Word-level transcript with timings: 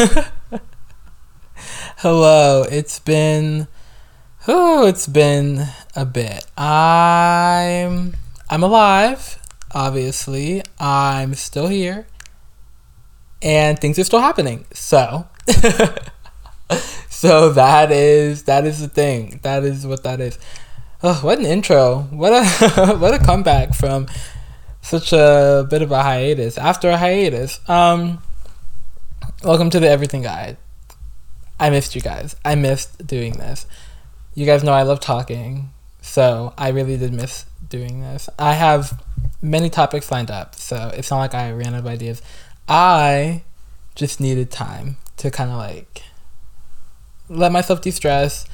Hello, 1.98 2.64
it's 2.70 2.98
been 3.00 3.68
oh, 4.48 4.86
it's 4.86 5.06
been 5.06 5.66
a 5.94 6.06
bit. 6.06 6.46
I'm 6.56 8.16
I'm 8.48 8.62
alive, 8.62 9.38
obviously. 9.74 10.62
I'm 10.78 11.34
still 11.34 11.66
here. 11.66 12.06
And 13.42 13.78
things 13.78 13.98
are 13.98 14.04
still 14.04 14.20
happening. 14.20 14.64
So 14.72 15.28
So 17.10 17.50
that 17.50 17.92
is 17.92 18.44
that 18.44 18.64
is 18.64 18.80
the 18.80 18.88
thing. 18.88 19.40
That 19.42 19.64
is 19.64 19.86
what 19.86 20.02
that 20.04 20.20
is. 20.22 20.38
Oh, 21.02 21.20
what 21.22 21.38
an 21.38 21.44
intro. 21.44 22.08
What 22.10 22.32
a 22.32 22.96
what 22.96 23.12
a 23.12 23.18
comeback 23.18 23.74
from 23.74 24.06
such 24.80 25.12
a 25.12 25.66
bit 25.68 25.82
of 25.82 25.92
a 25.92 26.02
hiatus. 26.02 26.56
After 26.56 26.88
a 26.88 26.96
hiatus. 26.96 27.60
Um 27.68 28.22
welcome 29.42 29.70
to 29.70 29.80
the 29.80 29.88
Everything 29.88 30.22
Guide. 30.22 30.58
I 31.58 31.70
missed 31.70 31.94
you 31.94 32.02
guys. 32.02 32.36
I 32.44 32.54
missed 32.56 33.06
doing 33.06 33.32
this. 33.32 33.66
You 34.34 34.44
guys 34.44 34.62
know 34.62 34.72
I 34.72 34.82
love 34.82 35.00
talking, 35.00 35.70
so 36.02 36.52
I 36.58 36.68
really 36.68 36.98
did 36.98 37.14
miss 37.14 37.46
doing 37.66 38.00
this. 38.00 38.28
I 38.38 38.52
have 38.52 39.02
many 39.40 39.70
topics 39.70 40.10
lined 40.10 40.30
up, 40.30 40.54
so 40.56 40.90
it's 40.94 41.10
not 41.10 41.18
like 41.18 41.34
I 41.34 41.52
ran 41.52 41.74
out 41.74 41.80
of 41.80 41.86
ideas. 41.86 42.20
I 42.68 43.42
just 43.94 44.20
needed 44.20 44.50
time 44.50 44.98
to 45.16 45.30
kind 45.30 45.50
of 45.50 45.56
like 45.56 46.02
let 47.30 47.50
myself 47.50 47.80
de 47.80 47.92
stress, 47.92 48.46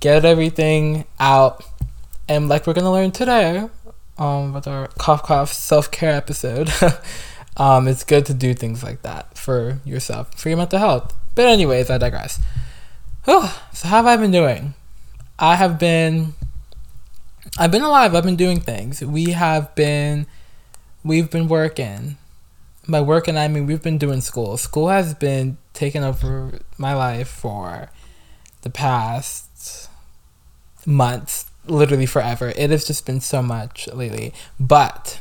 get 0.00 0.26
everything 0.26 1.06
out, 1.18 1.64
and 2.28 2.48
like 2.48 2.66
we're 2.66 2.74
gonna 2.74 2.92
learn 2.92 3.12
today, 3.12 3.66
um, 4.18 4.52
with 4.52 4.66
our 4.68 4.88
cough 4.98 5.22
cough 5.22 5.52
self 5.54 5.90
care 5.90 6.12
episode. 6.12 6.70
um, 7.58 7.88
it's 7.88 8.04
good 8.04 8.24
to 8.26 8.34
do 8.34 8.54
things 8.54 8.82
like 8.82 9.02
that 9.02 9.36
for 9.36 9.80
yourself, 9.84 10.34
for 10.38 10.48
your 10.48 10.58
mental 10.58 10.78
health. 10.78 11.14
But 11.34 11.46
anyways, 11.46 11.90
I 11.90 11.98
digress. 11.98 12.40
Oh, 13.26 13.62
so 13.72 13.88
how 13.88 13.96
have 13.96 14.06
I 14.06 14.16
been 14.16 14.30
doing? 14.30 14.74
I 15.38 15.56
have 15.56 15.78
been 15.78 16.34
I've 17.58 17.70
been 17.70 17.82
alive, 17.82 18.14
I've 18.14 18.24
been 18.24 18.36
doing 18.36 18.60
things. 18.60 19.02
We 19.02 19.32
have 19.32 19.74
been 19.74 20.26
we've 21.04 21.30
been 21.30 21.48
working. 21.48 22.16
By 22.88 23.00
working 23.00 23.36
I 23.36 23.48
mean 23.48 23.66
we've 23.66 23.82
been 23.82 23.98
doing 23.98 24.20
school. 24.20 24.56
School 24.56 24.88
has 24.88 25.14
been 25.14 25.58
taking 25.74 26.04
over 26.04 26.60
my 26.78 26.94
life 26.94 27.28
for 27.28 27.90
the 28.62 28.70
past 28.70 29.88
months, 30.86 31.46
literally 31.66 32.06
forever. 32.06 32.52
It 32.56 32.70
has 32.70 32.84
just 32.84 33.04
been 33.04 33.20
so 33.20 33.42
much 33.42 33.88
lately. 33.92 34.32
But 34.58 35.20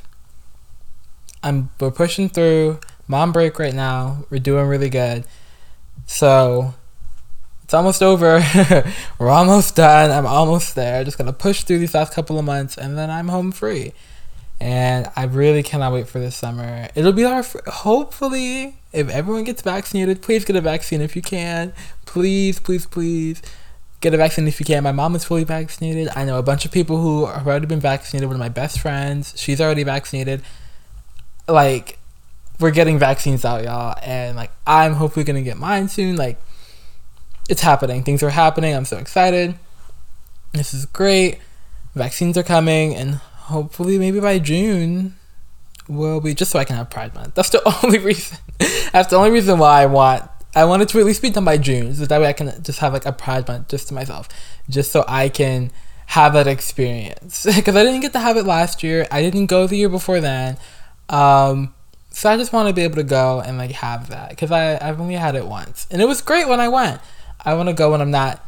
I'm 1.48 1.70
we're 1.80 1.92
pushing 1.92 2.30
through. 2.30 2.80
Mom 3.08 3.32
break 3.32 3.58
right 3.58 3.74
now. 3.74 4.26
We're 4.30 4.40
doing 4.40 4.68
really 4.68 4.90
good. 4.90 5.24
So 6.06 6.74
it's 7.64 7.74
almost 7.74 8.04
over. 8.04 8.42
We're 9.20 9.30
almost 9.30 9.76
done. 9.76 10.12
I'm 10.12 10.26
almost 10.26 10.76
there. 10.76 11.04
Just 11.04 11.18
gonna 11.18 11.34
push 11.34 11.64
through 11.64 11.80
these 11.80 11.94
last 11.94 12.14
couple 12.14 12.40
of 12.40 12.46
months, 12.46 12.78
and 12.78 12.98
then 12.98 13.10
I'm 13.10 13.28
home 13.28 13.52
free. 13.52 13.94
And 14.60 15.10
I 15.16 15.26
really 15.26 15.64
cannot 15.64 15.94
wait 15.94 16.08
for 16.08 16.20
this 16.20 16.36
summer. 16.36 16.88
It'll 16.96 17.12
be 17.12 17.24
our 17.24 17.44
hopefully 17.68 18.78
if 18.92 19.10
everyone 19.10 19.44
gets 19.44 19.62
vaccinated. 19.62 20.22
Please 20.22 20.46
get 20.46 20.56
a 20.56 20.62
vaccine 20.62 21.02
if 21.02 21.16
you 21.16 21.22
can. 21.22 21.74
Please, 22.06 22.60
please, 22.60 22.86
please 22.86 23.42
get 24.02 24.14
a 24.14 24.18
vaccine 24.18 24.48
if 24.48 24.60
you 24.60 24.66
can. 24.66 24.84
My 24.84 24.92
mom 24.92 25.16
is 25.16 25.26
fully 25.26 25.44
vaccinated. 25.44 26.10
I 26.16 26.26
know 26.26 26.40
a 26.40 26.44
bunch 26.44 26.66
of 26.66 26.72
people 26.72 27.02
who 27.02 27.26
have 27.26 27.48
already 27.48 27.68
been 27.68 27.80
vaccinated. 27.80 28.28
One 28.28 28.36
of 28.36 28.40
my 28.40 28.50
best 28.50 28.80
friends, 28.80 29.34
she's 29.38 29.62
already 29.62 29.84
vaccinated. 29.84 30.42
Like, 31.48 32.00
we're 32.60 32.72
getting 32.72 32.98
vaccines 33.00 33.46
out, 33.46 33.64
y'all, 33.64 33.96
and 34.02 34.36
like 34.36 34.52
I'm 34.66 34.94
hopefully 34.94 35.24
gonna 35.24 35.42
get 35.42 35.58
mine 35.58 35.90
soon. 35.90 36.16
Like, 36.16 36.40
it's 37.50 37.62
happening. 37.62 38.04
Things 38.04 38.24
are 38.24 38.30
happening. 38.30 38.76
I'm 38.76 38.86
so 38.86 38.98
excited. 38.98 39.56
This 40.54 40.74
is 40.74 40.86
great. 40.86 41.40
Vaccines 41.96 42.38
are 42.38 42.44
coming, 42.44 42.96
and 42.96 43.16
hopefully, 43.16 43.98
maybe 43.98 44.20
by 44.20 44.40
June, 44.40 45.16
will 45.88 46.20
be 46.20 46.34
just 46.34 46.52
so 46.52 46.60
I 46.60 46.66
can 46.66 46.76
have 46.76 46.90
Pride 46.90 47.14
Month. 47.16 47.34
That's 47.36 47.50
the 47.50 47.62
only 47.84 48.00
reason. 48.00 48.38
That's 48.92 49.10
the 49.10 49.18
only 49.18 49.32
reason 49.32 49.60
why 49.60 49.84
I 49.84 49.86
want. 49.86 50.30
I 50.56 50.66
wanted 50.66 50.90
to 50.90 51.00
at 51.00 51.06
least 51.06 51.22
be 51.22 51.30
done 51.30 51.46
by 51.46 51.58
June, 51.58 51.94
so 51.94 52.06
that 52.06 52.22
way 52.22 52.28
I 52.28 52.34
can 52.34 52.64
just 52.64 52.80
have 52.80 52.94
like 52.94 53.06
a 53.06 53.12
Pride 53.12 53.48
Month 53.48 53.70
just 53.70 53.88
to 53.90 53.94
myself, 53.94 54.28
just 54.70 54.92
so 54.92 55.06
I 55.08 55.30
can 55.30 55.72
have 56.08 56.34
that 56.34 56.48
experience. 56.48 57.46
Because 57.56 57.76
I 57.76 57.84
didn't 57.84 58.02
get 58.02 58.14
to 58.14 58.20
have 58.20 58.38
it 58.38 58.46
last 58.46 58.82
year. 58.82 59.08
I 59.12 59.22
didn't 59.22 59.48
go 59.48 59.68
the 59.68 59.78
year 59.78 59.90
before 59.90 60.20
then. 60.20 60.58
Um, 61.10 61.74
so 62.10 62.30
I 62.30 62.38
just 62.38 62.52
want 62.52 62.68
to 62.68 62.74
be 62.74 62.82
able 62.82 62.96
to 62.96 63.04
go 63.04 63.42
and 63.42 63.58
like 63.58 63.72
have 63.72 64.10
that 64.10 64.30
because 64.30 64.52
I 64.52 64.78
I've 64.78 65.00
only 65.00 65.16
had 65.16 65.36
it 65.36 65.46
once, 65.46 65.88
and 65.92 66.02
it 66.02 66.06
was 66.06 66.22
great 66.22 66.48
when 66.48 66.60
I 66.60 66.68
went. 66.68 67.02
I 67.44 67.54
want 67.54 67.70
to 67.70 67.74
go 67.74 67.92
when 67.92 68.02
I'm 68.02 68.12
not 68.12 68.44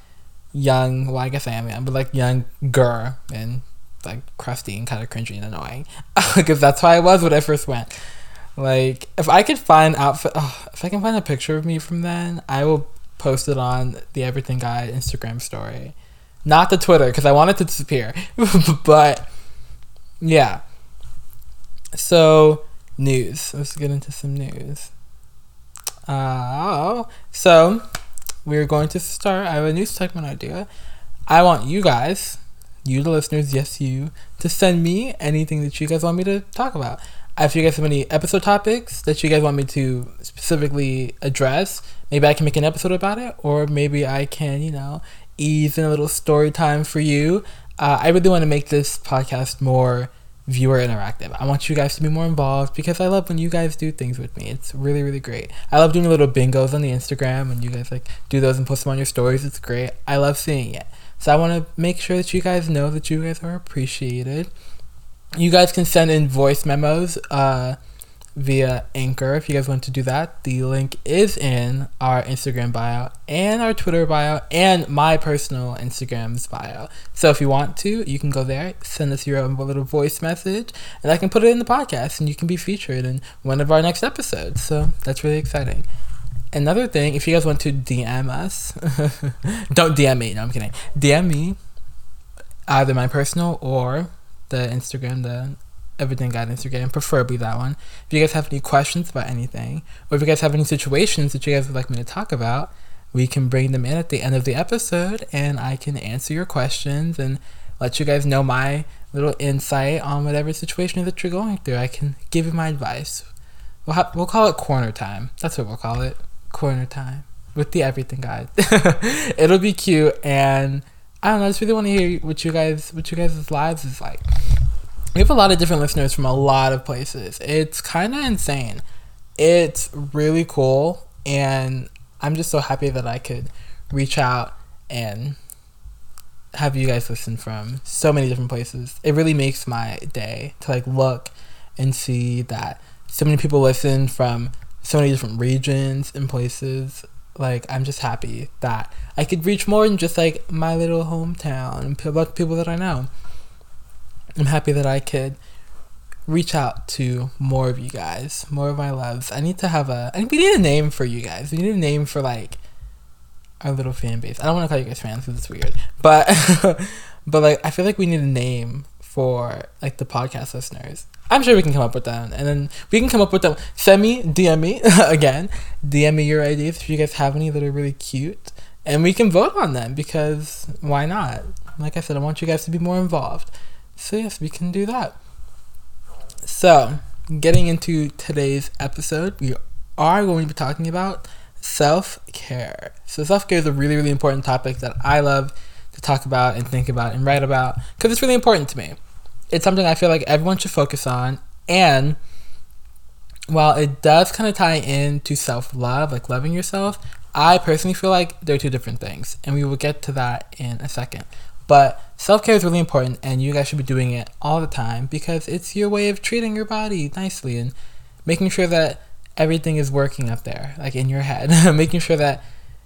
young. 0.53 1.07
Well, 1.07 1.17
I 1.17 1.29
guess 1.29 1.47
I 1.47 1.51
am, 1.51 1.85
but 1.85 1.93
like 1.93 2.13
younger 2.13 3.15
and 3.33 3.61
like 4.05 4.19
crusty 4.37 4.77
and 4.77 4.87
kind 4.87 5.03
of 5.03 5.09
cringy 5.09 5.35
and 5.35 5.45
annoying. 5.45 5.85
Because 6.35 6.59
that's 6.59 6.81
how 6.81 6.89
I 6.89 6.99
was 6.99 7.23
when 7.23 7.33
I 7.33 7.39
first 7.39 7.67
went. 7.67 7.97
Like, 8.55 9.07
if 9.17 9.29
I 9.29 9.41
could 9.41 9.57
find 9.57 9.95
outfit, 9.95 10.33
oh, 10.35 10.67
if 10.73 10.83
I 10.83 10.89
can 10.89 11.01
find 11.01 11.15
a 11.15 11.21
picture 11.21 11.55
of 11.55 11.65
me 11.65 11.79
from 11.79 12.01
then, 12.01 12.41
I 12.49 12.65
will 12.65 12.87
post 13.17 13.47
it 13.47 13.57
on 13.57 13.97
the 14.13 14.23
Everything 14.23 14.59
Guide 14.59 14.93
Instagram 14.93 15.41
story, 15.41 15.95
not 16.43 16.69
the 16.69 16.77
Twitter 16.77 17.05
because 17.05 17.25
I 17.25 17.31
want 17.31 17.51
it 17.51 17.57
to 17.57 17.65
disappear. 17.65 18.13
but 18.83 19.29
yeah. 20.19 20.61
So 21.95 22.63
news. 22.97 23.53
Let's 23.53 23.75
get 23.75 23.91
into 23.91 24.11
some 24.11 24.35
news. 24.35 24.91
Uh, 26.07 27.03
so 27.31 27.81
we're 28.45 28.65
going 28.65 28.89
to 28.89 28.99
start. 28.99 29.47
I 29.47 29.51
have 29.51 29.65
a 29.65 29.73
new 29.73 29.85
segment 29.85 30.27
idea. 30.27 30.67
I 31.27 31.43
want 31.43 31.65
you 31.65 31.81
guys, 31.81 32.39
you 32.83 33.03
the 33.03 33.11
listeners, 33.11 33.53
yes, 33.53 33.79
you, 33.79 34.11
to 34.39 34.49
send 34.49 34.83
me 34.83 35.13
anything 35.19 35.61
that 35.63 35.79
you 35.79 35.87
guys 35.87 36.03
want 36.03 36.17
me 36.17 36.23
to 36.23 36.41
talk 36.51 36.75
about. 36.75 36.99
If 37.37 37.55
you 37.55 37.63
guys 37.63 37.77
have 37.77 37.85
any 37.85 38.09
episode 38.11 38.43
topics 38.43 39.01
that 39.03 39.23
you 39.23 39.29
guys 39.29 39.43
want 39.43 39.55
me 39.55 39.63
to 39.65 40.11
specifically 40.21 41.15
address, 41.21 41.81
maybe 42.11 42.27
I 42.27 42.33
can 42.33 42.43
make 42.43 42.57
an 42.57 42.65
episode 42.65 42.91
about 42.91 43.17
it, 43.17 43.35
or 43.37 43.65
maybe 43.67 44.05
I 44.05 44.25
can, 44.25 44.61
you 44.61 44.71
know, 44.71 45.01
ease 45.37 45.77
in 45.77 45.85
a 45.85 45.89
little 45.89 46.09
story 46.09 46.51
time 46.51 46.83
for 46.83 46.99
you. 46.99 47.43
Uh, 47.77 47.99
I 48.01 48.09
really 48.09 48.29
want 48.29 48.41
to 48.41 48.47
make 48.47 48.69
this 48.69 48.97
podcast 48.97 49.61
more 49.61 50.09
viewer 50.49 50.79
interactive. 50.79 51.35
I 51.39 51.45
want 51.45 51.69
you 51.69 51.75
guys 51.75 51.95
to 51.95 52.01
be 52.01 52.09
more 52.09 52.25
involved 52.25 52.75
because 52.75 52.99
I 52.99 53.07
love 53.07 53.29
when 53.29 53.37
you 53.37 53.49
guys 53.49 53.75
do 53.75 53.91
things 53.91 54.17
with 54.17 54.35
me. 54.35 54.49
It's 54.49 54.73
really, 54.73 55.03
really 55.03 55.19
great. 55.19 55.51
I 55.71 55.77
love 55.77 55.93
doing 55.93 56.09
little 56.09 56.27
bingos 56.27 56.73
on 56.73 56.81
the 56.81 56.91
Instagram 56.91 57.51
and 57.51 57.63
you 57.63 57.69
guys 57.69 57.91
like 57.91 58.07
do 58.29 58.39
those 58.39 58.57
and 58.57 58.65
post 58.65 58.83
them 58.83 58.91
on 58.91 58.97
your 58.97 59.05
stories. 59.05 59.45
It's 59.45 59.59
great. 59.59 59.91
I 60.07 60.17
love 60.17 60.37
seeing 60.37 60.73
it. 60.73 60.87
So 61.19 61.31
I 61.31 61.35
want 61.35 61.53
to 61.53 61.81
make 61.81 61.99
sure 61.99 62.17
that 62.17 62.33
you 62.33 62.41
guys 62.41 62.69
know 62.69 62.89
that 62.89 63.09
you 63.09 63.21
guys 63.23 63.43
are 63.43 63.55
appreciated. 63.55 64.49
You 65.37 65.51
guys 65.51 65.71
can 65.71 65.85
send 65.85 66.09
in 66.09 66.27
voice 66.27 66.65
memos. 66.65 67.17
Uh, 67.29 67.75
via 68.35 68.85
Anchor 68.95 69.35
if 69.35 69.49
you 69.49 69.55
guys 69.55 69.67
want 69.67 69.83
to 69.83 69.91
do 69.91 70.01
that. 70.03 70.43
The 70.43 70.63
link 70.63 70.97
is 71.03 71.37
in 71.37 71.87
our 71.99 72.23
Instagram 72.23 72.71
bio 72.71 73.09
and 73.27 73.61
our 73.61 73.73
Twitter 73.73 74.05
bio 74.05 74.41
and 74.51 74.87
my 74.87 75.17
personal 75.17 75.75
Instagram's 75.75 76.47
bio. 76.47 76.87
So 77.13 77.29
if 77.29 77.41
you 77.41 77.49
want 77.49 77.77
to, 77.77 78.09
you 78.09 78.19
can 78.19 78.29
go 78.29 78.43
there, 78.43 78.73
send 78.83 79.11
us 79.11 79.27
your 79.27 79.45
little 79.47 79.83
voice 79.83 80.21
message, 80.21 80.71
and 81.03 81.11
I 81.11 81.17
can 81.17 81.29
put 81.29 81.43
it 81.43 81.51
in 81.51 81.59
the 81.59 81.65
podcast 81.65 82.19
and 82.19 82.29
you 82.29 82.35
can 82.35 82.47
be 82.47 82.57
featured 82.57 83.05
in 83.05 83.21
one 83.41 83.61
of 83.61 83.71
our 83.71 83.81
next 83.81 84.03
episodes. 84.03 84.63
So 84.63 84.89
that's 85.03 85.23
really 85.23 85.37
exciting. 85.37 85.85
Another 86.51 86.87
thing, 86.87 87.13
if 87.13 87.27
you 87.27 87.35
guys 87.35 87.45
want 87.45 87.59
to 87.61 87.71
DM 87.71 88.29
us, 88.29 88.71
don't 89.73 89.95
DM 89.95 90.17
me, 90.17 90.33
no, 90.33 90.41
I'm 90.41 90.51
kidding. 90.51 90.71
DM 90.97 91.27
me 91.27 91.55
either 92.67 92.93
my 92.93 93.07
personal 93.07 93.59
or 93.61 94.07
the 94.49 94.67
Instagram, 94.67 95.23
the 95.23 95.55
Everything 95.99 96.29
Guide 96.29 96.49
Instagram, 96.49 96.91
preferably 96.91 97.37
that 97.37 97.57
one. 97.57 97.75
If 98.07 98.13
you 98.13 98.19
guys 98.19 98.31
have 98.33 98.47
any 98.51 98.59
questions 98.59 99.09
about 99.09 99.27
anything, 99.27 99.83
or 100.09 100.15
if 100.15 100.21
you 100.21 100.27
guys 100.27 100.41
have 100.41 100.53
any 100.53 100.63
situations 100.63 101.33
that 101.33 101.45
you 101.45 101.53
guys 101.53 101.67
would 101.67 101.75
like 101.75 101.89
me 101.89 101.97
to 101.97 102.03
talk 102.03 102.31
about, 102.31 102.73
we 103.13 103.27
can 103.27 103.49
bring 103.49 103.71
them 103.71 103.85
in 103.85 103.97
at 103.97 104.09
the 104.09 104.21
end 104.21 104.35
of 104.35 104.45
the 104.45 104.55
episode 104.55 105.25
and 105.31 105.59
I 105.59 105.75
can 105.75 105.97
answer 105.97 106.33
your 106.33 106.45
questions 106.45 107.17
and 107.17 107.39
let 107.79 107.99
you 107.99 108.05
guys 108.05 108.25
know 108.25 108.43
my 108.43 108.85
little 109.13 109.33
insight 109.39 110.01
on 110.01 110.25
whatever 110.25 110.53
situation 110.53 111.03
that 111.05 111.23
you're 111.23 111.31
going 111.31 111.57
through. 111.57 111.77
I 111.77 111.87
can 111.87 112.15
give 112.29 112.45
you 112.45 112.51
my 112.51 112.67
advice. 112.67 113.23
We'll, 113.85 113.95
ha- 113.95 114.11
we'll 114.13 114.27
call 114.27 114.47
it 114.47 114.57
corner 114.57 114.91
time. 114.91 115.31
That's 115.41 115.57
what 115.57 115.67
we'll 115.67 115.77
call 115.77 116.01
it. 116.01 116.17
Corner 116.51 116.85
time 116.85 117.23
with 117.55 117.71
the 117.71 117.81
everything 117.81 118.21
guide. 118.21 118.49
It'll 119.37 119.57
be 119.57 119.73
cute 119.73 120.15
and 120.23 120.83
I 121.21 121.31
don't 121.31 121.39
know, 121.39 121.45
I 121.47 121.49
just 121.49 121.61
really 121.61 121.73
want 121.73 121.87
to 121.87 121.91
hear 121.91 122.19
what 122.19 122.45
you 122.45 122.51
guys 122.51 122.93
what 122.93 123.09
you 123.11 123.17
guys' 123.17 123.51
lives 123.51 123.83
is 123.83 123.99
like 123.99 124.21
we 125.13 125.19
have 125.19 125.29
a 125.29 125.33
lot 125.33 125.51
of 125.51 125.57
different 125.57 125.81
listeners 125.81 126.13
from 126.13 126.25
a 126.25 126.33
lot 126.33 126.73
of 126.73 126.85
places. 126.85 127.39
It's 127.41 127.81
kind 127.81 128.13
of 128.13 128.23
insane. 128.23 128.81
It's 129.37 129.89
really 130.13 130.45
cool, 130.45 131.07
and 131.25 131.89
I'm 132.21 132.35
just 132.35 132.51
so 132.51 132.59
happy 132.59 132.89
that 132.89 133.07
I 133.07 133.17
could 133.17 133.49
reach 133.91 134.17
out 134.17 134.53
and 134.89 135.35
have 136.55 136.75
you 136.75 136.87
guys 136.87 137.09
listen 137.09 137.37
from 137.37 137.81
so 137.83 138.11
many 138.11 138.27
different 138.27 138.49
places. 138.49 138.99
It 139.03 139.13
really 139.13 139.33
makes 139.33 139.67
my 139.67 139.97
day 140.13 140.55
to 140.61 140.71
like 140.71 140.85
look 140.87 141.29
and 141.77 141.95
see 141.95 142.41
that 142.43 142.81
so 143.07 143.25
many 143.25 143.37
people 143.37 143.61
listen 143.61 144.07
from 144.07 144.51
so 144.81 144.99
many 144.99 145.11
different 145.11 145.39
regions 145.39 146.11
and 146.13 146.27
places. 146.27 147.05
Like 147.37 147.65
I'm 147.69 147.83
just 147.83 147.99
happy 147.99 148.49
that 148.59 148.93
I 149.15 149.23
could 149.23 149.45
reach 149.45 149.67
more 149.67 149.87
than 149.87 149.97
just 149.97 150.17
like 150.17 150.51
my 150.51 150.75
little 150.75 151.05
hometown 151.05 151.81
and 151.81 152.05
about 152.05 152.35
people 152.35 152.55
that 152.55 152.67
I 152.67 152.75
know. 152.75 153.07
I'm 154.39 154.45
happy 154.45 154.71
that 154.71 154.85
I 154.85 155.01
could 155.01 155.35
reach 156.25 156.55
out 156.55 156.87
to 156.89 157.29
more 157.39 157.69
of 157.69 157.77
you 157.77 157.89
guys, 157.89 158.45
more 158.49 158.69
of 158.69 158.77
my 158.77 158.89
loves. 158.91 159.31
I 159.31 159.41
need 159.41 159.57
to 159.57 159.67
have 159.67 159.89
a. 159.89 160.11
I, 160.13 160.23
we 160.23 160.37
need 160.37 160.55
a 160.55 160.61
name 160.61 160.91
for 160.91 161.03
you 161.03 161.21
guys. 161.21 161.51
We 161.51 161.57
need 161.57 161.73
a 161.73 161.77
name 161.77 162.05
for 162.05 162.21
like 162.21 162.57
our 163.61 163.73
little 163.73 163.91
fan 163.91 164.21
base. 164.21 164.39
I 164.39 164.45
don't 164.45 164.55
want 164.55 164.65
to 164.65 164.69
call 164.69 164.79
you 164.79 164.85
guys 164.85 165.01
fans 165.01 165.25
because 165.25 165.39
it's 165.39 165.49
weird, 165.49 165.73
but 166.01 166.29
but 167.27 167.43
like 167.43 167.59
I 167.65 167.69
feel 167.69 167.83
like 167.83 167.97
we 167.97 168.05
need 168.05 168.21
a 168.21 168.25
name 168.25 168.85
for 169.01 169.65
like 169.81 169.97
the 169.97 170.05
podcast 170.05 170.53
listeners. 170.53 171.05
I'm 171.29 171.43
sure 171.43 171.55
we 171.55 171.61
can 171.61 171.73
come 171.73 171.81
up 171.81 171.93
with 171.93 172.05
that, 172.05 172.31
and 172.31 172.47
then 172.47 172.69
we 172.91 172.99
can 173.01 173.09
come 173.09 173.21
up 173.21 173.33
with 173.33 173.41
them. 173.41 173.57
Send 173.75 174.01
me, 174.01 174.23
DM 174.23 174.61
me 174.61 174.81
again, 175.05 175.49
DM 175.85 176.15
me 176.15 176.23
your 176.23 176.43
ideas 176.43 176.77
if 176.77 176.89
you 176.89 176.97
guys 176.97 177.13
have 177.13 177.35
any 177.35 177.49
that 177.49 177.61
are 177.61 177.71
really 177.71 177.91
cute, 177.91 178.53
and 178.85 179.03
we 179.03 179.13
can 179.13 179.29
vote 179.29 179.53
on 179.57 179.73
them 179.73 179.95
because 179.95 180.65
why 180.79 181.05
not? 181.05 181.43
Like 181.77 181.97
I 181.97 181.99
said, 181.99 182.15
I 182.15 182.19
want 182.19 182.41
you 182.41 182.47
guys 182.47 182.63
to 182.65 182.71
be 182.71 182.79
more 182.79 182.99
involved. 182.99 183.51
So 183.99 184.15
yes, 184.15 184.39
we 184.39 184.49
can 184.49 184.71
do 184.71 184.85
that. 184.85 185.15
So, 186.45 186.99
getting 187.39 187.67
into 187.67 188.09
today's 188.11 188.71
episode, 188.79 189.39
we 189.39 189.53
are 189.97 190.25
going 190.25 190.47
to 190.47 190.47
be 190.47 190.53
talking 190.53 190.87
about 190.87 191.27
self 191.61 192.17
care. 192.31 192.93
So, 193.05 193.23
self 193.23 193.47
care 193.47 193.59
is 193.59 193.67
a 193.67 193.73
really, 193.73 193.97
really 193.97 194.09
important 194.09 194.45
topic 194.45 194.77
that 194.77 194.95
I 195.03 195.19
love 195.19 195.53
to 195.91 196.01
talk 196.01 196.25
about 196.25 196.55
and 196.55 196.67
think 196.67 196.87
about 196.87 197.13
and 197.13 197.25
write 197.25 197.43
about 197.43 197.77
because 197.97 198.11
it's 198.11 198.21
really 198.21 198.33
important 198.33 198.69
to 198.69 198.77
me. 198.77 198.93
It's 199.51 199.65
something 199.65 199.85
I 199.85 199.95
feel 199.95 200.09
like 200.09 200.23
everyone 200.23 200.57
should 200.57 200.71
focus 200.71 201.05
on. 201.05 201.39
And 201.67 202.15
while 203.47 203.77
it 203.77 204.01
does 204.01 204.31
kind 204.31 204.47
of 204.49 204.55
tie 204.55 204.75
into 204.75 205.35
self 205.35 205.75
love, 205.75 206.13
like 206.13 206.29
loving 206.29 206.53
yourself, 206.53 206.97
I 207.35 207.57
personally 207.57 207.93
feel 207.93 208.09
like 208.09 208.39
they're 208.39 208.57
two 208.57 208.69
different 208.69 208.99
things. 208.99 209.37
And 209.43 209.55
we 209.55 209.63
will 209.65 209.75
get 209.75 210.01
to 210.03 210.11
that 210.13 210.55
in 210.57 210.79
a 210.81 210.89
second. 210.89 211.25
But 211.69 212.01
self 212.17 212.41
care 212.43 212.55
is 212.55 212.63
really 212.63 212.79
important, 212.79 213.19
and 213.21 213.43
you 213.43 213.53
guys 213.53 213.67
should 213.67 213.77
be 213.77 213.83
doing 213.83 214.09
it 214.11 214.27
all 214.41 214.59
the 214.59 214.65
time 214.65 215.05
because 215.05 215.47
it's 215.47 215.75
your 215.75 215.87
way 215.87 216.09
of 216.09 216.19
treating 216.19 216.55
your 216.55 216.65
body 216.65 217.11
nicely 217.15 217.57
and 217.57 217.73
making 218.25 218.49
sure 218.49 218.65
that 218.65 219.03
everything 219.37 219.77
is 219.77 219.91
working 219.91 220.31
up 220.31 220.43
there, 220.43 220.73
like 220.79 220.95
in 220.95 221.09
your 221.09 221.21
head. 221.21 221.51
making 221.75 221.99
sure 221.99 222.17
that, 222.17 222.43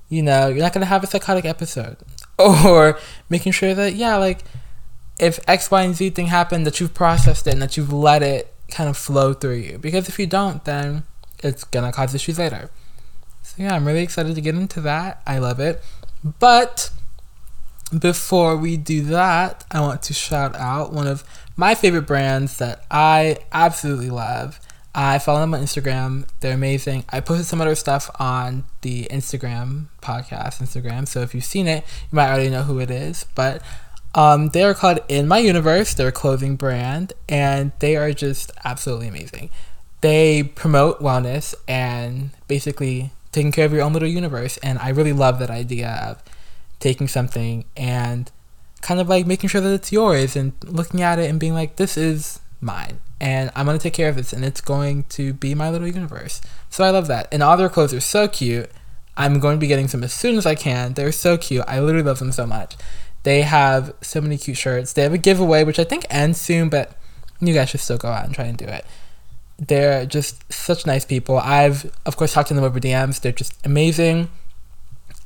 you 0.10 0.22
know, 0.22 0.50
you're 0.50 0.60
not 0.60 0.74
to 0.82 0.86
have 0.86 1.02
a 1.02 1.08
psychotic 1.08 1.46
episode. 1.46 1.98
Or 2.40 3.00
making 3.30 3.52
sure 3.52 3.76
that, 3.76 3.94
yeah, 3.94 4.18
like 4.18 4.40
if 5.20 5.40
X, 5.48 5.70
Y, 5.72 5.82
and 5.84 5.96
Z 5.96 6.10
thing 6.10 6.28
happened, 6.28 6.66
that 6.66 6.80
you've 6.80 6.94
processed 6.94 7.48
it 7.48 7.54
and 7.54 7.62
that 7.62 7.78
you've 7.78 7.94
let 7.94 8.22
it 8.24 8.54
kind 8.70 8.90
of 8.90 8.98
flow 8.98 9.34
through 9.34 9.58
you. 9.58 9.78
Because 9.78 10.10
if 10.10 10.18
you 10.18 10.26
don't, 10.26 10.66
then 10.66 11.04
it's 11.44 11.64
to 11.64 11.92
cause 11.94 12.16
issues 12.16 12.40
later. 12.40 12.72
So, 13.44 13.64
yeah, 13.64 13.76
I'm 13.76 13.86
really 13.86 14.02
excited 14.02 14.34
to 14.34 14.42
get 14.42 14.56
into 14.56 14.82
that. 14.82 15.22
I 15.28 15.38
love 15.38 15.60
it. 15.60 15.82
But 16.40 16.90
before 18.00 18.58
we 18.58 18.78
do 18.78 19.02
that, 19.04 19.66
I 19.72 19.82
want 19.82 20.02
to 20.04 20.14
shout 20.14 20.56
out 20.56 20.94
one 20.94 21.08
of 21.08 21.24
my 21.56 21.76
favorite 21.76 22.08
brands 22.08 22.58
that 22.58 22.86
I 22.90 23.38
absolutely 23.52 24.10
love. 24.10 24.60
I 24.96 25.18
follow 25.20 25.40
them 25.40 25.54
on 25.54 25.62
Instagram. 25.62 26.28
They're 26.40 26.54
amazing. 26.54 27.06
I 27.10 27.20
posted 27.20 27.48
some 27.48 27.62
other 27.62 27.76
stuff 27.76 28.12
on 28.20 28.66
the 28.82 29.06
Instagram 29.10 29.86
podcast, 30.02 30.62
Instagram. 30.62 31.08
So 31.08 31.22
if 31.22 31.34
you've 31.34 31.44
seen 31.44 31.68
it, 31.68 31.84
you 32.12 32.16
might 32.16 32.30
already 32.30 32.50
know 32.50 32.64
who 32.64 32.80
it 32.80 32.92
is. 32.92 33.26
But 33.34 33.64
um, 34.14 34.50
they 34.50 34.64
are 34.64 34.76
called 34.76 35.00
In 35.08 35.28
My 35.28 35.40
Universe. 35.40 35.96
They're 35.96 36.10
a 36.10 36.12
clothing 36.12 36.56
brand, 36.56 37.14
and 37.28 37.72
they 37.80 37.96
are 37.96 38.14
just 38.14 38.52
absolutely 38.64 39.08
amazing. 39.08 39.50
They 40.02 40.44
promote 40.44 41.00
wellness 41.00 41.56
and 41.68 42.30
basically 42.48 43.12
taking 43.32 43.52
care 43.52 43.66
of 43.66 43.74
your 43.74 43.82
own 43.82 43.94
little 43.94 44.08
universe. 44.08 44.58
And 44.58 44.78
I 44.78 44.90
really 44.90 45.14
love 45.14 45.40
that 45.40 45.50
idea 45.50 45.90
of 46.08 46.24
taking 46.84 47.08
something 47.08 47.66
and 47.76 48.32
kind 48.82 49.00
of 49.00 49.08
like 49.08 49.26
making 49.26 49.50
sure 49.50 49.62
that 49.62 49.74
it's 49.74 49.92
yours 49.92 50.36
and 50.36 50.54
looking 50.66 51.02
at 51.02 51.18
it 51.18 51.30
and 51.30 51.40
being 51.40 51.54
like, 51.54 51.78
this 51.78 51.98
is 51.98 52.40
mine 52.62 53.00
and 53.20 53.52
I'm 53.56 53.66
gonna 53.66 53.80
take 53.80 53.94
care 53.94 54.10
of 54.10 54.18
this 54.18 54.34
and 54.34 54.44
it's 54.44 54.62
going 54.62 55.04
to 55.10 55.34
be 55.34 55.56
my 55.56 55.70
little 55.70 55.88
universe. 55.88 56.42
So 56.70 56.84
I 56.84 56.90
love 56.90 57.08
that. 57.08 57.28
And 57.32 57.42
all 57.42 57.56
their 57.56 57.70
clothes 57.70 57.94
are 57.94 58.02
so 58.02 58.28
cute. 58.28 58.70
I'm 59.16 59.40
going 59.40 59.58
to 59.58 59.60
be 59.60 59.68
getting 59.68 59.88
some 59.88 60.04
as 60.04 60.12
soon 60.12 60.38
as 60.38 60.46
I 60.46 60.56
can. 60.56 60.94
They're 60.94 61.12
so 61.12 61.38
cute. 61.38 61.64
I 61.68 61.80
literally 61.80 62.06
love 62.06 62.20
them 62.20 62.32
so 62.32 62.48
much. 62.48 62.76
They 63.22 63.44
have 63.44 63.94
so 64.02 64.20
many 64.20 64.38
cute 64.38 64.58
shirts. 64.58 64.92
They 64.92 65.04
have 65.04 65.14
a 65.14 65.20
giveaway, 65.20 65.64
which 65.64 65.80
I 65.80 65.84
think 65.84 66.06
ends 66.10 66.42
soon, 66.42 66.70
but 66.70 66.98
you 67.40 67.54
guys 67.54 67.70
should 67.70 67.80
still 67.80 67.98
go 67.98 68.10
out 68.10 68.26
and 68.26 68.34
try 68.34 68.46
and 68.46 68.58
do 68.58 68.66
it. 68.66 68.86
They're 69.60 70.06
just 70.06 70.52
such 70.52 70.86
nice 70.86 71.06
people. 71.06 71.38
I've, 71.38 71.96
of 72.06 72.18
course, 72.18 72.34
talked 72.34 72.48
to 72.48 72.54
them 72.56 72.64
over 72.64 72.80
DMs. 72.80 73.22
They're 73.22 73.32
just 73.32 73.56
amazing. 73.66 74.30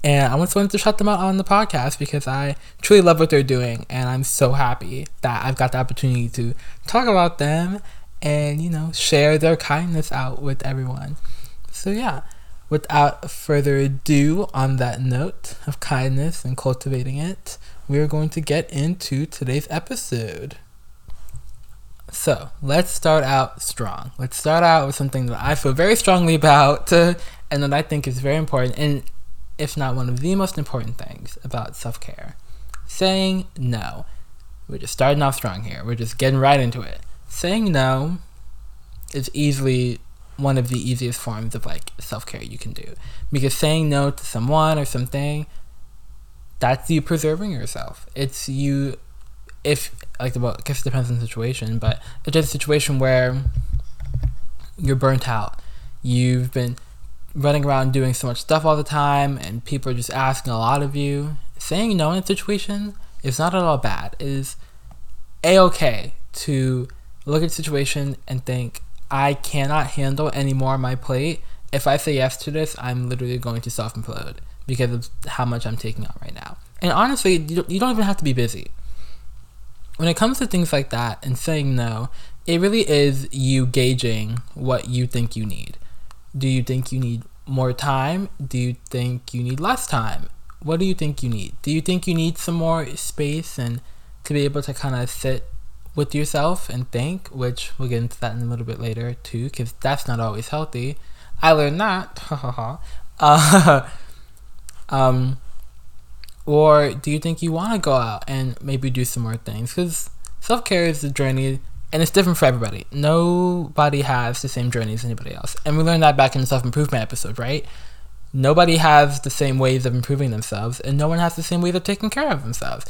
And 0.04 0.32
I 0.32 0.38
just 0.38 0.56
wanted 0.56 0.72
to 0.72 0.78
shout 0.78 1.00
them 1.00 1.08
out 1.08 1.20
on 1.20 1.38
the 1.38 1.44
podcast 1.44 2.00
because 2.00 2.28
I 2.28 2.56
truly 2.82 3.02
love 3.02 3.20
what 3.20 3.30
they're 3.30 3.44
doing. 3.44 3.86
And 3.90 4.08
I'm 4.08 4.24
so 4.24 4.54
happy 4.54 5.08
that 5.22 5.46
I've 5.46 5.56
got 5.56 5.72
the 5.72 5.80
opportunity 5.80 6.30
to 6.30 6.54
talk 6.86 7.08
about 7.08 7.40
them 7.40 7.82
and, 8.22 8.62
you 8.62 8.70
know, 8.70 8.92
share 8.94 9.38
their 9.38 9.56
kindness 9.58 10.12
out 10.12 10.42
with 10.42 10.66
everyone. 10.66 11.18
So, 11.72 11.92
yeah, 11.92 12.22
without 12.70 13.30
further 13.30 13.78
ado, 13.78 14.48
on 14.54 14.78
that 14.78 15.02
note 15.02 15.56
of 15.66 15.80
kindness 15.80 16.46
and 16.46 16.56
cultivating 16.56 17.18
it, 17.18 17.58
we 17.88 18.00
are 18.00 18.08
going 18.08 18.30
to 18.30 18.42
get 18.42 18.72
into 18.72 19.26
today's 19.26 19.68
episode. 19.70 20.58
So, 22.12 22.50
let's 22.62 22.92
start 22.92 23.24
out 23.24 23.62
strong. 23.62 24.12
Let's 24.18 24.38
start 24.38 24.64
out 24.64 24.88
with 24.88 24.96
something 24.96 25.26
that 25.28 25.42
I 25.42 25.56
feel 25.56 25.74
very 25.74 25.96
strongly 25.96 26.36
about 26.36 26.92
and 26.94 27.18
that 27.52 27.74
I 27.74 27.82
think 27.82 28.08
is 28.08 28.20
very 28.20 28.38
important. 28.38 28.78
And 28.78 29.04
if 29.58 29.76
not 29.76 29.96
one 29.96 30.10
of 30.10 30.20
the 30.20 30.36
most 30.36 30.58
important 30.58 30.98
things 30.98 31.38
about 31.44 31.76
self 31.76 32.00
care. 32.00 32.36
Saying 32.88 33.48
no. 33.58 34.06
We're 34.70 34.80
just 34.80 34.94
starting 34.94 35.22
off 35.22 35.36
strong 35.36 35.64
here. 35.64 35.82
We're 35.86 35.96
just 35.96 36.18
getting 36.18 36.40
right 36.40 36.60
into 36.60 36.82
it. 36.82 37.00
Saying 37.28 37.72
no 37.72 38.18
is 39.14 39.30
easily 39.34 40.00
one 40.36 40.58
of 40.58 40.70
the 40.70 40.78
easiest 40.78 41.20
forms 41.20 41.56
of 41.56 41.66
like 41.66 41.92
self 42.00 42.26
care 42.26 42.44
you 42.44 42.58
can 42.58 42.74
do. 42.74 42.94
Because 43.32 43.54
saying 43.54 43.90
no 43.90 44.12
to 44.12 44.26
someone 44.26 44.78
or 44.78 44.86
something, 44.86 45.48
that's 46.60 46.90
you 46.90 47.02
preserving 47.02 47.52
yourself. 47.52 48.08
It's 48.16 48.48
you, 48.48 48.98
if, 49.64 49.96
like, 50.20 50.36
well, 50.36 50.56
I 50.58 50.62
guess 50.64 50.82
it 50.82 50.84
depends 50.84 51.10
on 51.10 51.16
the 51.20 51.26
situation, 51.26 51.80
but 51.80 52.02
it's 52.26 52.36
a 52.36 52.44
situation 52.44 53.00
where 53.00 53.44
you're 54.78 54.96
burnt 54.96 55.28
out. 55.28 55.62
You've 56.02 56.52
been 56.52 56.78
running 57.36 57.66
around 57.66 57.94
doing 57.94 58.14
so 58.14 58.28
much 58.28 58.42
stuff 58.42 58.66
all 58.66 58.76
the 58.76 58.84
time 58.84 59.38
and 59.38 59.64
people 59.64 59.92
are 59.92 59.96
just 59.96 60.12
asking 60.12 60.52
a 60.52 60.58
lot 60.58 60.82
of 60.82 60.96
you, 60.96 61.38
saying 61.58 61.96
no 61.96 62.12
in 62.12 62.24
a 62.24 62.26
situation 62.26 62.96
is 63.24 63.40
not 63.40 63.54
at 63.54 63.62
all 63.62 63.78
bad. 63.78 64.16
It 64.20 64.28
is 64.28 64.56
a 65.44 65.58
okay 65.60 66.14
to 66.34 66.88
look 67.26 67.44
at 67.44 67.50
the 67.50 67.56
situation 67.56 68.16
and 68.28 68.46
think, 68.46 68.82
I 69.10 69.36
cannot 69.36 69.88
handle 69.88 70.32
any 70.34 70.54
more 70.54 70.74
on 70.74 70.82
my 70.82 70.96
plate. 70.96 71.42
If 71.72 71.88
I 71.88 71.98
say 71.98 72.16
yes 72.16 72.38
to 72.38 72.52
this, 72.52 72.76
I'm 72.80 73.10
literally 73.10 73.38
going 73.38 73.62
to 73.62 73.72
self 73.72 73.94
implode 73.94 74.38
because 74.66 74.92
of 74.92 75.10
how 75.28 75.46
much 75.46 75.66
I'm 75.66 75.78
taking 75.78 76.06
on 76.06 76.16
right 76.22 76.34
now. 76.34 76.58
And 76.82 76.92
honestly, 76.92 77.36
you 77.36 77.80
don't 77.80 77.92
even 77.92 78.04
have 78.04 78.18
to 78.18 78.24
be 78.24 78.34
busy. 78.34 78.72
When 79.98 80.08
it 80.08 80.16
comes 80.16 80.38
to 80.40 80.46
things 80.46 80.72
like 80.72 80.90
that 80.92 81.26
and 81.26 81.38
saying 81.38 81.76
no, 81.76 82.10
it 82.46 82.62
really 82.62 82.88
is 82.88 83.28
you 83.32 83.66
gauging 83.66 84.40
what 84.54 84.88
you 84.88 85.08
think 85.08 85.36
you 85.36 85.46
need. 85.46 85.78
Do 86.36 86.48
you 86.48 86.64
think 86.64 86.92
you 86.92 87.00
need 87.00 87.24
more 87.46 87.74
time? 87.74 88.30
Do 88.46 88.58
you 88.58 88.76
think 88.90 89.34
you 89.34 89.44
need 89.44 89.60
less 89.60 89.88
time? 89.88 90.30
What 90.62 90.80
do 90.80 90.86
you 90.86 90.96
think 90.96 91.22
you 91.24 91.30
need? 91.30 91.56
Do 91.62 91.72
you 91.72 91.82
think 91.82 92.08
you 92.08 92.14
need 92.14 92.38
some 92.38 92.56
more 92.56 92.86
space 92.96 93.58
and 93.58 93.82
to 94.24 94.34
be 94.34 94.44
able 94.44 94.62
to 94.64 94.74
kind 94.74 94.96
of 94.96 95.10
sit 95.10 95.46
with 95.96 96.14
yourself 96.14 96.70
and 96.70 96.90
think, 96.92 97.28
which 97.30 97.72
we'll 97.78 97.90
get 97.90 98.02
into 98.02 98.20
that 98.20 98.36
in 98.36 98.42
a 98.42 98.46
little 98.46 98.66
bit 98.66 98.80
later 98.80 99.16
too, 99.24 99.46
because 99.46 99.74
that's 99.82 100.08
not 100.08 100.20
always 100.20 100.50
healthy. 100.50 100.98
I 101.42 101.52
learned 101.52 101.80
that. 101.80 102.24
uh, 103.20 103.90
um, 104.90 105.38
or 106.46 106.94
do 106.94 107.12
you 107.12 107.20
think 107.20 107.42
you 107.42 107.52
want 107.52 107.74
to 107.74 107.80
go 107.80 107.94
out 107.94 108.24
and 108.28 108.62
maybe 108.62 108.90
do 108.90 109.06
some 109.06 109.24
more 109.24 109.38
things? 109.38 109.72
Because 109.72 110.10
self 110.40 110.64
care 110.66 110.86
is 110.86 111.04
a 111.04 111.10
journey 111.10 111.60
and 111.92 112.02
it's 112.02 112.12
different 112.12 112.38
for 112.38 112.46
everybody. 112.46 112.86
Nobody 112.92 114.02
has 114.02 114.42
the 114.42 114.50
same 114.50 114.72
journey 114.72 114.94
as 114.94 115.06
anybody 115.06 115.34
else. 115.34 115.56
And 115.66 115.78
we 115.78 115.84
learned 115.84 116.04
that 116.04 116.18
back 116.18 116.36
in 116.36 116.42
the 116.42 116.48
self 116.48 116.66
improvement 116.66 117.02
episode, 117.02 117.40
right? 117.40 117.66
Nobody 118.34 118.78
has 118.78 119.22
the 119.22 119.30
same 119.30 119.58
ways 119.58 119.86
of 119.86 119.96
improving 119.96 120.32
themselves, 120.32 120.80
and 120.82 120.98
no 120.98 121.08
one 121.08 121.20
has 121.20 121.36
the 121.36 121.44
same 121.44 121.62
ways 121.62 121.76
of 121.76 121.84
taking 121.84 122.10
care 122.10 122.30
of 122.30 122.44
themselves. 122.44 122.86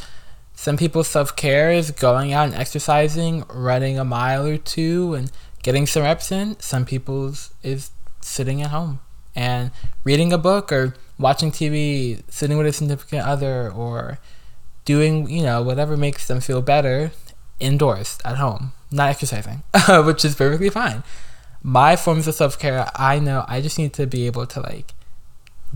Some 0.56 0.78
people's 0.78 1.08
self 1.08 1.36
care 1.36 1.72
is 1.72 1.92
going 1.92 2.34
out 2.34 2.48
and 2.48 2.56
exercising, 2.56 3.44
running 3.54 4.00
a 4.00 4.04
mile 4.04 4.46
or 4.46 4.58
two, 4.58 5.14
and 5.14 5.32
getting 5.62 5.86
some 5.86 6.04
reps 6.04 6.32
in. 6.32 6.60
Some 6.60 6.86
people's 6.86 7.54
is 7.62 7.92
sitting 8.22 8.64
at 8.64 8.72
home 8.72 9.00
and 9.36 9.70
reading 10.04 10.34
a 10.34 10.40
book 10.40 10.72
or 10.72 10.96
watching 11.20 11.52
TV, 11.52 12.24
sitting 12.30 12.58
with 12.58 12.66
a 12.66 12.74
significant 12.74 13.28
other, 13.28 13.72
or 13.72 14.18
doing, 14.86 15.30
you 15.30 15.44
know, 15.44 15.62
whatever 15.62 15.96
makes 15.96 16.28
them 16.28 16.42
feel 16.42 16.64
better 16.64 17.12
indoors 17.60 18.18
at 18.26 18.38
home 18.38 18.72
not 18.92 19.10
exercising, 19.10 19.64
which 20.06 20.24
is 20.24 20.36
perfectly 20.36 20.70
fine. 20.70 21.04
my 21.64 21.96
forms 21.96 22.28
of 22.28 22.36
self 22.36 22.58
care, 22.58 22.88
I 22.96 23.20
know 23.20 23.46
I 23.48 23.62
just 23.62 23.78
need 23.78 23.94
to 23.94 24.08
be 24.08 24.26
able 24.28 24.46
to 24.48 24.62
like 24.62 24.94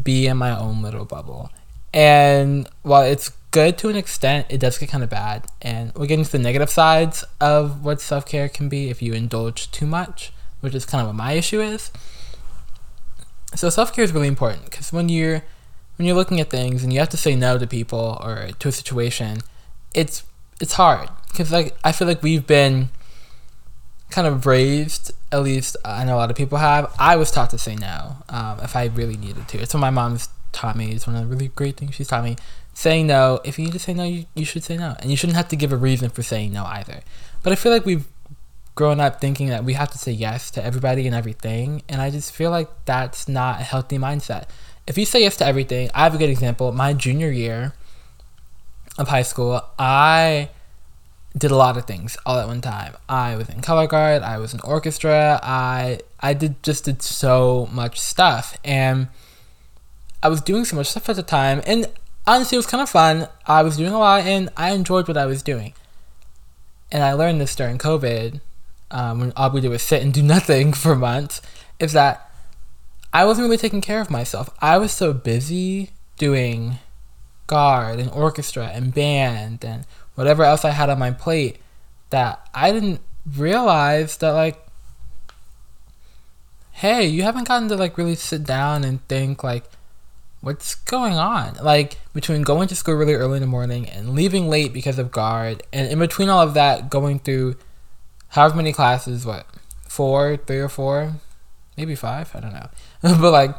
be 0.01 0.27
in 0.27 0.37
my 0.37 0.57
own 0.57 0.81
little 0.81 1.05
bubble. 1.05 1.51
And 1.93 2.69
while 2.83 3.03
it's 3.03 3.29
good 3.51 3.77
to 3.79 3.89
an 3.89 3.97
extent, 3.97 4.47
it 4.49 4.59
does 4.59 4.77
get 4.77 4.89
kind 4.89 5.03
of 5.03 5.09
bad. 5.09 5.45
And 5.61 5.93
we're 5.95 6.05
getting 6.05 6.25
to 6.25 6.31
the 6.31 6.39
negative 6.39 6.69
sides 6.69 7.23
of 7.39 7.83
what 7.83 8.01
self 8.01 8.25
care 8.25 8.49
can 8.49 8.69
be 8.69 8.89
if 8.89 9.01
you 9.01 9.13
indulge 9.13 9.69
too 9.71 9.85
much, 9.85 10.31
which 10.61 10.73
is 10.73 10.85
kind 10.85 11.01
of 11.01 11.07
what 11.07 11.15
my 11.15 11.33
issue 11.33 11.61
is. 11.61 11.91
So 13.55 13.69
self 13.69 13.93
care 13.93 14.03
is 14.03 14.13
really 14.13 14.29
important 14.29 14.65
because 14.65 14.93
when 14.93 15.09
you're 15.09 15.43
when 15.97 16.07
you're 16.07 16.15
looking 16.15 16.39
at 16.39 16.49
things 16.49 16.83
and 16.83 16.93
you 16.93 16.99
have 16.99 17.09
to 17.09 17.17
say 17.17 17.35
no 17.35 17.57
to 17.57 17.67
people 17.67 18.17
or 18.23 18.49
to 18.57 18.67
a 18.69 18.71
situation, 18.71 19.39
it's 19.93 20.23
it's 20.61 20.73
hard 20.73 21.09
because 21.29 21.51
like 21.51 21.75
I 21.83 21.91
feel 21.91 22.07
like 22.07 22.23
we've 22.23 22.47
been 22.47 22.89
kind 24.11 24.27
of 24.27 24.45
raised. 24.45 25.11
At 25.31 25.43
least 25.43 25.77
I 25.85 26.03
know 26.03 26.15
a 26.15 26.19
lot 26.19 26.29
of 26.29 26.37
people 26.37 26.57
have. 26.57 26.93
I 26.99 27.15
was 27.15 27.31
taught 27.31 27.49
to 27.51 27.57
say 27.57 27.75
no 27.75 28.17
um, 28.29 28.59
if 28.61 28.75
I 28.75 28.85
really 28.85 29.17
needed 29.17 29.47
to. 29.49 29.59
It's 29.59 29.73
what 29.73 29.79
my 29.79 29.89
mom's 29.89 30.29
taught 30.51 30.75
me. 30.75 30.91
It's 30.91 31.07
one 31.07 31.15
of 31.15 31.23
the 31.23 31.27
really 31.27 31.47
great 31.49 31.77
things 31.77 31.95
she's 31.95 32.07
taught 32.07 32.23
me. 32.23 32.35
Saying 32.73 33.07
no, 33.07 33.41
if 33.43 33.57
you 33.57 33.65
need 33.65 33.73
to 33.73 33.79
say 33.79 33.93
no, 33.93 34.03
you, 34.03 34.25
you 34.35 34.45
should 34.45 34.63
say 34.63 34.77
no. 34.77 34.95
And 34.99 35.11
you 35.11 35.17
shouldn't 35.17 35.37
have 35.37 35.49
to 35.49 35.55
give 35.55 35.71
a 35.71 35.77
reason 35.77 36.09
for 36.09 36.23
saying 36.23 36.53
no 36.53 36.65
either. 36.65 37.01
But 37.43 37.53
I 37.53 37.55
feel 37.55 37.71
like 37.71 37.85
we've 37.85 38.07
grown 38.75 38.99
up 38.99 39.19
thinking 39.19 39.49
that 39.49 39.63
we 39.63 39.73
have 39.73 39.91
to 39.91 39.97
say 39.97 40.11
yes 40.11 40.49
to 40.51 40.63
everybody 40.63 41.05
and 41.05 41.15
everything. 41.15 41.83
And 41.89 42.01
I 42.01 42.09
just 42.09 42.31
feel 42.33 42.51
like 42.51 42.69
that's 42.85 43.27
not 43.27 43.59
a 43.59 43.63
healthy 43.63 43.97
mindset. 43.97 44.45
If 44.87 44.97
you 44.97 45.05
say 45.05 45.21
yes 45.21 45.37
to 45.37 45.45
everything, 45.45 45.89
I 45.93 46.03
have 46.03 46.15
a 46.15 46.17
good 46.17 46.29
example. 46.29 46.71
My 46.71 46.93
junior 46.93 47.29
year 47.29 47.73
of 48.97 49.09
high 49.09 49.21
school, 49.21 49.63
I 49.77 50.49
did 51.37 51.51
a 51.51 51.55
lot 51.55 51.77
of 51.77 51.85
things 51.85 52.17
all 52.25 52.37
at 52.37 52.47
one 52.47 52.61
time. 52.61 52.93
I 53.07 53.35
was 53.35 53.49
in 53.49 53.61
color 53.61 53.87
guard, 53.87 54.21
I 54.21 54.37
was 54.37 54.53
in 54.53 54.59
orchestra, 54.61 55.39
I 55.41 55.99
I 56.19 56.33
did 56.33 56.61
just 56.63 56.85
did 56.85 57.01
so 57.01 57.69
much 57.71 57.99
stuff 57.99 58.57
and 58.63 59.07
I 60.23 60.29
was 60.29 60.41
doing 60.41 60.65
so 60.65 60.75
much 60.75 60.87
stuff 60.87 61.09
at 61.09 61.15
the 61.15 61.23
time, 61.23 61.61
and 61.65 61.87
honestly, 62.27 62.55
it 62.55 62.59
was 62.59 62.67
kind 62.67 62.81
of 62.81 62.89
fun. 62.89 63.27
I 63.47 63.63
was 63.63 63.77
doing 63.77 63.91
a 63.91 63.97
lot, 63.97 64.23
and 64.23 64.49
I 64.55 64.71
enjoyed 64.71 65.07
what 65.07 65.17
I 65.17 65.25
was 65.25 65.41
doing. 65.41 65.73
And 66.91 67.03
I 67.03 67.13
learned 67.13 67.41
this 67.41 67.55
during 67.55 67.79
COVID, 67.79 68.39
um, 68.91 69.19
when 69.19 69.33
all 69.35 69.49
we 69.49 69.61
did 69.61 69.69
was 69.69 69.81
sit 69.81 70.03
and 70.03 70.13
do 70.13 70.21
nothing 70.35 70.73
for 70.73 70.95
months. 70.95 71.41
Is 71.79 71.93
that 71.93 72.29
I 73.11 73.25
wasn't 73.25 73.45
really 73.45 73.57
taking 73.57 73.81
care 73.81 73.99
of 73.99 74.11
myself. 74.11 74.49
I 74.61 74.77
was 74.77 74.91
so 74.91 75.11
busy 75.11 75.89
doing 76.17 76.77
guard 77.47 77.99
and 77.99 78.11
orchestra 78.11 78.67
and 78.67 78.93
band 78.93 79.65
and 79.65 79.85
whatever 80.15 80.43
else 80.43 80.65
I 80.65 80.71
had 80.71 80.89
on 80.89 80.99
my 80.99 81.11
plate 81.11 81.57
that 82.09 82.47
I 82.53 82.71
didn't 82.71 83.01
realize 83.25 84.17
that 84.17 84.31
like 84.31 84.67
hey, 86.81 87.05
you 87.05 87.21
haven't 87.21 87.47
gotten 87.47 87.69
to 87.69 87.75
like 87.75 87.95
really 87.95 88.15
sit 88.15 88.43
down 88.43 88.83
and 88.83 89.07
think 89.07 89.43
like 89.43 89.65
what's 90.41 90.73
going 90.73 91.13
on? 91.13 91.53
Like 91.61 91.97
between 92.11 92.41
going 92.41 92.67
to 92.69 92.75
school 92.75 92.95
really 92.95 93.13
early 93.13 93.37
in 93.37 93.41
the 93.41 93.47
morning 93.47 93.87
and 93.87 94.15
leaving 94.15 94.49
late 94.49 94.73
because 94.73 94.97
of 94.97 95.11
guard, 95.11 95.61
and 95.71 95.91
in 95.91 95.99
between 95.99 96.27
all 96.27 96.41
of 96.41 96.55
that, 96.55 96.89
going 96.89 97.19
through 97.19 97.55
however 98.29 98.55
many 98.55 98.73
classes, 98.73 99.27
what 99.27 99.45
four, 99.87 100.37
three 100.37 100.59
or 100.59 100.69
four, 100.69 101.13
maybe 101.77 101.93
five, 101.93 102.35
I 102.35 102.39
don't 102.39 102.53
know, 102.53 102.69
but 103.01 103.31
like 103.31 103.55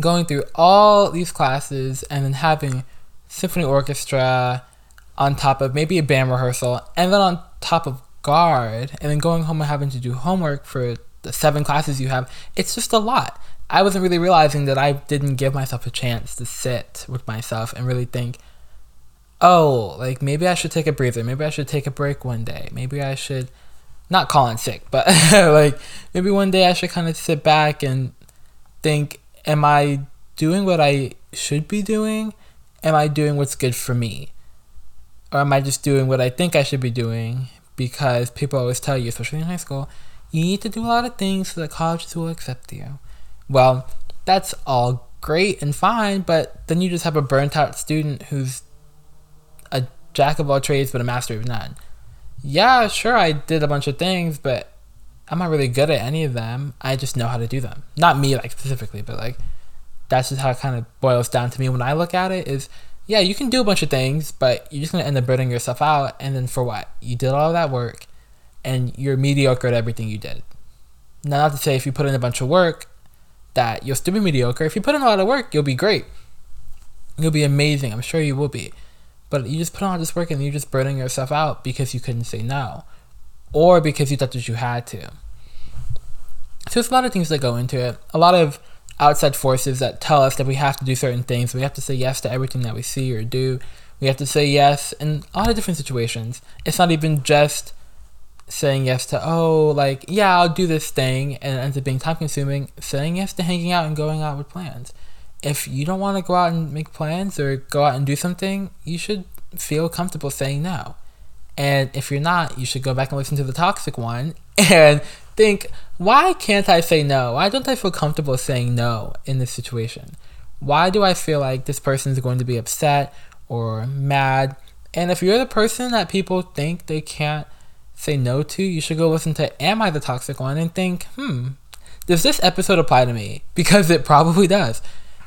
going 0.00 0.24
through 0.26 0.42
all 0.56 1.10
these 1.12 1.30
classes 1.30 2.02
and 2.04 2.24
then 2.24 2.32
having 2.32 2.82
symphony 3.28 3.64
orchestra 3.64 4.64
on 5.18 5.36
top 5.36 5.60
of 5.60 5.74
maybe 5.74 5.98
a 5.98 6.02
band 6.02 6.30
rehearsal 6.30 6.80
and 6.96 7.12
then 7.12 7.20
on 7.20 7.42
top 7.60 7.86
of 7.86 8.02
guard 8.22 8.92
and 9.00 9.10
then 9.10 9.18
going 9.18 9.44
home 9.44 9.60
and 9.60 9.68
having 9.68 9.90
to 9.90 9.98
do 9.98 10.12
homework 10.12 10.64
for 10.64 10.94
the 11.22 11.32
seven 11.32 11.62
classes 11.64 12.00
you 12.00 12.08
have 12.08 12.30
it's 12.56 12.74
just 12.74 12.92
a 12.92 12.98
lot 12.98 13.40
I 13.72 13.82
wasn't 13.82 14.02
really 14.02 14.18
realizing 14.18 14.66
that 14.66 14.76
I 14.76 14.92
didn't 14.92 15.36
give 15.36 15.54
myself 15.54 15.86
a 15.86 15.90
chance 15.90 16.36
to 16.36 16.44
sit 16.44 17.06
with 17.08 17.26
myself 17.26 17.72
and 17.72 17.86
really 17.86 18.04
think, 18.04 18.36
oh, 19.40 19.96
like 19.98 20.20
maybe 20.20 20.46
I 20.46 20.52
should 20.52 20.70
take 20.70 20.86
a 20.86 20.92
breather. 20.92 21.24
Maybe 21.24 21.42
I 21.42 21.48
should 21.48 21.68
take 21.68 21.86
a 21.86 21.90
break 21.90 22.22
one 22.22 22.44
day. 22.44 22.68
Maybe 22.70 23.00
I 23.00 23.14
should 23.14 23.50
not 24.10 24.28
call 24.28 24.46
in 24.48 24.58
sick, 24.58 24.82
but 24.90 25.06
like 25.32 25.78
maybe 26.12 26.30
one 26.30 26.50
day 26.50 26.66
I 26.66 26.74
should 26.74 26.90
kind 26.90 27.08
of 27.08 27.16
sit 27.16 27.42
back 27.42 27.82
and 27.82 28.12
think, 28.82 29.20
am 29.46 29.64
I 29.64 30.00
doing 30.36 30.66
what 30.66 30.78
I 30.78 31.12
should 31.32 31.66
be 31.66 31.80
doing? 31.80 32.34
Am 32.84 32.94
I 32.94 33.08
doing 33.08 33.36
what's 33.36 33.54
good 33.54 33.74
for 33.74 33.94
me? 33.94 34.31
Or 35.32 35.40
am 35.40 35.52
I 35.52 35.60
just 35.60 35.82
doing 35.82 36.08
what 36.08 36.20
I 36.20 36.30
think 36.30 36.54
I 36.54 36.62
should 36.62 36.80
be 36.80 36.90
doing 36.90 37.48
because 37.76 38.30
people 38.30 38.58
always 38.58 38.80
tell 38.80 38.98
you, 38.98 39.08
especially 39.08 39.38
in 39.38 39.46
high 39.46 39.56
school, 39.56 39.88
you 40.30 40.42
need 40.42 40.60
to 40.62 40.68
do 40.68 40.84
a 40.84 40.86
lot 40.86 41.04
of 41.04 41.16
things 41.16 41.52
so 41.52 41.60
that 41.60 41.70
colleges 41.70 42.14
will 42.14 42.28
accept 42.28 42.72
you. 42.72 42.98
Well, 43.48 43.88
that's 44.24 44.54
all 44.66 45.08
great 45.20 45.62
and 45.62 45.74
fine, 45.74 46.20
but 46.20 46.66
then 46.66 46.80
you 46.80 46.90
just 46.90 47.04
have 47.04 47.16
a 47.16 47.22
burnt 47.22 47.56
out 47.56 47.78
student 47.78 48.24
who's 48.24 48.62
a 49.70 49.86
jack 50.12 50.38
of 50.38 50.50
all 50.50 50.60
trades 50.60 50.92
but 50.92 51.00
a 51.00 51.04
master 51.04 51.34
of 51.34 51.46
none. 51.46 51.76
Yeah, 52.42 52.88
sure, 52.88 53.16
I 53.16 53.32
did 53.32 53.62
a 53.62 53.68
bunch 53.68 53.86
of 53.86 53.98
things, 53.98 54.36
but 54.36 54.72
I'm 55.28 55.38
not 55.38 55.50
really 55.50 55.68
good 55.68 55.90
at 55.90 56.00
any 56.00 56.24
of 56.24 56.34
them. 56.34 56.74
I 56.82 56.96
just 56.96 57.16
know 57.16 57.28
how 57.28 57.38
to 57.38 57.46
do 57.46 57.60
them. 57.60 57.84
Not 57.96 58.18
me, 58.18 58.36
like 58.36 58.52
specifically, 58.52 59.00
but 59.00 59.16
like 59.16 59.38
that's 60.08 60.28
just 60.28 60.40
how 60.42 60.50
it 60.50 60.58
kind 60.58 60.76
of 60.76 61.00
boils 61.00 61.28
down 61.28 61.50
to 61.50 61.60
me 61.60 61.68
when 61.68 61.80
I 61.80 61.94
look 61.94 62.12
at 62.12 62.32
it. 62.32 62.48
Is 62.48 62.68
yeah, 63.12 63.20
you 63.20 63.34
can 63.34 63.50
do 63.50 63.60
a 63.60 63.64
bunch 63.64 63.82
of 63.82 63.90
things, 63.90 64.32
but 64.32 64.66
you're 64.70 64.80
just 64.80 64.92
gonna 64.92 65.04
end 65.04 65.18
up 65.18 65.26
burning 65.26 65.50
yourself 65.50 65.82
out, 65.82 66.16
and 66.18 66.34
then 66.34 66.46
for 66.46 66.64
what? 66.64 66.88
You 67.02 67.14
did 67.14 67.28
all 67.28 67.52
that 67.52 67.68
work, 67.68 68.06
and 68.64 68.96
you're 68.96 69.18
mediocre 69.18 69.68
at 69.68 69.74
everything 69.74 70.08
you 70.08 70.16
did. 70.16 70.42
Now, 71.22 71.36
not 71.36 71.50
to 71.52 71.58
say 71.58 71.76
if 71.76 71.84
you 71.84 71.92
put 71.92 72.06
in 72.06 72.14
a 72.14 72.18
bunch 72.18 72.40
of 72.40 72.48
work 72.48 72.86
that 73.52 73.84
you'll 73.84 73.96
still 73.96 74.14
be 74.14 74.20
mediocre. 74.20 74.64
If 74.64 74.74
you 74.74 74.80
put 74.80 74.94
in 74.94 75.02
a 75.02 75.04
lot 75.04 75.20
of 75.20 75.26
work, 75.26 75.52
you'll 75.52 75.62
be 75.62 75.74
great. 75.74 76.06
You'll 77.18 77.30
be 77.30 77.42
amazing. 77.42 77.92
I'm 77.92 78.00
sure 78.00 78.22
you 78.22 78.34
will 78.34 78.48
be. 78.48 78.72
But 79.28 79.46
you 79.46 79.58
just 79.58 79.74
put 79.74 79.82
on 79.82 79.92
all 79.92 79.98
this 79.98 80.16
work 80.16 80.30
and 80.30 80.42
you're 80.42 80.50
just 80.50 80.70
burning 80.70 80.96
yourself 80.96 81.30
out 81.30 81.62
because 81.62 81.92
you 81.92 82.00
couldn't 82.00 82.24
say 82.24 82.40
no. 82.40 82.84
Or 83.52 83.82
because 83.82 84.10
you 84.10 84.16
thought 84.16 84.32
that 84.32 84.48
you 84.48 84.54
had 84.54 84.86
to. 84.86 85.10
So 86.70 86.80
there's 86.80 86.88
a 86.88 86.94
lot 86.94 87.04
of 87.04 87.12
things 87.12 87.28
that 87.28 87.42
go 87.42 87.56
into 87.56 87.78
it. 87.78 87.98
A 88.14 88.18
lot 88.18 88.34
of 88.34 88.58
outside 89.00 89.36
forces 89.36 89.78
that 89.78 90.00
tell 90.00 90.22
us 90.22 90.36
that 90.36 90.46
we 90.46 90.54
have 90.54 90.76
to 90.78 90.84
do 90.84 90.94
certain 90.94 91.22
things. 91.22 91.54
We 91.54 91.62
have 91.62 91.74
to 91.74 91.80
say 91.80 91.94
yes 91.94 92.20
to 92.22 92.30
everything 92.30 92.62
that 92.62 92.74
we 92.74 92.82
see 92.82 93.12
or 93.14 93.24
do. 93.24 93.58
We 94.00 94.06
have 94.06 94.16
to 94.18 94.26
say 94.26 94.46
yes 94.46 94.92
in 94.94 95.22
a 95.34 95.38
lot 95.38 95.48
of 95.48 95.54
different 95.54 95.76
situations. 95.76 96.42
It's 96.64 96.78
not 96.78 96.90
even 96.90 97.22
just 97.22 97.72
saying 98.52 98.84
yes 98.84 99.06
to 99.06 99.26
oh 99.26 99.70
like 99.70 100.04
yeah 100.08 100.38
I'll 100.38 100.48
do 100.48 100.66
this 100.66 100.90
thing 100.90 101.36
and 101.36 101.58
it 101.58 101.60
ends 101.60 101.78
up 101.78 101.84
being 101.84 101.98
time 101.98 102.16
consuming 102.16 102.70
saying 102.78 103.16
yes 103.16 103.32
to 103.34 103.42
hanging 103.42 103.72
out 103.72 103.86
and 103.86 103.96
going 103.96 104.20
out 104.20 104.36
with 104.36 104.50
plans 104.50 104.92
if 105.42 105.66
you 105.66 105.86
don't 105.86 106.00
want 106.00 106.18
to 106.18 106.26
go 106.26 106.34
out 106.34 106.52
and 106.52 106.70
make 106.70 106.92
plans 106.92 107.40
or 107.40 107.56
go 107.56 107.84
out 107.84 107.94
and 107.94 108.04
do 108.04 108.14
something 108.14 108.70
you 108.84 108.98
should 108.98 109.24
feel 109.56 109.88
comfortable 109.88 110.28
saying 110.28 110.62
no 110.62 110.96
and 111.56 111.88
if 111.94 112.10
you're 112.10 112.20
not 112.20 112.58
you 112.58 112.66
should 112.66 112.82
go 112.82 112.92
back 112.92 113.10
and 113.10 113.16
listen 113.16 113.38
to 113.38 113.44
the 113.44 113.54
toxic 113.54 113.96
one 113.96 114.34
and 114.70 115.00
think 115.34 115.68
why 115.98 116.32
can't 116.34 116.68
I 116.68 116.80
say 116.80 117.02
no 117.02 117.34
why 117.34 117.48
don't 117.48 117.68
I 117.68 117.74
feel 117.74 117.90
comfortable 117.90 118.36
saying 118.36 118.74
no 118.74 119.14
in 119.24 119.38
this 119.38 119.50
situation 119.50 120.16
why 120.58 120.90
do 120.90 121.02
I 121.02 121.14
feel 121.14 121.40
like 121.40 121.64
this 121.64 121.80
person 121.80 122.12
is 122.12 122.20
going 122.20 122.38
to 122.38 122.44
be 122.44 122.56
upset 122.56 123.14
or 123.48 123.86
mad 123.86 124.56
and 124.94 125.10
if 125.10 125.22
you're 125.22 125.38
the 125.38 125.46
person 125.46 125.90
that 125.92 126.08
people 126.08 126.42
think 126.42 126.86
they 126.86 127.00
can't 127.00 127.46
say 127.94 128.16
no 128.16 128.42
to, 128.42 128.62
you 128.62 128.80
should 128.80 128.98
go 128.98 129.08
listen 129.08 129.34
to 129.34 129.62
Am 129.62 129.80
I 129.80 129.90
the 129.90 130.00
Toxic 130.00 130.40
One 130.40 130.58
and 130.58 130.74
think, 130.74 131.04
hmm, 131.16 131.48
does 132.06 132.22
this 132.22 132.42
episode 132.42 132.78
apply 132.78 133.04
to 133.04 133.12
me? 133.12 133.42
Because 133.54 133.90
it 133.90 134.04
probably 134.04 134.46
does. 134.46 134.82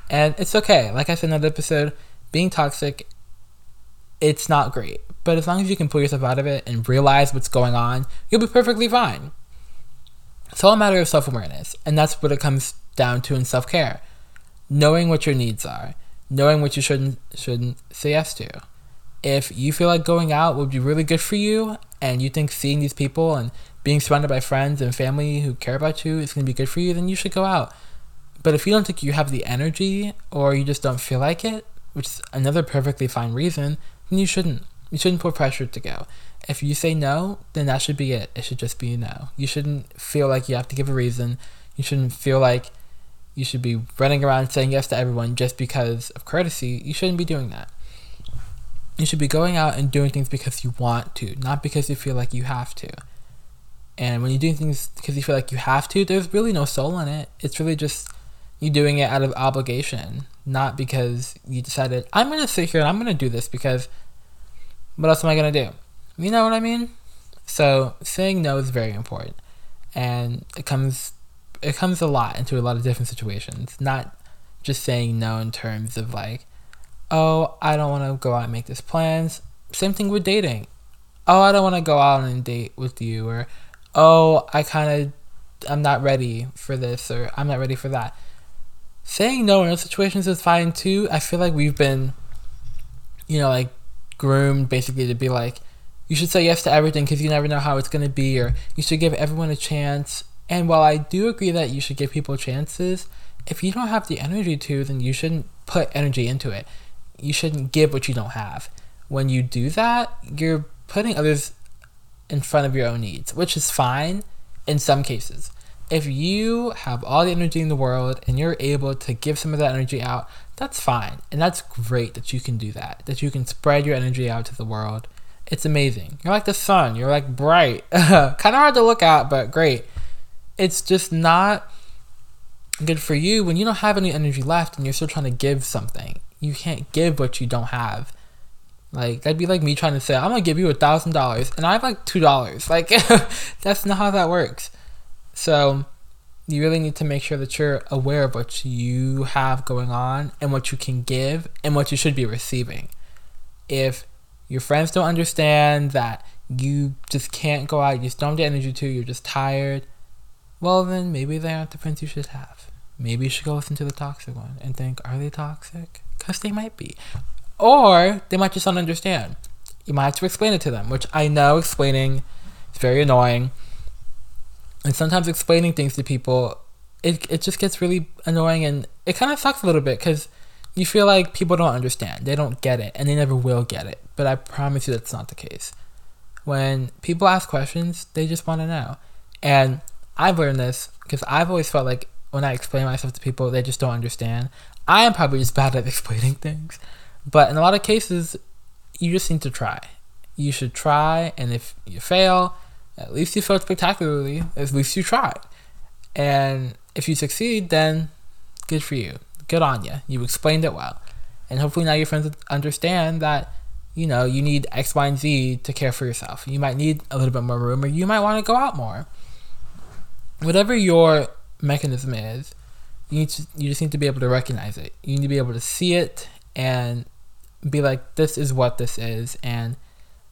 And 0.10 0.36
it's 0.38 0.54
okay. 0.56 0.92
Like 0.92 1.10
I 1.10 1.16
said 1.16 1.32
in 1.32 1.42
that 1.42 1.48
episode, 1.48 1.94
being 2.32 2.50
toxic, 2.50 3.08
it's 4.22 4.50
not 4.50 4.74
great. 4.74 5.02
But 5.24 5.38
as 5.38 5.48
long 5.48 5.62
as 5.62 5.70
you 5.70 5.76
can 5.76 5.90
pull 5.90 6.02
yourself 6.02 6.24
out 6.24 6.38
of 6.38 6.46
it 6.46 6.68
and 6.68 6.88
realize 6.88 7.34
what's 7.34 7.48
going 7.48 7.74
on, 7.74 8.06
you'll 8.30 8.42
be 8.42 8.48
perfectly 8.48 8.88
fine. 8.88 9.32
It's 10.52 10.64
all 10.64 10.74
a 10.74 10.78
matter 10.78 11.00
of 11.00 11.08
self 11.08 11.28
awareness. 11.28 11.76
And 11.86 11.98
that's 11.98 12.22
what 12.22 12.32
it 12.32 12.40
comes 12.40 12.76
down 12.96 13.22
to 13.24 13.36
in 13.36 13.46
self 13.46 13.68
care. 13.68 14.02
Knowing 14.70 15.10
what 15.10 15.26
your 15.26 15.36
needs 15.36 15.66
are, 15.66 15.96
knowing 16.30 16.62
what 16.62 16.76
you 16.76 16.82
shouldn't 16.82 17.20
shouldn't 17.36 17.78
say 17.94 18.12
yes 18.12 18.34
to. 18.36 18.62
If 19.24 19.56
you 19.56 19.74
feel 19.74 19.88
like 19.88 20.06
going 20.06 20.32
out 20.32 20.56
would 20.56 20.70
be 20.70 20.80
really 20.80 21.04
good 21.04 21.22
for 21.22 21.36
you 21.36 21.78
and 22.02 22.22
you 22.22 22.30
think 22.30 22.52
seeing 22.52 22.80
these 22.80 22.94
people 22.94 23.36
and 23.36 23.52
being 23.84 24.00
surrounded 24.00 24.28
by 24.28 24.40
friends 24.40 24.82
and 24.82 24.94
family 24.94 25.42
who 25.42 25.56
care 25.56 25.76
about 25.76 26.06
you 26.06 26.20
is 26.20 26.34
going 26.34 26.46
to 26.46 26.50
be 26.50 26.54
good 26.54 26.70
for 26.70 26.80
you, 26.80 26.94
then 26.94 27.10
you 27.10 27.16
should 27.16 27.32
go 27.32 27.46
out. 27.46 27.74
But 28.44 28.54
if 28.54 28.68
you 28.68 28.74
don't 28.74 28.86
think 28.86 29.02
you 29.02 29.14
have 29.14 29.32
the 29.32 29.46
energy 29.46 30.14
or 30.30 30.54
you 30.54 30.64
just 30.64 30.84
don't 30.84 31.02
feel 31.02 31.20
like 31.20 31.44
it, 31.44 31.66
which 31.94 32.06
is 32.06 32.22
another 32.34 32.62
perfectly 32.62 33.08
fine 33.08 33.34
reason, 33.34 33.78
then 34.10 34.20
you 34.20 34.28
shouldn't. 34.28 34.64
You 34.92 35.00
shouldn't 35.00 35.22
put 35.22 35.34
pressure 35.36 35.66
to 35.66 35.80
go. 35.80 36.06
If 36.48 36.62
you 36.62 36.76
say 36.76 36.94
no, 36.94 37.40
then 37.54 37.66
that 37.66 37.82
should 37.82 37.98
be 37.98 38.12
it. 38.12 38.30
It 38.36 38.44
should 38.44 38.60
just 38.60 38.78
be 38.78 38.96
no. 38.96 39.30
You 39.36 39.48
shouldn't 39.48 40.00
feel 40.00 40.28
like 40.28 40.48
you 40.48 40.56
have 40.56 40.68
to 40.68 40.76
give 40.76 40.90
a 40.90 40.94
reason. 40.94 41.38
You 41.76 41.84
shouldn't 41.84 42.14
feel 42.14 42.40
like 42.40 42.68
you 43.34 43.44
should 43.44 43.62
be 43.62 43.82
running 44.00 44.24
around 44.24 44.52
saying 44.52 44.72
yes 44.72 44.88
to 44.88 44.98
everyone 44.98 45.36
just 45.36 45.58
because 45.58 46.10
of 46.12 46.26
courtesy. 46.26 46.82
You 46.86 46.94
shouldn't 46.94 47.18
be 47.18 47.26
doing 47.26 47.50
that. 47.50 47.70
You 48.98 49.06
should 49.06 49.20
be 49.20 49.28
going 49.28 49.58
out 49.58 49.78
and 49.78 49.92
doing 49.92 50.10
things 50.12 50.30
because 50.30 50.64
you 50.64 50.74
want 50.80 51.16
to, 51.16 51.36
not 51.40 51.62
because 51.62 51.90
you 51.90 51.96
feel 51.96 52.16
like 52.16 52.34
you 52.34 52.44
have 52.44 52.74
to. 52.76 52.90
And 53.98 54.22
when 54.22 54.32
you're 54.32 54.40
doing 54.40 54.56
things 54.56 54.90
because 54.96 55.18
you 55.18 55.24
feel 55.24 55.36
like 55.36 55.52
you 55.52 55.58
have 55.58 55.88
to, 55.90 56.06
there's 56.06 56.34
really 56.34 56.54
no 56.54 56.66
soul 56.66 56.98
in 57.00 57.08
it. 57.08 57.30
It's 57.42 57.60
really 57.60 57.76
just 57.76 58.10
you 58.60 58.70
doing 58.70 59.00
it 59.00 59.10
out 59.10 59.22
of 59.22 59.34
obligation, 59.34 60.26
not 60.46 60.78
because 60.78 61.36
you 61.48 61.62
decided, 61.62 62.06
I'm 62.14 62.30
going 62.30 62.42
to 62.42 62.48
sit 62.48 62.70
here 62.70 62.80
and 62.80 62.88
I'm 62.88 62.96
going 62.96 63.08
to 63.08 63.14
do 63.14 63.30
this 63.30 63.50
because 63.50 63.90
what 64.96 65.10
else 65.10 65.24
am 65.24 65.30
I 65.30 65.36
going 65.36 65.52
to 65.52 65.66
do? 65.66 65.76
You 66.18 66.32
know 66.32 66.44
what 66.44 66.54
I 66.54 66.60
mean? 66.60 66.90
So 67.46 67.96
saying 68.02 68.42
no 68.42 68.58
is 68.58 68.70
very 68.70 68.92
important. 68.92 69.36
And 69.94 70.46
it 70.58 70.66
comes 70.66 71.14
it 71.62 71.76
comes 71.76 72.02
a 72.02 72.08
lot 72.08 72.38
into 72.38 72.58
a 72.58 72.62
lot 72.62 72.78
of 72.78 72.84
different 72.84 73.08
situations. 73.08 73.78
Not 73.80 74.16
just 74.64 74.84
saying 74.84 75.20
no 75.20 75.38
in 75.38 75.52
terms 75.52 75.98
of 75.98 76.14
like, 76.14 76.46
oh, 77.12 77.56
I 77.62 77.78
don't 77.78 77.92
want 77.92 78.04
to 78.04 78.18
go 78.22 78.34
out 78.34 78.44
and 78.44 78.52
make 78.52 78.66
this 78.66 78.82
plans. 78.82 79.42
Same 79.72 79.94
thing 79.94 80.10
with 80.10 80.24
dating. 80.24 80.68
Oh, 81.28 81.42
I 81.42 81.52
don't 81.52 81.64
want 81.64 81.76
to 81.76 81.82
go 81.82 81.98
out 81.98 82.24
and 82.24 82.44
date 82.44 82.74
with 82.76 83.02
you, 83.02 83.28
or 83.28 83.48
oh, 83.96 84.48
I 84.54 84.64
kind 84.64 85.02
of, 85.02 85.70
I'm 85.70 85.82
not 85.82 86.04
ready 86.04 86.48
for 86.54 86.78
this, 86.78 87.10
or 87.10 87.32
I'm 87.36 87.48
not 87.48 87.60
ready 87.60 87.76
for 87.76 87.90
that. 87.90 88.16
Saying 89.04 89.46
no 89.46 89.64
in 89.64 89.70
those 89.70 89.82
situations 89.82 90.28
is 90.28 90.42
fine 90.42 90.72
too. 90.72 91.08
I 91.12 91.20
feel 91.20 91.40
like 91.40 91.54
we've 91.54 91.76
been, 91.76 92.14
you 93.28 93.40
know, 93.40 93.50
like 93.50 93.70
groomed 94.18 94.70
basically 94.70 95.08
to 95.08 95.16
be 95.16 95.30
like, 95.30 95.60
you 96.08 96.16
should 96.16 96.30
say 96.30 96.44
yes 96.44 96.64
to 96.64 96.72
everything 96.72 97.06
because 97.06 97.22
you 97.22 97.30
never 97.30 97.48
know 97.48 97.60
how 97.60 97.78
it's 97.78 97.90
going 97.90 98.04
to 98.04 98.12
be, 98.12 98.40
or 98.40 98.54
you 98.76 98.84
should 98.84 99.00
give 99.00 99.14
everyone 99.14 99.50
a 99.50 99.56
chance. 99.56 100.24
And 100.50 100.70
while 100.70 100.82
I 100.82 100.98
do 100.98 101.28
agree 101.28 101.52
that 101.52 101.72
you 101.72 101.82
should 101.82 101.98
give 101.98 102.12
people 102.12 102.38
chances, 102.38 103.08
if 103.48 103.64
you 103.64 103.72
don't 103.72 103.88
have 103.88 104.08
the 104.08 104.20
energy 104.20 104.58
to, 104.58 104.84
then 104.84 105.00
you 105.00 105.14
shouldn't 105.14 105.48
put 105.66 105.90
energy 105.94 106.28
into 106.28 106.52
it. 106.52 106.68
You 107.20 107.34
shouldn't 107.34 107.72
give 107.72 107.94
what 107.94 108.08
you 108.08 108.14
don't 108.14 108.32
have. 108.32 108.70
When 109.08 109.30
you 109.30 109.42
do 109.44 109.70
that, 109.72 110.16
you're 110.24 110.66
putting 110.88 111.18
others 111.18 111.54
in 112.30 112.42
front 112.42 112.66
of 112.66 112.76
your 112.76 112.88
own 112.88 113.02
needs, 113.02 113.34
which 113.34 113.56
is 113.56 113.72
fine 113.72 114.24
in 114.68 114.80
some 114.80 115.04
cases. 115.04 115.52
If 115.92 116.08
you 116.08 116.72
have 116.72 117.04
all 117.04 117.26
the 117.26 117.32
energy 117.32 117.62
in 117.62 117.70
the 117.70 117.76
world 117.76 118.20
and 118.28 118.40
you're 118.40 118.58
able 118.60 118.96
to 118.96 119.14
give 119.14 119.38
some 119.38 119.54
of 119.54 119.60
that 119.60 119.74
energy 119.74 120.02
out, 120.02 120.28
that's 120.56 120.80
fine. 120.80 121.20
And 121.32 121.40
that's 121.40 121.62
great 121.62 122.16
that 122.16 122.34
you 122.34 122.40
can 122.40 122.58
do 122.58 122.72
that, 122.72 123.04
that 123.06 123.22
you 123.22 123.30
can 123.30 123.46
spread 123.46 123.86
your 123.86 123.96
energy 123.96 124.30
out 124.30 124.46
to 124.48 124.56
the 124.56 124.66
world. 124.66 125.08
It's 125.48 125.66
amazing. 125.66 126.20
You're 126.24 126.34
like 126.34 126.46
the 126.46 126.54
sun, 126.54 126.96
you're 126.96 127.10
like 127.10 127.36
bright. 127.36 127.90
kind 127.92 128.36
of 128.36 128.54
hard 128.54 128.74
to 128.76 128.82
look 128.82 129.04
at, 129.04 129.30
but 129.30 129.52
great. 129.52 129.86
It's 130.58 130.82
just 130.82 131.12
not 131.12 131.72
good 132.84 133.00
for 133.00 133.16
you 133.16 133.44
when 133.44 133.56
you 133.56 133.66
don't 133.66 133.76
have 133.76 133.98
any 133.98 134.12
energy 134.12 134.42
left 134.42 134.78
and 134.78 134.86
you're 134.86 134.94
still 134.94 135.08
trying 135.08 135.26
to 135.26 135.32
give 135.32 135.64
something. 135.64 136.20
You 136.40 136.54
can't 136.54 136.92
give 136.92 137.20
what 137.20 137.40
you 137.40 137.48
don't 137.48 137.68
have. 137.68 138.14
Like 138.92 139.22
that'd 139.22 139.38
be 139.38 139.46
like 139.46 139.62
me 139.62 139.76
trying 139.76 139.94
to 139.94 140.00
say, 140.00 140.16
I'm 140.16 140.30
gonna 140.30 140.42
give 140.42 140.58
you 140.58 140.70
a 140.70 140.74
thousand 140.74 141.12
dollars 141.12 141.52
and 141.58 141.66
I 141.66 141.74
have 141.74 141.84
like 141.84 142.06
two 142.06 142.20
dollars. 142.20 142.70
Like 142.76 142.90
that's 143.62 143.86
not 143.86 143.98
how 143.98 144.12
that 144.12 144.30
works. 144.30 144.72
So 145.34 145.86
you 146.48 146.62
really 146.62 146.80
need 146.80 146.96
to 146.96 147.04
make 147.04 147.24
sure 147.24 147.38
that 147.38 147.58
you're 147.58 147.84
aware 147.92 148.24
of 148.24 148.36
what 148.36 148.64
you 148.66 149.24
have 149.24 149.66
going 149.66 149.92
on 149.92 150.32
and 150.40 150.52
what 150.52 150.72
you 150.72 150.78
can 150.78 151.04
give 151.04 151.48
and 151.64 151.76
what 151.76 151.92
you 151.92 151.98
should 151.98 152.16
be 152.16 152.26
receiving. 152.26 152.90
If 153.68 154.06
your 154.48 154.62
friends 154.62 154.92
don't 154.92 155.06
understand 155.06 155.92
that 155.92 156.26
you 156.50 156.96
just 157.10 157.32
can't 157.32 157.68
go 157.68 157.82
out, 157.82 157.98
you 157.98 158.04
just 158.04 158.20
don't 158.20 158.30
have 158.30 158.38
the 158.38 158.44
energy 158.44 158.72
to, 158.72 158.88
you're 158.88 159.04
just 159.04 159.26
tired, 159.26 159.86
well 160.60 160.84
then 160.84 161.12
maybe 161.12 161.38
they 161.38 161.54
aren't 161.54 161.72
the 161.72 161.78
friends 161.78 162.02
you 162.02 162.08
should 162.08 162.28
have. 162.28 162.72
Maybe 162.98 163.26
you 163.26 163.30
should 163.30 163.46
go 163.46 163.56
listen 163.56 163.76
to 163.78 163.86
the 163.86 163.92
toxic 163.92 164.36
one 164.36 164.58
and 164.62 164.76
think, 164.76 165.02
are 165.04 165.18
they 165.18 165.30
toxic? 165.30 166.04
Because 166.18 166.40
they 166.40 166.52
might 166.52 166.78
be. 166.78 166.96
Or 167.60 168.22
they 168.30 168.38
might 168.38 168.54
just 168.54 168.66
not 168.66 168.78
understand. 168.78 169.36
You 169.86 169.94
might 169.94 170.06
have 170.06 170.16
to 170.16 170.26
explain 170.26 170.54
it 170.54 170.62
to 170.62 170.72
them, 170.72 170.90
which 170.90 171.06
I 171.14 171.28
know 171.28 171.58
explaining 171.58 172.24
is 172.74 172.80
very 172.80 173.02
annoying. 173.02 173.52
And 174.84 174.96
sometimes 174.96 175.28
explaining 175.28 175.74
things 175.74 175.96
to 175.96 176.04
people, 176.04 176.60
it, 177.04 177.30
it 177.30 177.42
just 177.42 177.60
gets 177.60 177.82
really 177.82 178.10
annoying 178.26 178.64
and 178.64 178.88
it 179.06 179.16
kind 179.16 179.32
of 179.32 179.40
sucks 179.40 179.64
a 179.64 179.66
little 179.66 179.82
bit 179.82 180.00
because 180.00 180.28
you 180.76 180.86
feel 180.86 181.06
like 181.06 181.34
people 181.34 181.56
don't 181.56 181.74
understand. 181.74 182.26
They 182.26 182.36
don't 182.36 182.62
get 182.62 182.80
it 182.80 182.92
and 182.96 183.08
they 183.08 183.16
never 183.16 183.36
will 183.36 183.64
get 183.64 183.88
it. 183.88 184.00
But 184.16 184.28
I 184.28 184.36
promise 184.36 184.88
you 184.88 184.94
that's 184.94 185.14
not 185.14 185.30
the 185.30 185.36
case. 185.36 185.74
When 186.44 186.92
people 187.02 187.28
ask 187.28 187.50
questions, 187.50 188.06
they 188.14 188.28
just 188.28 188.46
want 188.46 188.62
to 188.62 188.68
know. 188.68 188.98
And 189.42 189.82
I've 190.18 190.38
learned 190.38 190.60
this 190.60 190.90
because 191.04 191.24
I've 191.28 191.50
always 191.50 191.70
felt 191.70 191.86
like 191.86 192.08
when 192.32 192.44
I 192.44 192.54
explain 192.54 192.86
myself 192.86 193.14
to 193.14 193.22
people, 193.22 193.50
they 193.50 193.62
just 193.62 193.80
don't 193.80 193.92
understand. 193.92 194.50
I 194.88 195.04
am 195.04 195.14
probably 195.14 195.40
just 195.40 195.56
bad 195.62 195.76
at 195.76 195.88
explaining 195.88 196.36
things. 196.36 196.78
But 197.30 197.50
in 197.50 197.58
a 197.58 197.62
lot 197.62 197.74
of 197.74 197.82
cases, 197.82 198.36
you 199.00 199.12
just 199.12 199.32
need 199.32 199.42
to 199.42 199.50
try. 199.50 199.80
You 200.36 200.52
should 200.52 200.74
try, 200.74 201.32
and 201.38 201.54
if 201.54 201.74
you 201.86 202.00
fail, 202.00 202.56
at 202.98 203.14
least 203.14 203.36
you 203.36 203.42
failed 203.42 203.62
spectacularly. 203.62 204.44
At 204.56 204.74
least 204.74 204.96
you 204.96 205.04
tried. 205.04 205.40
And 206.16 206.76
if 206.94 207.08
you 207.10 207.16
succeed, 207.16 207.70
then 207.70 208.10
good 208.68 208.84
for 208.84 208.96
you. 208.96 209.18
Good 209.48 209.62
on 209.62 209.84
you. 209.84 209.94
You 210.08 210.24
explained 210.24 210.66
it 210.66 210.74
well. 210.74 211.02
And 211.50 211.60
hopefully 211.60 211.86
now 211.86 211.94
your 211.94 212.06
friends 212.06 212.30
understand 212.50 213.22
that, 213.22 213.54
you 213.94 214.08
know, 214.08 214.26
you 214.26 214.42
need 214.42 214.66
X, 214.72 214.96
Y, 214.96 215.08
and 215.08 215.18
Z 215.18 215.58
to 215.58 215.74
care 215.74 215.92
for 215.92 216.06
yourself. 216.06 216.48
You 216.48 216.60
might 216.60 216.78
need 216.78 217.02
a 217.12 217.18
little 217.18 217.32
bit 217.32 217.44
more 217.44 217.60
room, 217.60 217.84
or 217.84 217.88
you 217.88 218.08
might 218.08 218.22
want 218.22 218.44
to 218.44 218.48
go 218.48 218.58
out 218.58 218.76
more. 218.76 219.06
Whatever 220.42 220.76
your 220.76 221.28
mechanism 221.62 222.14
is, 222.14 222.54
you 223.10 223.20
need 223.20 223.30
to, 223.30 223.48
you 223.56 223.70
just 223.70 223.82
need 223.82 223.92
to 223.92 223.98
be 223.98 224.08
able 224.08 224.20
to 224.22 224.28
recognize 224.28 224.78
it. 224.78 224.94
You 225.04 225.16
need 225.16 225.22
to 225.22 225.28
be 225.28 225.38
able 225.38 225.54
to 225.54 225.62
see 225.62 225.94
it 225.94 226.28
and 226.56 227.06
be 227.68 227.82
like, 227.82 228.16
this 228.16 228.38
is 228.38 228.52
what 228.52 228.78
this 228.78 228.98
is. 228.98 229.38
And 229.44 229.78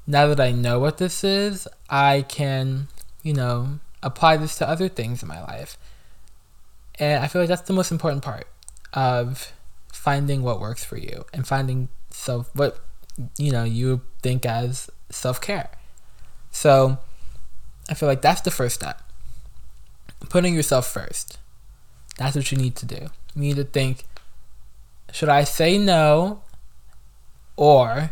now 0.08 0.28
that 0.28 0.40
I 0.40 0.52
know 0.52 0.80
what 0.80 0.98
this 0.98 1.24
is, 1.24 1.68
I 1.90 2.24
can, 2.28 2.88
you 3.22 3.34
know, 3.34 3.80
apply 4.02 4.38
this 4.38 4.58
to 4.58 4.68
other 4.68 4.90
things 4.90 5.22
in 5.22 5.30
my 5.30 5.42
life. 5.42 5.78
And 7.00 7.24
I 7.24 7.28
feel 7.28 7.42
like 7.42 7.50
that's 7.50 7.62
the 7.62 7.74
most 7.74 7.92
important 7.92 8.24
part 8.24 8.48
of 8.94 9.54
finding 9.92 10.44
what 10.44 10.60
works 10.60 10.84
for 10.84 10.98
you 10.98 11.26
and 11.34 11.48
finding 11.48 11.90
self 12.10 12.50
what 12.54 12.80
you 13.38 13.52
know 13.52 13.64
you 13.64 14.02
think 14.22 14.46
as 14.46 14.90
self-care. 15.10 15.70
So 16.52 16.98
I 17.90 17.94
feel 17.94 18.10
like 18.10 18.22
that's 18.22 18.42
the 18.42 18.52
first 18.52 18.76
step. 18.76 19.02
Putting 20.30 20.56
yourself 20.56 20.88
first. 20.88 21.38
That's 22.18 22.36
what 22.36 22.52
you 22.52 22.58
need 22.58 22.76
to 22.78 22.86
do. 22.86 23.08
You 23.36 23.42
need 23.42 23.56
to 23.58 23.64
think 23.64 24.06
should 25.12 25.30
I 25.30 25.44
say 25.44 25.78
no 25.78 26.42
or 27.56 28.12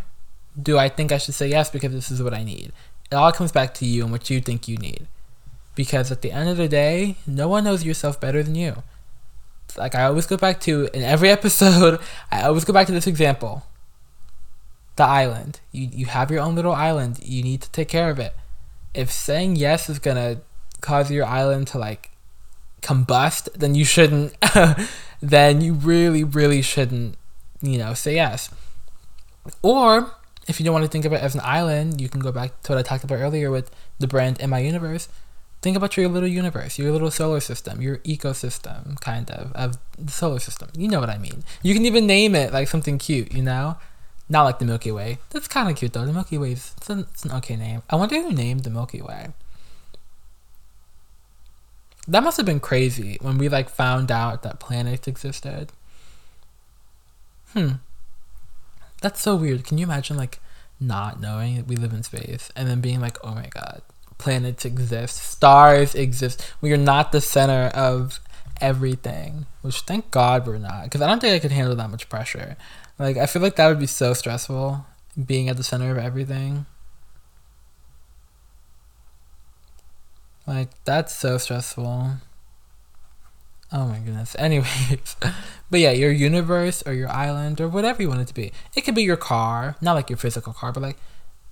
do 0.61 0.77
I 0.77 0.89
think 0.89 1.11
I 1.11 1.17
should 1.17 1.33
say 1.33 1.47
yes 1.47 1.69
because 1.69 1.91
this 1.91 2.11
is 2.11 2.21
what 2.21 2.33
I 2.33 2.43
need? 2.43 2.71
It 3.11 3.15
all 3.15 3.31
comes 3.31 3.51
back 3.51 3.73
to 3.75 3.85
you 3.85 4.03
and 4.03 4.11
what 4.11 4.29
you 4.29 4.39
think 4.39 4.67
you 4.67 4.77
need. 4.77 5.07
Because 5.73 6.11
at 6.11 6.21
the 6.21 6.31
end 6.31 6.49
of 6.49 6.57
the 6.57 6.67
day, 6.67 7.15
no 7.25 7.47
one 7.47 7.63
knows 7.63 7.83
yourself 7.83 8.19
better 8.19 8.43
than 8.43 8.55
you. 8.55 8.83
Like 9.77 9.95
I 9.95 10.03
always 10.03 10.25
go 10.25 10.37
back 10.37 10.59
to 10.61 10.89
in 10.93 11.03
every 11.03 11.29
episode, 11.37 11.99
I 12.31 12.43
always 12.43 12.65
go 12.65 12.73
back 12.73 12.87
to 12.87 12.93
this 12.93 13.07
example. 13.07 13.63
The 14.95 15.03
island. 15.03 15.59
You 15.71 15.89
you 15.91 16.05
have 16.07 16.31
your 16.31 16.41
own 16.41 16.55
little 16.55 16.73
island. 16.73 17.19
You 17.23 17.43
need 17.43 17.61
to 17.61 17.71
take 17.71 17.87
care 17.87 18.09
of 18.09 18.19
it. 18.19 18.35
If 18.93 19.11
saying 19.11 19.55
yes 19.55 19.89
is 19.89 19.99
gonna 19.99 20.41
cause 20.81 21.09
your 21.11 21.25
island 21.25 21.67
to 21.67 21.77
like 21.77 22.11
combust, 22.81 23.51
then 23.53 23.75
you 23.75 23.85
shouldn't 23.85 24.35
then 25.21 25.61
you 25.61 25.73
really, 25.73 26.23
really 26.23 26.61
shouldn't, 26.61 27.15
you 27.61 27.77
know, 27.77 27.93
say 27.93 28.15
yes. 28.15 28.49
Or 29.61 30.11
if 30.47 30.59
you 30.59 30.65
don't 30.65 30.73
want 30.73 30.85
to 30.85 30.91
think 30.91 31.05
of 31.05 31.13
it 31.13 31.21
as 31.21 31.35
an 31.35 31.41
island, 31.43 32.01
you 32.01 32.09
can 32.09 32.19
go 32.19 32.31
back 32.31 32.61
to 32.63 32.73
what 32.73 32.79
I 32.79 32.81
talked 32.81 33.03
about 33.03 33.19
earlier 33.19 33.51
with 33.51 33.71
the 33.99 34.07
brand 34.07 34.39
in 34.39 34.49
my 34.49 34.59
universe. 34.59 35.07
Think 35.61 35.77
about 35.77 35.95
your 35.95 36.07
little 36.07 36.27
universe, 36.27 36.79
your 36.79 36.91
little 36.91 37.11
solar 37.11 37.39
system, 37.39 37.81
your 37.81 37.97
ecosystem, 37.99 38.99
kind 38.99 39.29
of, 39.29 39.51
of 39.53 39.77
the 39.97 40.11
solar 40.11 40.39
system. 40.39 40.69
You 40.75 40.87
know 40.87 40.99
what 40.99 41.09
I 41.09 41.19
mean. 41.19 41.43
You 41.61 41.75
can 41.75 41.85
even 41.85 42.07
name 42.07 42.33
it 42.33 42.51
like 42.51 42.67
something 42.67 42.97
cute, 42.97 43.31
you 43.31 43.43
know? 43.43 43.77
Not 44.27 44.43
like 44.43 44.59
the 44.59 44.65
Milky 44.65 44.91
Way. 44.91 45.19
That's 45.29 45.47
kind 45.47 45.69
of 45.69 45.75
cute 45.75 45.93
though. 45.93 46.05
The 46.05 46.13
Milky 46.13 46.37
Way 46.37 46.53
is 46.53 46.73
an, 46.87 47.01
it's 47.11 47.25
an 47.25 47.31
okay 47.33 47.55
name. 47.55 47.83
I 47.89 47.95
wonder 47.95 48.15
who 48.15 48.31
named 48.31 48.63
the 48.63 48.69
Milky 48.69 49.01
Way. 49.01 49.33
That 52.07 52.23
must 52.23 52.37
have 52.37 52.45
been 52.45 52.59
crazy 52.59 53.17
when 53.21 53.37
we 53.37 53.47
like 53.47 53.69
found 53.69 54.09
out 54.09 54.41
that 54.41 54.59
planets 54.59 55.07
existed. 55.07 55.71
Hmm. 57.53 57.73
That's 59.01 59.21
so 59.21 59.35
weird. 59.35 59.65
Can 59.65 59.77
you 59.77 59.85
imagine 59.85 60.17
like 60.17 60.39
not 60.79 61.21
knowing 61.21 61.57
that 61.57 61.67
we 61.67 61.75
live 61.75 61.93
in 61.93 62.01
space 62.01 62.51
and 62.55 62.67
then 62.67 62.81
being 62.81 63.01
like, 63.01 63.17
oh 63.23 63.35
my 63.35 63.47
god, 63.47 63.81
planets 64.21 64.65
exist, 64.65 65.17
stars 65.17 65.95
exist. 65.95 66.53
We 66.61 66.71
are 66.73 66.77
not 66.77 67.11
the 67.11 67.21
center 67.21 67.67
of 67.75 68.19
everything. 68.61 69.47
Which 69.61 69.81
thank 69.81 70.11
God 70.11 70.47
we're 70.47 70.57
not, 70.57 70.85
because 70.85 71.01
I 71.01 71.07
don't 71.07 71.19
think 71.19 71.35
I 71.35 71.39
could 71.39 71.51
handle 71.51 71.75
that 71.75 71.89
much 71.89 72.09
pressure. 72.09 72.55
Like 72.97 73.17
I 73.17 73.25
feel 73.25 73.41
like 73.41 73.55
that 73.57 73.67
would 73.67 73.79
be 73.79 73.87
so 73.87 74.13
stressful, 74.13 74.85
being 75.25 75.49
at 75.49 75.57
the 75.57 75.63
center 75.63 75.91
of 75.91 75.97
everything. 75.97 76.65
Like 80.47 80.69
that's 80.83 81.15
so 81.15 81.37
stressful. 81.37 82.11
Oh 83.73 83.85
my 83.85 83.99
goodness. 83.99 84.35
Anyways, 84.39 85.15
but 85.69 85.79
yeah, 85.79 85.91
your 85.91 86.11
universe 86.11 86.83
or 86.85 86.93
your 86.93 87.09
island 87.09 87.61
or 87.61 87.67
whatever 87.67 88.01
you 88.01 88.09
want 88.09 88.21
it 88.21 88.27
to 88.27 88.33
be. 88.33 88.51
It 88.75 88.81
could 88.81 88.95
be 88.95 89.03
your 89.03 89.17
car, 89.17 89.75
not 89.81 89.93
like 89.93 90.09
your 90.09 90.17
physical 90.17 90.53
car, 90.53 90.71
but 90.71 90.83
like 90.83 90.97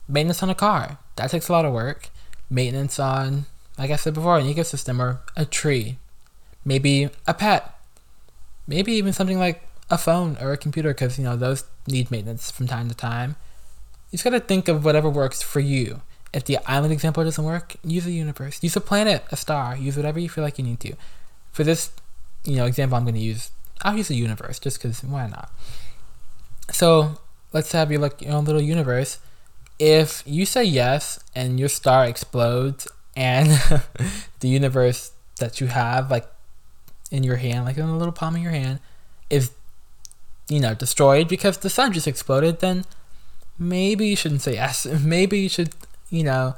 maintenance 0.08 0.44
on 0.44 0.50
a 0.50 0.56
car. 0.56 0.98
That 1.16 1.30
takes 1.32 1.48
a 1.48 1.52
lot 1.52 1.66
of 1.66 1.74
work. 1.74 2.10
Maintenance 2.50 3.00
on 3.00 3.46
like 3.80 3.92
I 3.92 3.96
said 3.96 4.14
before, 4.14 4.38
an 4.38 4.46
ecosystem 4.46 5.00
or 5.00 5.22
a 5.38 5.46
tree, 5.46 5.98
maybe 6.66 7.10
a 7.26 7.34
pet, 7.34 7.80
maybe 8.68 8.92
even 8.92 9.14
something 9.14 9.40
like 9.40 9.64
a 9.90 9.98
phone 9.98 10.38
or 10.42 10.52
a 10.52 10.58
computer, 10.58 10.90
because 10.94 11.18
you 11.18 11.24
know 11.24 11.38
those 11.38 11.64
need 11.88 12.12
maintenance 12.12 12.52
from 12.52 12.68
time 12.68 12.90
to 12.90 12.96
time. 12.96 13.38
You 14.12 14.18
just 14.18 14.26
gotta 14.26 14.42
think 14.42 14.68
of 14.68 14.84
whatever 14.84 15.10
works 15.10 15.42
for 15.42 15.62
you. 15.62 16.02
If 16.34 16.44
the 16.44 16.60
island 16.70 16.92
example 16.92 17.24
doesn't 17.24 17.44
work, 17.44 17.78
use 17.84 18.06
a 18.06 18.12
universe, 18.12 18.62
use 18.62 18.76
a 18.76 18.82
planet, 18.82 19.24
a 19.32 19.38
star, 19.38 19.78
use 19.78 19.96
whatever 19.96 20.20
you 20.20 20.30
feel 20.30 20.44
like 20.44 20.58
you 20.60 20.66
need 20.66 20.82
to. 20.82 20.94
For 21.54 21.64
this, 21.64 21.92
you 22.44 22.58
know, 22.58 22.66
example, 22.66 22.98
I'm 22.98 23.06
gonna 23.06 23.18
use. 23.18 23.50
I'll 23.82 23.96
use 23.96 24.10
a 24.10 24.16
universe 24.16 24.60
just 24.60 24.78
because 24.78 25.02
why 25.06 25.28
not? 25.28 25.52
So 26.70 27.18
let's 27.54 27.72
have 27.72 27.92
your 27.92 28.02
like 28.02 28.22
your 28.22 28.34
own 28.34 28.44
little 28.44 28.62
universe. 28.62 29.20
If 29.80 30.24
you 30.26 30.46
say 30.46 30.64
yes 30.64 31.20
and 31.34 31.60
your 31.60 31.70
star 31.70 32.06
explodes 32.06 32.88
and 33.16 33.48
the 34.42 34.48
universe 34.48 35.14
that 35.40 35.62
you 35.62 35.68
have 35.68 36.12
like 36.12 36.28
in 37.12 37.24
your 37.24 37.38
hand, 37.38 37.66
like 37.66 37.78
in 37.78 37.88
the 37.88 37.94
little 37.94 38.12
palm 38.12 38.36
of 38.36 38.42
your 38.42 38.52
hand, 38.52 38.80
is 39.30 39.52
you 40.50 40.60
know 40.60 40.74
destroyed 40.74 41.28
because 41.28 41.58
the 41.58 41.70
sun 41.70 41.94
just 41.94 42.08
exploded, 42.08 42.60
then 42.60 42.86
maybe 43.60 44.08
you 44.08 44.16
shouldn't 44.16 44.42
say 44.42 44.54
yes. 44.54 44.86
Maybe 45.04 45.40
you 45.40 45.50
should, 45.50 45.72
you 46.10 46.24
know, 46.24 46.56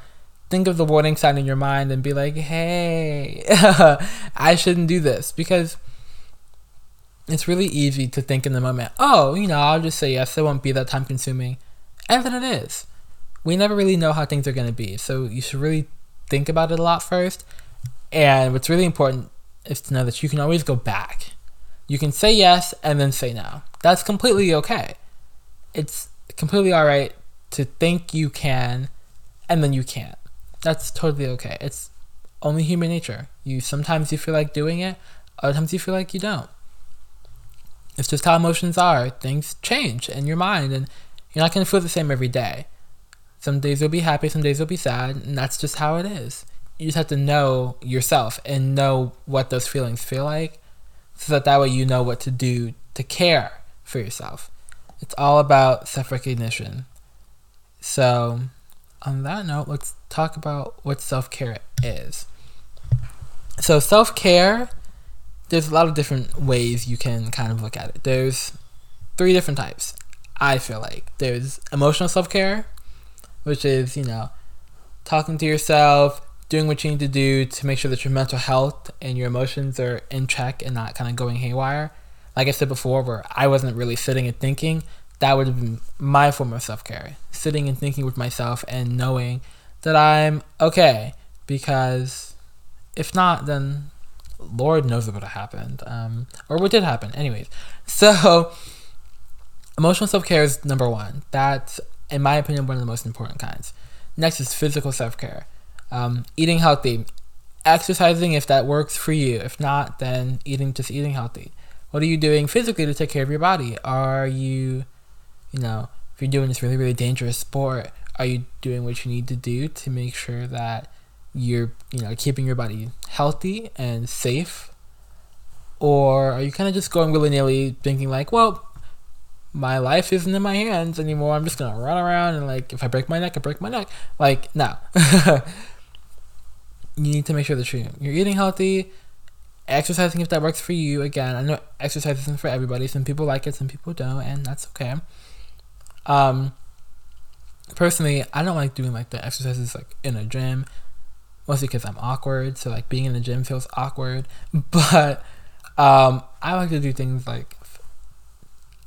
think 0.49 0.67
of 0.67 0.77
the 0.77 0.85
warning 0.85 1.15
sign 1.15 1.37
in 1.37 1.45
your 1.45 1.55
mind 1.55 1.91
and 1.91 2.03
be 2.03 2.13
like, 2.13 2.35
hey, 2.35 3.43
I 4.35 4.55
shouldn't 4.55 4.87
do 4.87 4.99
this 4.99 5.31
because 5.31 5.77
it's 7.27 7.47
really 7.47 7.65
easy 7.65 8.07
to 8.07 8.21
think 8.21 8.45
in 8.45 8.53
the 8.53 8.61
moment, 8.61 8.91
oh, 8.99 9.33
you 9.33 9.47
know, 9.47 9.57
I'll 9.57 9.81
just 9.81 9.97
say 9.97 10.13
yes, 10.13 10.37
it 10.37 10.43
won't 10.43 10.63
be 10.63 10.71
that 10.73 10.87
time 10.87 11.05
consuming. 11.05 11.57
And 12.07 12.23
then 12.23 12.43
it 12.43 12.63
is. 12.63 12.85
We 13.43 13.55
never 13.55 13.75
really 13.75 13.97
know 13.97 14.13
how 14.13 14.25
things 14.25 14.47
are 14.47 14.51
going 14.51 14.67
to 14.67 14.73
be. 14.73 14.97
So 14.97 15.25
you 15.25 15.41
should 15.41 15.59
really 15.59 15.87
think 16.29 16.49
about 16.49 16.71
it 16.71 16.79
a 16.79 16.83
lot 16.83 17.03
first. 17.03 17.43
And 18.11 18.53
what's 18.53 18.69
really 18.69 18.85
important 18.85 19.29
is 19.65 19.81
to 19.81 19.93
know 19.93 20.03
that 20.03 20.21
you 20.21 20.29
can 20.29 20.39
always 20.39 20.63
go 20.63 20.75
back. 20.75 21.31
You 21.87 21.97
can 21.97 22.11
say 22.11 22.31
yes 22.33 22.73
and 22.83 22.99
then 22.99 23.11
say 23.11 23.33
no. 23.33 23.63
That's 23.81 24.03
completely 24.03 24.53
okay. 24.53 24.95
It's 25.73 26.09
completely 26.37 26.71
all 26.71 26.85
right 26.85 27.13
to 27.51 27.65
think 27.65 28.13
you 28.13 28.29
can 28.29 28.89
and 29.49 29.63
then 29.63 29.73
you 29.73 29.83
can't. 29.83 30.17
That's 30.63 30.91
totally 30.91 31.27
okay. 31.27 31.57
It's 31.59 31.89
only 32.41 32.63
human 32.63 32.89
nature. 32.89 33.27
You 33.43 33.59
sometimes 33.61 34.11
you 34.11 34.17
feel 34.17 34.33
like 34.33 34.53
doing 34.53 34.79
it, 34.79 34.95
other 35.39 35.53
times 35.53 35.73
you 35.73 35.79
feel 35.79 35.93
like 35.93 36.13
you 36.13 36.19
don't. 36.19 36.49
It's 37.97 38.07
just 38.07 38.25
how 38.25 38.35
emotions 38.35 38.77
are. 38.77 39.09
Things 39.09 39.55
change 39.61 40.07
in 40.09 40.25
your 40.25 40.37
mind, 40.37 40.71
and 40.71 40.87
you're 41.33 41.43
not 41.43 41.53
going 41.53 41.65
to 41.65 41.69
feel 41.69 41.81
the 41.81 41.89
same 41.89 42.09
every 42.09 42.27
day. 42.27 42.67
Some 43.41 43.59
days 43.59 43.81
you'll 43.81 43.89
be 43.89 43.99
happy, 43.99 44.29
some 44.29 44.41
days 44.41 44.59
you'll 44.59 44.67
be 44.67 44.77
sad, 44.77 45.17
and 45.17 45.37
that's 45.37 45.57
just 45.57 45.75
how 45.75 45.97
it 45.97 46.05
is. 46.05 46.45
You 46.77 46.85
just 46.85 46.97
have 46.97 47.07
to 47.07 47.17
know 47.17 47.75
yourself 47.81 48.39
and 48.45 48.73
know 48.73 49.11
what 49.25 49.49
those 49.49 49.67
feelings 49.67 50.03
feel 50.03 50.23
like 50.23 50.59
so 51.15 51.33
that 51.33 51.43
that 51.43 51.59
way 51.59 51.67
you 51.67 51.85
know 51.85 52.01
what 52.01 52.19
to 52.21 52.31
do 52.31 52.73
to 52.93 53.03
care 53.03 53.61
for 53.83 53.99
yourself. 53.99 54.49
It's 55.01 55.13
all 55.17 55.39
about 55.39 55.89
self 55.89 56.11
recognition. 56.11 56.85
So, 57.81 58.39
on 59.01 59.23
that 59.23 59.45
note, 59.45 59.67
let's 59.67 59.95
talk 60.09 60.37
about 60.37 60.79
what 60.83 61.01
self 61.01 61.29
care 61.29 61.57
is. 61.83 62.25
So, 63.59 63.79
self 63.79 64.15
care 64.15 64.69
there's 65.51 65.67
a 65.67 65.73
lot 65.73 65.85
of 65.87 65.93
different 65.93 66.39
ways 66.39 66.87
you 66.87 66.97
can 66.97 67.29
kind 67.29 67.51
of 67.51 67.61
look 67.61 67.75
at 67.75 67.89
it. 67.89 68.03
There's 68.03 68.53
three 69.17 69.33
different 69.33 69.57
types. 69.57 69.93
I 70.39 70.57
feel 70.57 70.79
like 70.79 71.11
there's 71.17 71.59
emotional 71.73 72.07
self 72.07 72.29
care, 72.29 72.65
which 73.43 73.65
is 73.65 73.95
you 73.97 74.03
know 74.03 74.29
talking 75.03 75.37
to 75.37 75.45
yourself, 75.45 76.21
doing 76.49 76.67
what 76.67 76.83
you 76.83 76.91
need 76.91 76.99
to 76.99 77.07
do 77.07 77.45
to 77.45 77.65
make 77.65 77.79
sure 77.79 77.89
that 77.89 78.03
your 78.03 78.11
mental 78.11 78.37
health 78.37 78.91
and 79.01 79.17
your 79.17 79.27
emotions 79.27 79.79
are 79.79 80.01
in 80.09 80.27
check 80.27 80.61
and 80.63 80.75
not 80.75 80.95
kind 80.95 81.09
of 81.09 81.15
going 81.15 81.37
haywire. 81.37 81.91
Like 82.35 82.47
I 82.47 82.51
said 82.51 82.67
before, 82.67 83.01
where 83.01 83.23
I 83.31 83.47
wasn't 83.47 83.75
really 83.75 83.95
sitting 83.95 84.27
and 84.27 84.37
thinking, 84.37 84.83
that 85.19 85.37
would 85.37 85.47
have 85.47 85.59
been 85.59 85.79
my 85.97 86.31
form 86.31 86.53
of 86.53 86.61
self 86.61 86.83
care. 86.83 87.17
Sitting 87.31 87.67
and 87.69 87.77
thinking 87.77 88.05
with 88.05 88.17
myself 88.17 88.63
and 88.67 88.97
knowing 88.97 89.41
that 89.81 89.95
I'm 89.95 90.43
okay. 90.59 91.13
Because 91.47 92.35
if 92.95 93.15
not, 93.15 93.45
then 93.45 93.91
Lord 94.39 94.85
knows 94.85 95.05
what 95.05 95.15
would 95.15 95.23
have 95.23 95.31
happened, 95.33 95.83
um, 95.85 96.27
or 96.49 96.57
what 96.57 96.71
did 96.71 96.83
happen. 96.83 97.13
Anyways, 97.15 97.47
so 97.85 98.51
emotional 99.77 100.07
self 100.07 100.25
care 100.25 100.43
is 100.43 100.63
number 100.65 100.89
one. 100.89 101.23
That's, 101.31 101.79
in 102.11 102.21
my 102.21 102.35
opinion, 102.35 102.67
one 102.67 102.77
of 102.77 102.81
the 102.81 102.85
most 102.85 103.05
important 103.05 103.39
kinds. 103.39 103.73
Next 104.17 104.39
is 104.39 104.53
physical 104.53 104.91
self 104.91 105.17
care, 105.17 105.47
um, 105.89 106.25
eating 106.37 106.59
healthy, 106.59 107.05
exercising 107.65 108.33
if 108.33 108.45
that 108.47 108.65
works 108.65 108.97
for 108.97 109.13
you. 109.13 109.37
If 109.37 109.59
not, 109.59 109.99
then 109.99 110.39
eating 110.45 110.73
just 110.73 110.91
eating 110.91 111.13
healthy. 111.13 111.51
What 111.91 112.03
are 112.03 112.07
you 112.07 112.17
doing 112.17 112.47
physically 112.47 112.85
to 112.85 112.93
take 112.93 113.09
care 113.09 113.23
of 113.23 113.29
your 113.29 113.39
body? 113.39 113.77
Are 113.83 114.27
you, 114.27 114.85
you 115.51 115.59
know, 115.59 115.89
if 116.13 116.21
you're 116.21 116.31
doing 116.31 116.49
this 116.49 116.61
really 116.61 116.77
really 116.77 116.93
dangerous 116.93 117.37
sport, 117.37 117.91
are 118.17 118.25
you 118.25 118.45
doing 118.61 118.83
what 118.83 119.05
you 119.05 119.11
need 119.11 119.27
to 119.29 119.35
do 119.35 119.67
to 119.67 119.89
make 119.89 120.13
sure 120.13 120.45
that 120.47 120.91
you're 121.33 121.71
you 121.91 122.01
know 122.01 122.13
keeping 122.15 122.45
your 122.45 122.55
body 122.55 122.89
healthy 123.09 123.69
and 123.77 124.09
safe 124.09 124.71
or 125.79 126.31
are 126.31 126.41
you 126.41 126.51
kind 126.51 126.67
of 126.67 126.73
just 126.73 126.91
going 126.91 127.11
willy-nilly 127.11 127.75
thinking 127.81 128.09
like 128.09 128.31
well 128.31 128.67
my 129.53 129.77
life 129.79 130.13
isn't 130.13 130.33
in 130.33 130.41
my 130.41 130.55
hands 130.55 130.99
anymore. 130.99 131.35
I'm 131.35 131.43
just 131.43 131.57
gonna 131.57 131.79
run 131.79 131.97
around 131.97 132.35
and 132.35 132.47
like 132.47 132.71
if 132.73 132.83
i 132.83 132.87
break 132.87 133.09
my 133.09 133.19
neck 133.19 133.33
i 133.35 133.39
break 133.39 133.59
my 133.61 133.69
neck. 133.69 133.89
Like 134.19 134.53
no. 134.55 134.77
You 136.97 137.13
need 137.13 137.25
to 137.27 137.33
make 137.33 137.45
sure 137.45 137.55
that 137.55 137.71
you're, 137.71 137.87
you're 138.01 138.13
eating 138.13 138.33
healthy. 138.35 138.91
Exercising 139.67 140.19
if 140.19 140.27
that 140.27 140.41
works 140.41 140.59
for 140.59 140.73
you 140.73 141.01
again 141.01 141.35
i 141.37 141.41
know 141.41 141.59
exercise 141.79 142.19
isn't 142.19 142.39
for 142.39 142.47
everybody. 142.47 142.87
Some 142.87 143.05
people 143.05 143.25
like 143.25 143.47
it 143.47 143.55
some 143.55 143.67
people 143.67 143.93
don't 143.93 144.21
and 144.21 144.45
that's 144.45 144.67
okay. 144.67 144.95
Um 146.05 146.53
personally 147.75 148.25
i 148.33 148.43
don't 148.43 148.57
like 148.57 148.75
doing 148.75 148.91
like 148.91 149.11
the 149.11 149.25
exercises 149.25 149.75
like 149.75 149.95
in 150.03 150.15
a 150.15 150.25
gym. 150.25 150.65
Mostly 151.47 151.67
because 151.67 151.85
I'm 151.85 151.97
awkward. 151.97 152.57
So 152.57 152.69
like 152.69 152.87
being 152.87 153.05
in 153.05 153.13
the 153.13 153.19
gym 153.19 153.43
feels 153.43 153.67
awkward. 153.73 154.27
But 154.71 155.23
um, 155.77 156.23
I 156.41 156.55
like 156.55 156.69
to 156.69 156.79
do 156.79 156.93
things 156.93 157.25
like 157.25 157.55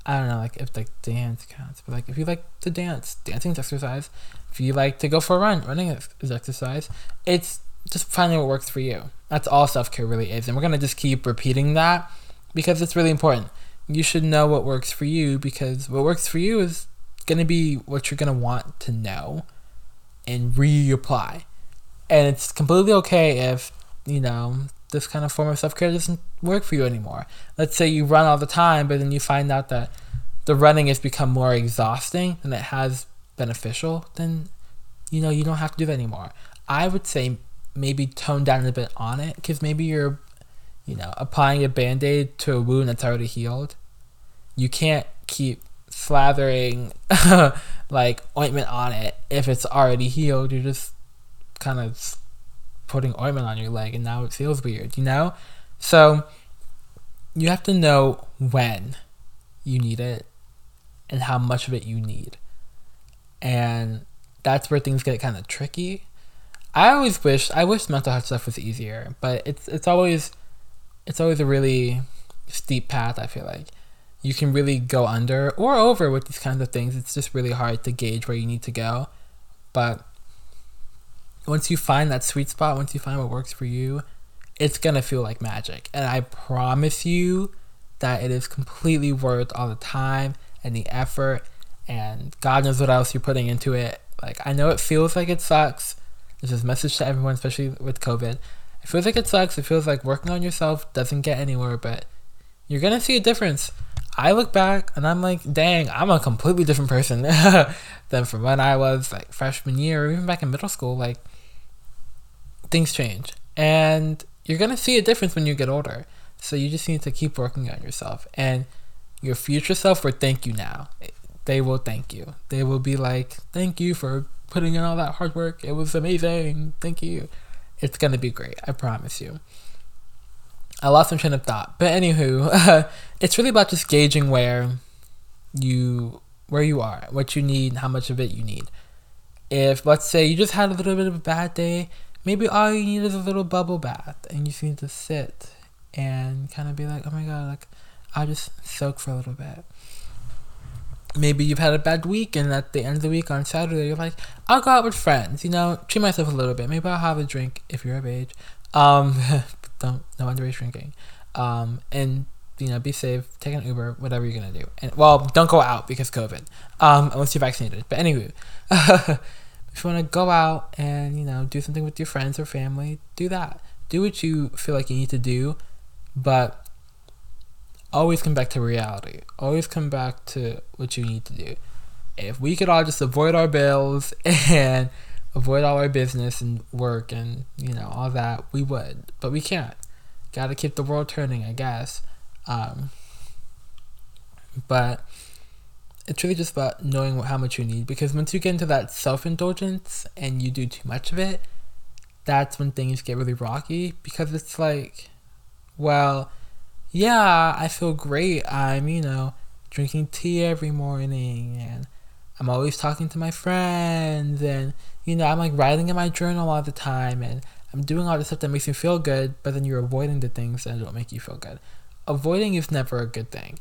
I 0.06 0.18
don't 0.18 0.28
know, 0.28 0.38
like 0.38 0.56
if 0.58 0.76
like 0.76 0.88
dance 1.02 1.46
counts, 1.48 1.82
but 1.84 1.94
like 1.94 2.08
if 2.08 2.18
you 2.18 2.24
like 2.24 2.44
to 2.60 2.70
dance, 2.70 3.16
dancing 3.24 3.52
is 3.52 3.58
exercise. 3.58 4.10
If 4.52 4.60
you 4.60 4.72
like 4.72 4.98
to 5.00 5.08
go 5.08 5.20
for 5.20 5.36
a 5.36 5.38
run, 5.38 5.62
running 5.62 5.88
is 5.88 6.30
exercise. 6.30 6.88
It's 7.26 7.60
just 7.90 8.06
finding 8.08 8.38
what 8.38 8.48
works 8.48 8.68
for 8.68 8.80
you. 8.80 9.10
That's 9.28 9.48
all 9.48 9.66
self 9.66 9.90
care 9.90 10.06
really 10.06 10.30
is, 10.30 10.46
and 10.46 10.56
we're 10.56 10.62
gonna 10.62 10.78
just 10.78 10.96
keep 10.96 11.26
repeating 11.26 11.74
that 11.74 12.10
because 12.54 12.82
it's 12.82 12.94
really 12.96 13.10
important. 13.10 13.48
You 13.88 14.02
should 14.02 14.24
know 14.24 14.46
what 14.46 14.64
works 14.64 14.92
for 14.92 15.04
you 15.04 15.38
because 15.38 15.88
what 15.90 16.04
works 16.04 16.28
for 16.28 16.38
you 16.38 16.60
is 16.60 16.86
gonna 17.26 17.44
be 17.44 17.76
what 17.76 18.10
you're 18.10 18.16
gonna 18.16 18.32
want 18.32 18.78
to 18.80 18.92
know 18.92 19.44
and 20.26 20.52
reapply 20.52 21.44
and 22.10 22.28
it's 22.28 22.52
completely 22.52 22.92
okay 22.92 23.38
if 23.38 23.72
you 24.06 24.20
know 24.20 24.56
this 24.94 25.06
kind 25.06 25.24
of 25.24 25.32
form 25.32 25.48
of 25.48 25.58
self 25.58 25.74
care 25.74 25.90
doesn't 25.90 26.20
work 26.40 26.64
for 26.64 26.74
you 26.74 26.84
anymore. 26.84 27.26
Let's 27.58 27.76
say 27.76 27.86
you 27.88 28.06
run 28.06 28.24
all 28.24 28.38
the 28.38 28.46
time, 28.46 28.88
but 28.88 28.98
then 28.98 29.12
you 29.12 29.20
find 29.20 29.52
out 29.52 29.68
that 29.68 29.90
the 30.46 30.54
running 30.54 30.86
has 30.86 30.98
become 30.98 31.30
more 31.30 31.54
exhausting 31.54 32.38
than 32.42 32.52
it 32.52 32.62
has 32.62 33.06
beneficial. 33.36 34.06
Then 34.14 34.48
you 35.10 35.20
know 35.20 35.30
you 35.30 35.44
don't 35.44 35.58
have 35.58 35.72
to 35.72 35.78
do 35.78 35.86
that 35.86 35.92
anymore. 35.92 36.32
I 36.68 36.88
would 36.88 37.06
say 37.06 37.36
maybe 37.74 38.06
tone 38.06 38.44
down 38.44 38.64
a 38.64 38.72
bit 38.72 38.92
on 38.96 39.20
it 39.20 39.36
because 39.36 39.60
maybe 39.60 39.84
you're 39.84 40.18
you 40.86 40.94
know 40.94 41.12
applying 41.16 41.64
a 41.64 41.68
band-aid 41.68 42.38
to 42.38 42.56
a 42.56 42.60
wound 42.60 42.88
that's 42.88 43.04
already 43.04 43.26
healed 43.26 43.74
you 44.56 44.68
can't 44.68 45.06
keep 45.26 45.62
slathering 45.90 46.92
like 47.90 48.20
ointment 48.36 48.68
on 48.68 48.92
it 48.92 49.16
if 49.30 49.48
it's 49.48 49.66
already 49.66 50.08
healed 50.08 50.52
you're 50.52 50.62
just 50.62 50.92
kind 51.58 51.80
of 51.80 52.16
putting 52.86 53.14
ointment 53.20 53.46
on 53.46 53.58
your 53.58 53.70
leg 53.70 53.94
and 53.94 54.04
now 54.04 54.24
it 54.24 54.32
feels 54.32 54.62
weird, 54.62 54.96
you 54.96 55.04
know? 55.04 55.34
So 55.78 56.24
you 57.34 57.48
have 57.48 57.62
to 57.64 57.74
know 57.74 58.26
when 58.38 58.96
you 59.64 59.78
need 59.78 60.00
it 60.00 60.26
and 61.10 61.22
how 61.22 61.38
much 61.38 61.68
of 61.68 61.74
it 61.74 61.84
you 61.84 62.00
need. 62.00 62.36
And 63.42 64.06
that's 64.42 64.70
where 64.70 64.80
things 64.80 65.02
get 65.02 65.20
kind 65.20 65.36
of 65.36 65.46
tricky. 65.46 66.04
I 66.74 66.90
always 66.90 67.22
wish 67.22 67.50
I 67.52 67.64
wish 67.64 67.88
mental 67.88 68.12
health 68.12 68.26
stuff 68.26 68.46
was 68.46 68.58
easier, 68.58 69.14
but 69.20 69.42
it's 69.46 69.68
it's 69.68 69.86
always 69.86 70.32
it's 71.06 71.20
always 71.20 71.40
a 71.40 71.46
really 71.46 72.00
steep 72.46 72.88
path, 72.88 73.18
I 73.18 73.26
feel 73.26 73.44
like. 73.44 73.68
You 74.22 74.32
can 74.32 74.52
really 74.52 74.78
go 74.78 75.06
under 75.06 75.50
or 75.50 75.74
over 75.74 76.10
with 76.10 76.26
these 76.26 76.38
kinds 76.38 76.62
of 76.62 76.68
things. 76.68 76.96
It's 76.96 77.14
just 77.14 77.34
really 77.34 77.50
hard 77.50 77.84
to 77.84 77.92
gauge 77.92 78.26
where 78.26 78.36
you 78.36 78.46
need 78.46 78.62
to 78.62 78.70
go. 78.70 79.08
But 79.72 80.06
once 81.46 81.70
you 81.70 81.76
find 81.76 82.10
that 82.10 82.24
sweet 82.24 82.48
spot, 82.48 82.76
once 82.76 82.94
you 82.94 83.00
find 83.00 83.18
what 83.18 83.30
works 83.30 83.52
for 83.52 83.64
you, 83.64 84.02
it's 84.58 84.78
gonna 84.78 85.02
feel 85.02 85.22
like 85.22 85.42
magic. 85.42 85.90
And 85.92 86.04
I 86.04 86.20
promise 86.20 87.04
you 87.04 87.52
that 87.98 88.22
it 88.22 88.30
is 88.30 88.46
completely 88.46 89.12
worth 89.12 89.52
all 89.54 89.68
the 89.68 89.74
time 89.76 90.34
and 90.62 90.74
the 90.74 90.88
effort 90.88 91.42
and 91.86 92.34
God 92.40 92.64
knows 92.64 92.80
what 92.80 92.90
else 92.90 93.12
you're 93.12 93.20
putting 93.20 93.46
into 93.46 93.72
it. 93.74 94.00
Like 94.22 94.38
I 94.44 94.52
know 94.52 94.70
it 94.70 94.80
feels 94.80 95.16
like 95.16 95.28
it 95.28 95.40
sucks. 95.40 95.96
This 96.40 96.52
is 96.52 96.62
a 96.64 96.66
message 96.66 96.96
to 96.98 97.06
everyone, 97.06 97.34
especially 97.34 97.70
with 97.80 98.00
COVID. 98.00 98.38
It 98.82 98.88
feels 98.88 99.06
like 99.06 99.16
it 99.16 99.26
sucks. 99.26 99.58
It 99.58 99.64
feels 99.64 99.86
like 99.86 100.04
working 100.04 100.30
on 100.30 100.42
yourself 100.42 100.90
doesn't 100.92 101.22
get 101.22 101.38
anywhere, 101.38 101.76
but 101.76 102.04
you're 102.68 102.80
gonna 102.80 103.00
see 103.00 103.16
a 103.16 103.20
difference. 103.20 103.70
I 104.16 104.32
look 104.32 104.52
back 104.52 104.92
and 104.94 105.06
I'm 105.06 105.22
like, 105.22 105.40
dang, 105.52 105.90
I'm 105.90 106.10
a 106.10 106.20
completely 106.20 106.64
different 106.64 106.88
person 106.88 107.22
than 108.10 108.24
from 108.24 108.42
when 108.42 108.60
I 108.60 108.76
was 108.76 109.12
like 109.12 109.32
freshman 109.32 109.78
year 109.78 110.06
or 110.06 110.12
even 110.12 110.26
back 110.26 110.42
in 110.42 110.50
middle 110.50 110.68
school. 110.68 110.96
Like 110.96 111.18
things 112.74 112.92
change. 112.92 113.32
And 113.56 114.24
you're 114.44 114.58
gonna 114.58 114.76
see 114.76 114.98
a 114.98 115.02
difference 115.02 115.36
when 115.36 115.46
you 115.46 115.54
get 115.54 115.68
older. 115.68 116.06
So 116.38 116.56
you 116.56 116.68
just 116.68 116.88
need 116.88 117.02
to 117.02 117.12
keep 117.12 117.38
working 117.38 117.70
on 117.70 117.80
yourself. 117.82 118.26
And 118.34 118.66
your 119.22 119.36
future 119.36 119.76
self 119.76 120.02
will 120.02 120.10
thank 120.10 120.44
you 120.44 120.52
now. 120.52 120.88
They 121.44 121.60
will 121.60 121.78
thank 121.78 122.12
you. 122.12 122.34
They 122.48 122.64
will 122.64 122.80
be 122.80 122.96
like, 122.96 123.34
thank 123.52 123.78
you 123.78 123.94
for 123.94 124.26
putting 124.50 124.74
in 124.74 124.82
all 124.82 124.96
that 124.96 125.14
hard 125.14 125.36
work. 125.36 125.62
It 125.62 125.72
was 125.72 125.94
amazing. 125.94 126.72
Thank 126.80 127.00
you. 127.00 127.28
It's 127.78 127.96
gonna 127.96 128.18
be 128.18 128.30
great. 128.30 128.58
I 128.66 128.72
promise 128.72 129.20
you. 129.20 129.38
I 130.82 130.88
lost 130.88 131.12
my 131.12 131.16
train 131.16 131.32
of 131.32 131.44
thought, 131.44 131.78
but 131.78 131.92
anywho, 131.92 132.88
it's 133.20 133.38
really 133.38 133.50
about 133.50 133.68
just 133.70 133.86
gauging 133.86 134.30
where 134.30 134.70
you 135.54 136.20
where 136.48 136.64
you 136.64 136.80
are, 136.80 137.06
what 137.10 137.36
you 137.36 137.42
need, 137.42 137.74
how 137.76 137.88
much 137.88 138.10
of 138.10 138.18
it 138.18 138.32
you 138.32 138.42
need. 138.42 138.64
If 139.48 139.86
let's 139.86 140.06
say 140.10 140.26
you 140.26 140.36
just 140.36 140.54
had 140.54 140.72
a 140.72 140.74
little 140.74 140.96
bit 140.96 141.06
of 141.06 141.14
a 141.14 141.20
bad 141.20 141.54
day, 141.54 141.88
maybe 142.24 142.48
all 142.48 142.72
you 142.72 142.84
need 142.84 143.02
is 143.02 143.14
a 143.14 143.18
little 143.18 143.44
bubble 143.44 143.78
bath, 143.78 144.26
and 144.30 144.40
you 144.40 144.46
just 144.46 144.62
need 144.62 144.78
to 144.78 144.88
sit 144.88 145.50
and 145.94 146.50
kind 146.50 146.68
of 146.68 146.76
be 146.76 146.86
like, 146.86 147.06
oh 147.06 147.10
my 147.10 147.22
god, 147.22 147.48
like 147.48 147.68
I'll 148.14 148.26
just 148.26 148.50
soak 148.66 148.98
for 148.98 149.10
a 149.10 149.16
little 149.16 149.32
bit. 149.32 149.64
Maybe 151.16 151.44
you've 151.44 151.60
had 151.60 151.74
a 151.74 151.78
bad 151.78 152.04
week, 152.04 152.34
and 152.34 152.52
at 152.52 152.72
the 152.72 152.82
end 152.82 152.96
of 152.96 153.02
the 153.02 153.08
week 153.08 153.30
on 153.30 153.44
Saturday, 153.44 153.86
you're 153.86 153.96
like, 153.96 154.14
I'll 154.48 154.60
go 154.60 154.70
out 154.70 154.84
with 154.84 154.94
friends, 154.94 155.44
you 155.44 155.50
know, 155.50 155.78
treat 155.86 156.02
myself 156.02 156.28
a 156.28 156.34
little 156.34 156.54
bit. 156.54 156.68
Maybe 156.68 156.88
I'll 156.88 156.98
have 156.98 157.18
a 157.18 157.24
drink 157.24 157.62
if 157.68 157.84
you're 157.84 157.96
of 157.96 158.06
age. 158.06 158.30
Um, 158.72 159.14
don't, 159.78 160.02
no 160.18 160.26
underage 160.26 160.54
drinking. 160.54 160.92
Um, 161.36 161.80
and, 161.92 162.26
you 162.58 162.66
know, 162.66 162.80
be 162.80 162.90
safe, 162.90 163.28
take 163.38 163.54
an 163.54 163.64
Uber, 163.64 163.96
whatever 164.00 164.24
you're 164.24 164.40
going 164.40 164.52
to 164.52 164.58
do. 164.58 164.68
And, 164.82 164.92
well, 164.96 165.30
don't 165.34 165.48
go 165.48 165.60
out 165.60 165.86
because 165.86 166.10
COVID, 166.10 166.46
um, 166.80 167.10
unless 167.12 167.34
you're 167.34 167.40
vaccinated. 167.40 167.84
But 167.88 168.00
anyway, 168.00 168.32
if 169.74 169.82
you 169.82 169.90
want 169.90 170.06
to 170.06 170.10
go 170.10 170.30
out 170.30 170.72
and, 170.78 171.18
you 171.18 171.24
know, 171.24 171.46
do 171.50 171.60
something 171.60 171.84
with 171.84 171.98
your 171.98 172.06
friends 172.06 172.38
or 172.38 172.44
family, 172.44 173.00
do 173.16 173.28
that. 173.28 173.60
Do 173.88 174.02
what 174.02 174.22
you 174.22 174.50
feel 174.50 174.74
like 174.74 174.88
you 174.88 174.96
need 174.96 175.10
to 175.10 175.18
do, 175.18 175.56
but 176.14 176.68
always 177.92 178.22
come 178.22 178.34
back 178.34 178.50
to 178.50 178.60
reality. 178.60 179.20
Always 179.36 179.66
come 179.66 179.90
back 179.90 180.24
to 180.26 180.62
what 180.76 180.96
you 180.96 181.04
need 181.04 181.24
to 181.24 181.32
do. 181.32 181.56
If 182.16 182.40
we 182.40 182.54
could 182.54 182.68
all 182.68 182.84
just 182.84 183.00
avoid 183.00 183.34
our 183.34 183.48
bills 183.48 184.14
and 184.24 184.90
avoid 185.34 185.64
all 185.64 185.76
our 185.76 185.88
business 185.88 186.40
and 186.40 186.62
work 186.72 187.10
and 187.10 187.44
you 187.56 187.74
know 187.74 187.88
all 187.92 188.10
that, 188.10 188.44
we 188.52 188.62
would, 188.62 189.12
but 189.20 189.32
we 189.32 189.40
can't. 189.40 189.74
Got 190.32 190.48
to 190.48 190.54
keep 190.54 190.76
the 190.76 190.84
world 190.84 191.08
turning, 191.08 191.44
I 191.44 191.52
guess. 191.52 192.02
Um, 192.46 192.90
but 194.68 195.04
it's 196.06 196.22
really 196.22 196.34
just 196.34 196.52
about 196.52 196.84
knowing 196.84 197.18
how 197.20 197.38
much 197.38 197.58
you 197.58 197.64
need 197.64 197.86
because 197.86 198.14
once 198.14 198.34
you 198.34 198.40
get 198.40 198.50
into 198.50 198.66
that 198.66 198.90
self 198.90 199.24
indulgence 199.24 200.06
and 200.16 200.42
you 200.42 200.50
do 200.50 200.66
too 200.66 200.86
much 200.86 201.12
of 201.12 201.18
it, 201.18 201.40
that's 202.24 202.58
when 202.58 202.72
things 202.72 203.02
get 203.02 203.16
really 203.16 203.34
rocky 203.34 203.94
because 204.02 204.32
it's 204.34 204.58
like, 204.58 205.10
well 205.76 206.30
yeah, 206.94 207.56
I 207.58 207.66
feel 207.66 207.92
great. 207.92 208.44
I'm, 208.50 208.86
you 208.86 209.02
know, 209.02 209.34
drinking 209.68 210.06
tea 210.12 210.44
every 210.44 210.70
morning 210.70 211.58
and 211.60 211.88
I'm 212.38 212.48
always 212.48 212.76
talking 212.76 213.08
to 213.08 213.18
my 213.18 213.32
friends 213.32 214.40
and, 214.40 214.74
you 215.04 215.16
know, 215.16 215.24
I'm 215.24 215.40
like 215.40 215.50
writing 215.56 215.88
in 215.88 215.96
my 215.96 216.08
journal 216.08 216.48
all 216.48 216.62
the 216.62 216.70
time 216.70 217.20
and 217.20 217.44
I'm 217.72 217.82
doing 217.82 218.06
all 218.06 218.16
the 218.16 218.24
stuff 218.24 218.38
that 218.38 218.48
makes 218.48 218.68
me 218.68 218.74
feel 218.74 219.00
good, 219.00 219.34
but 219.42 219.54
then 219.54 219.64
you're 219.64 219.80
avoiding 219.80 220.20
the 220.20 220.28
things 220.28 220.62
that 220.62 220.78
don't 220.78 220.94
make 220.94 221.10
you 221.10 221.18
feel 221.18 221.36
good. 221.36 221.58
Avoiding 222.06 222.54
is 222.54 222.70
never 222.70 222.98
a 222.98 223.06
good 223.06 223.32
thing. 223.32 223.58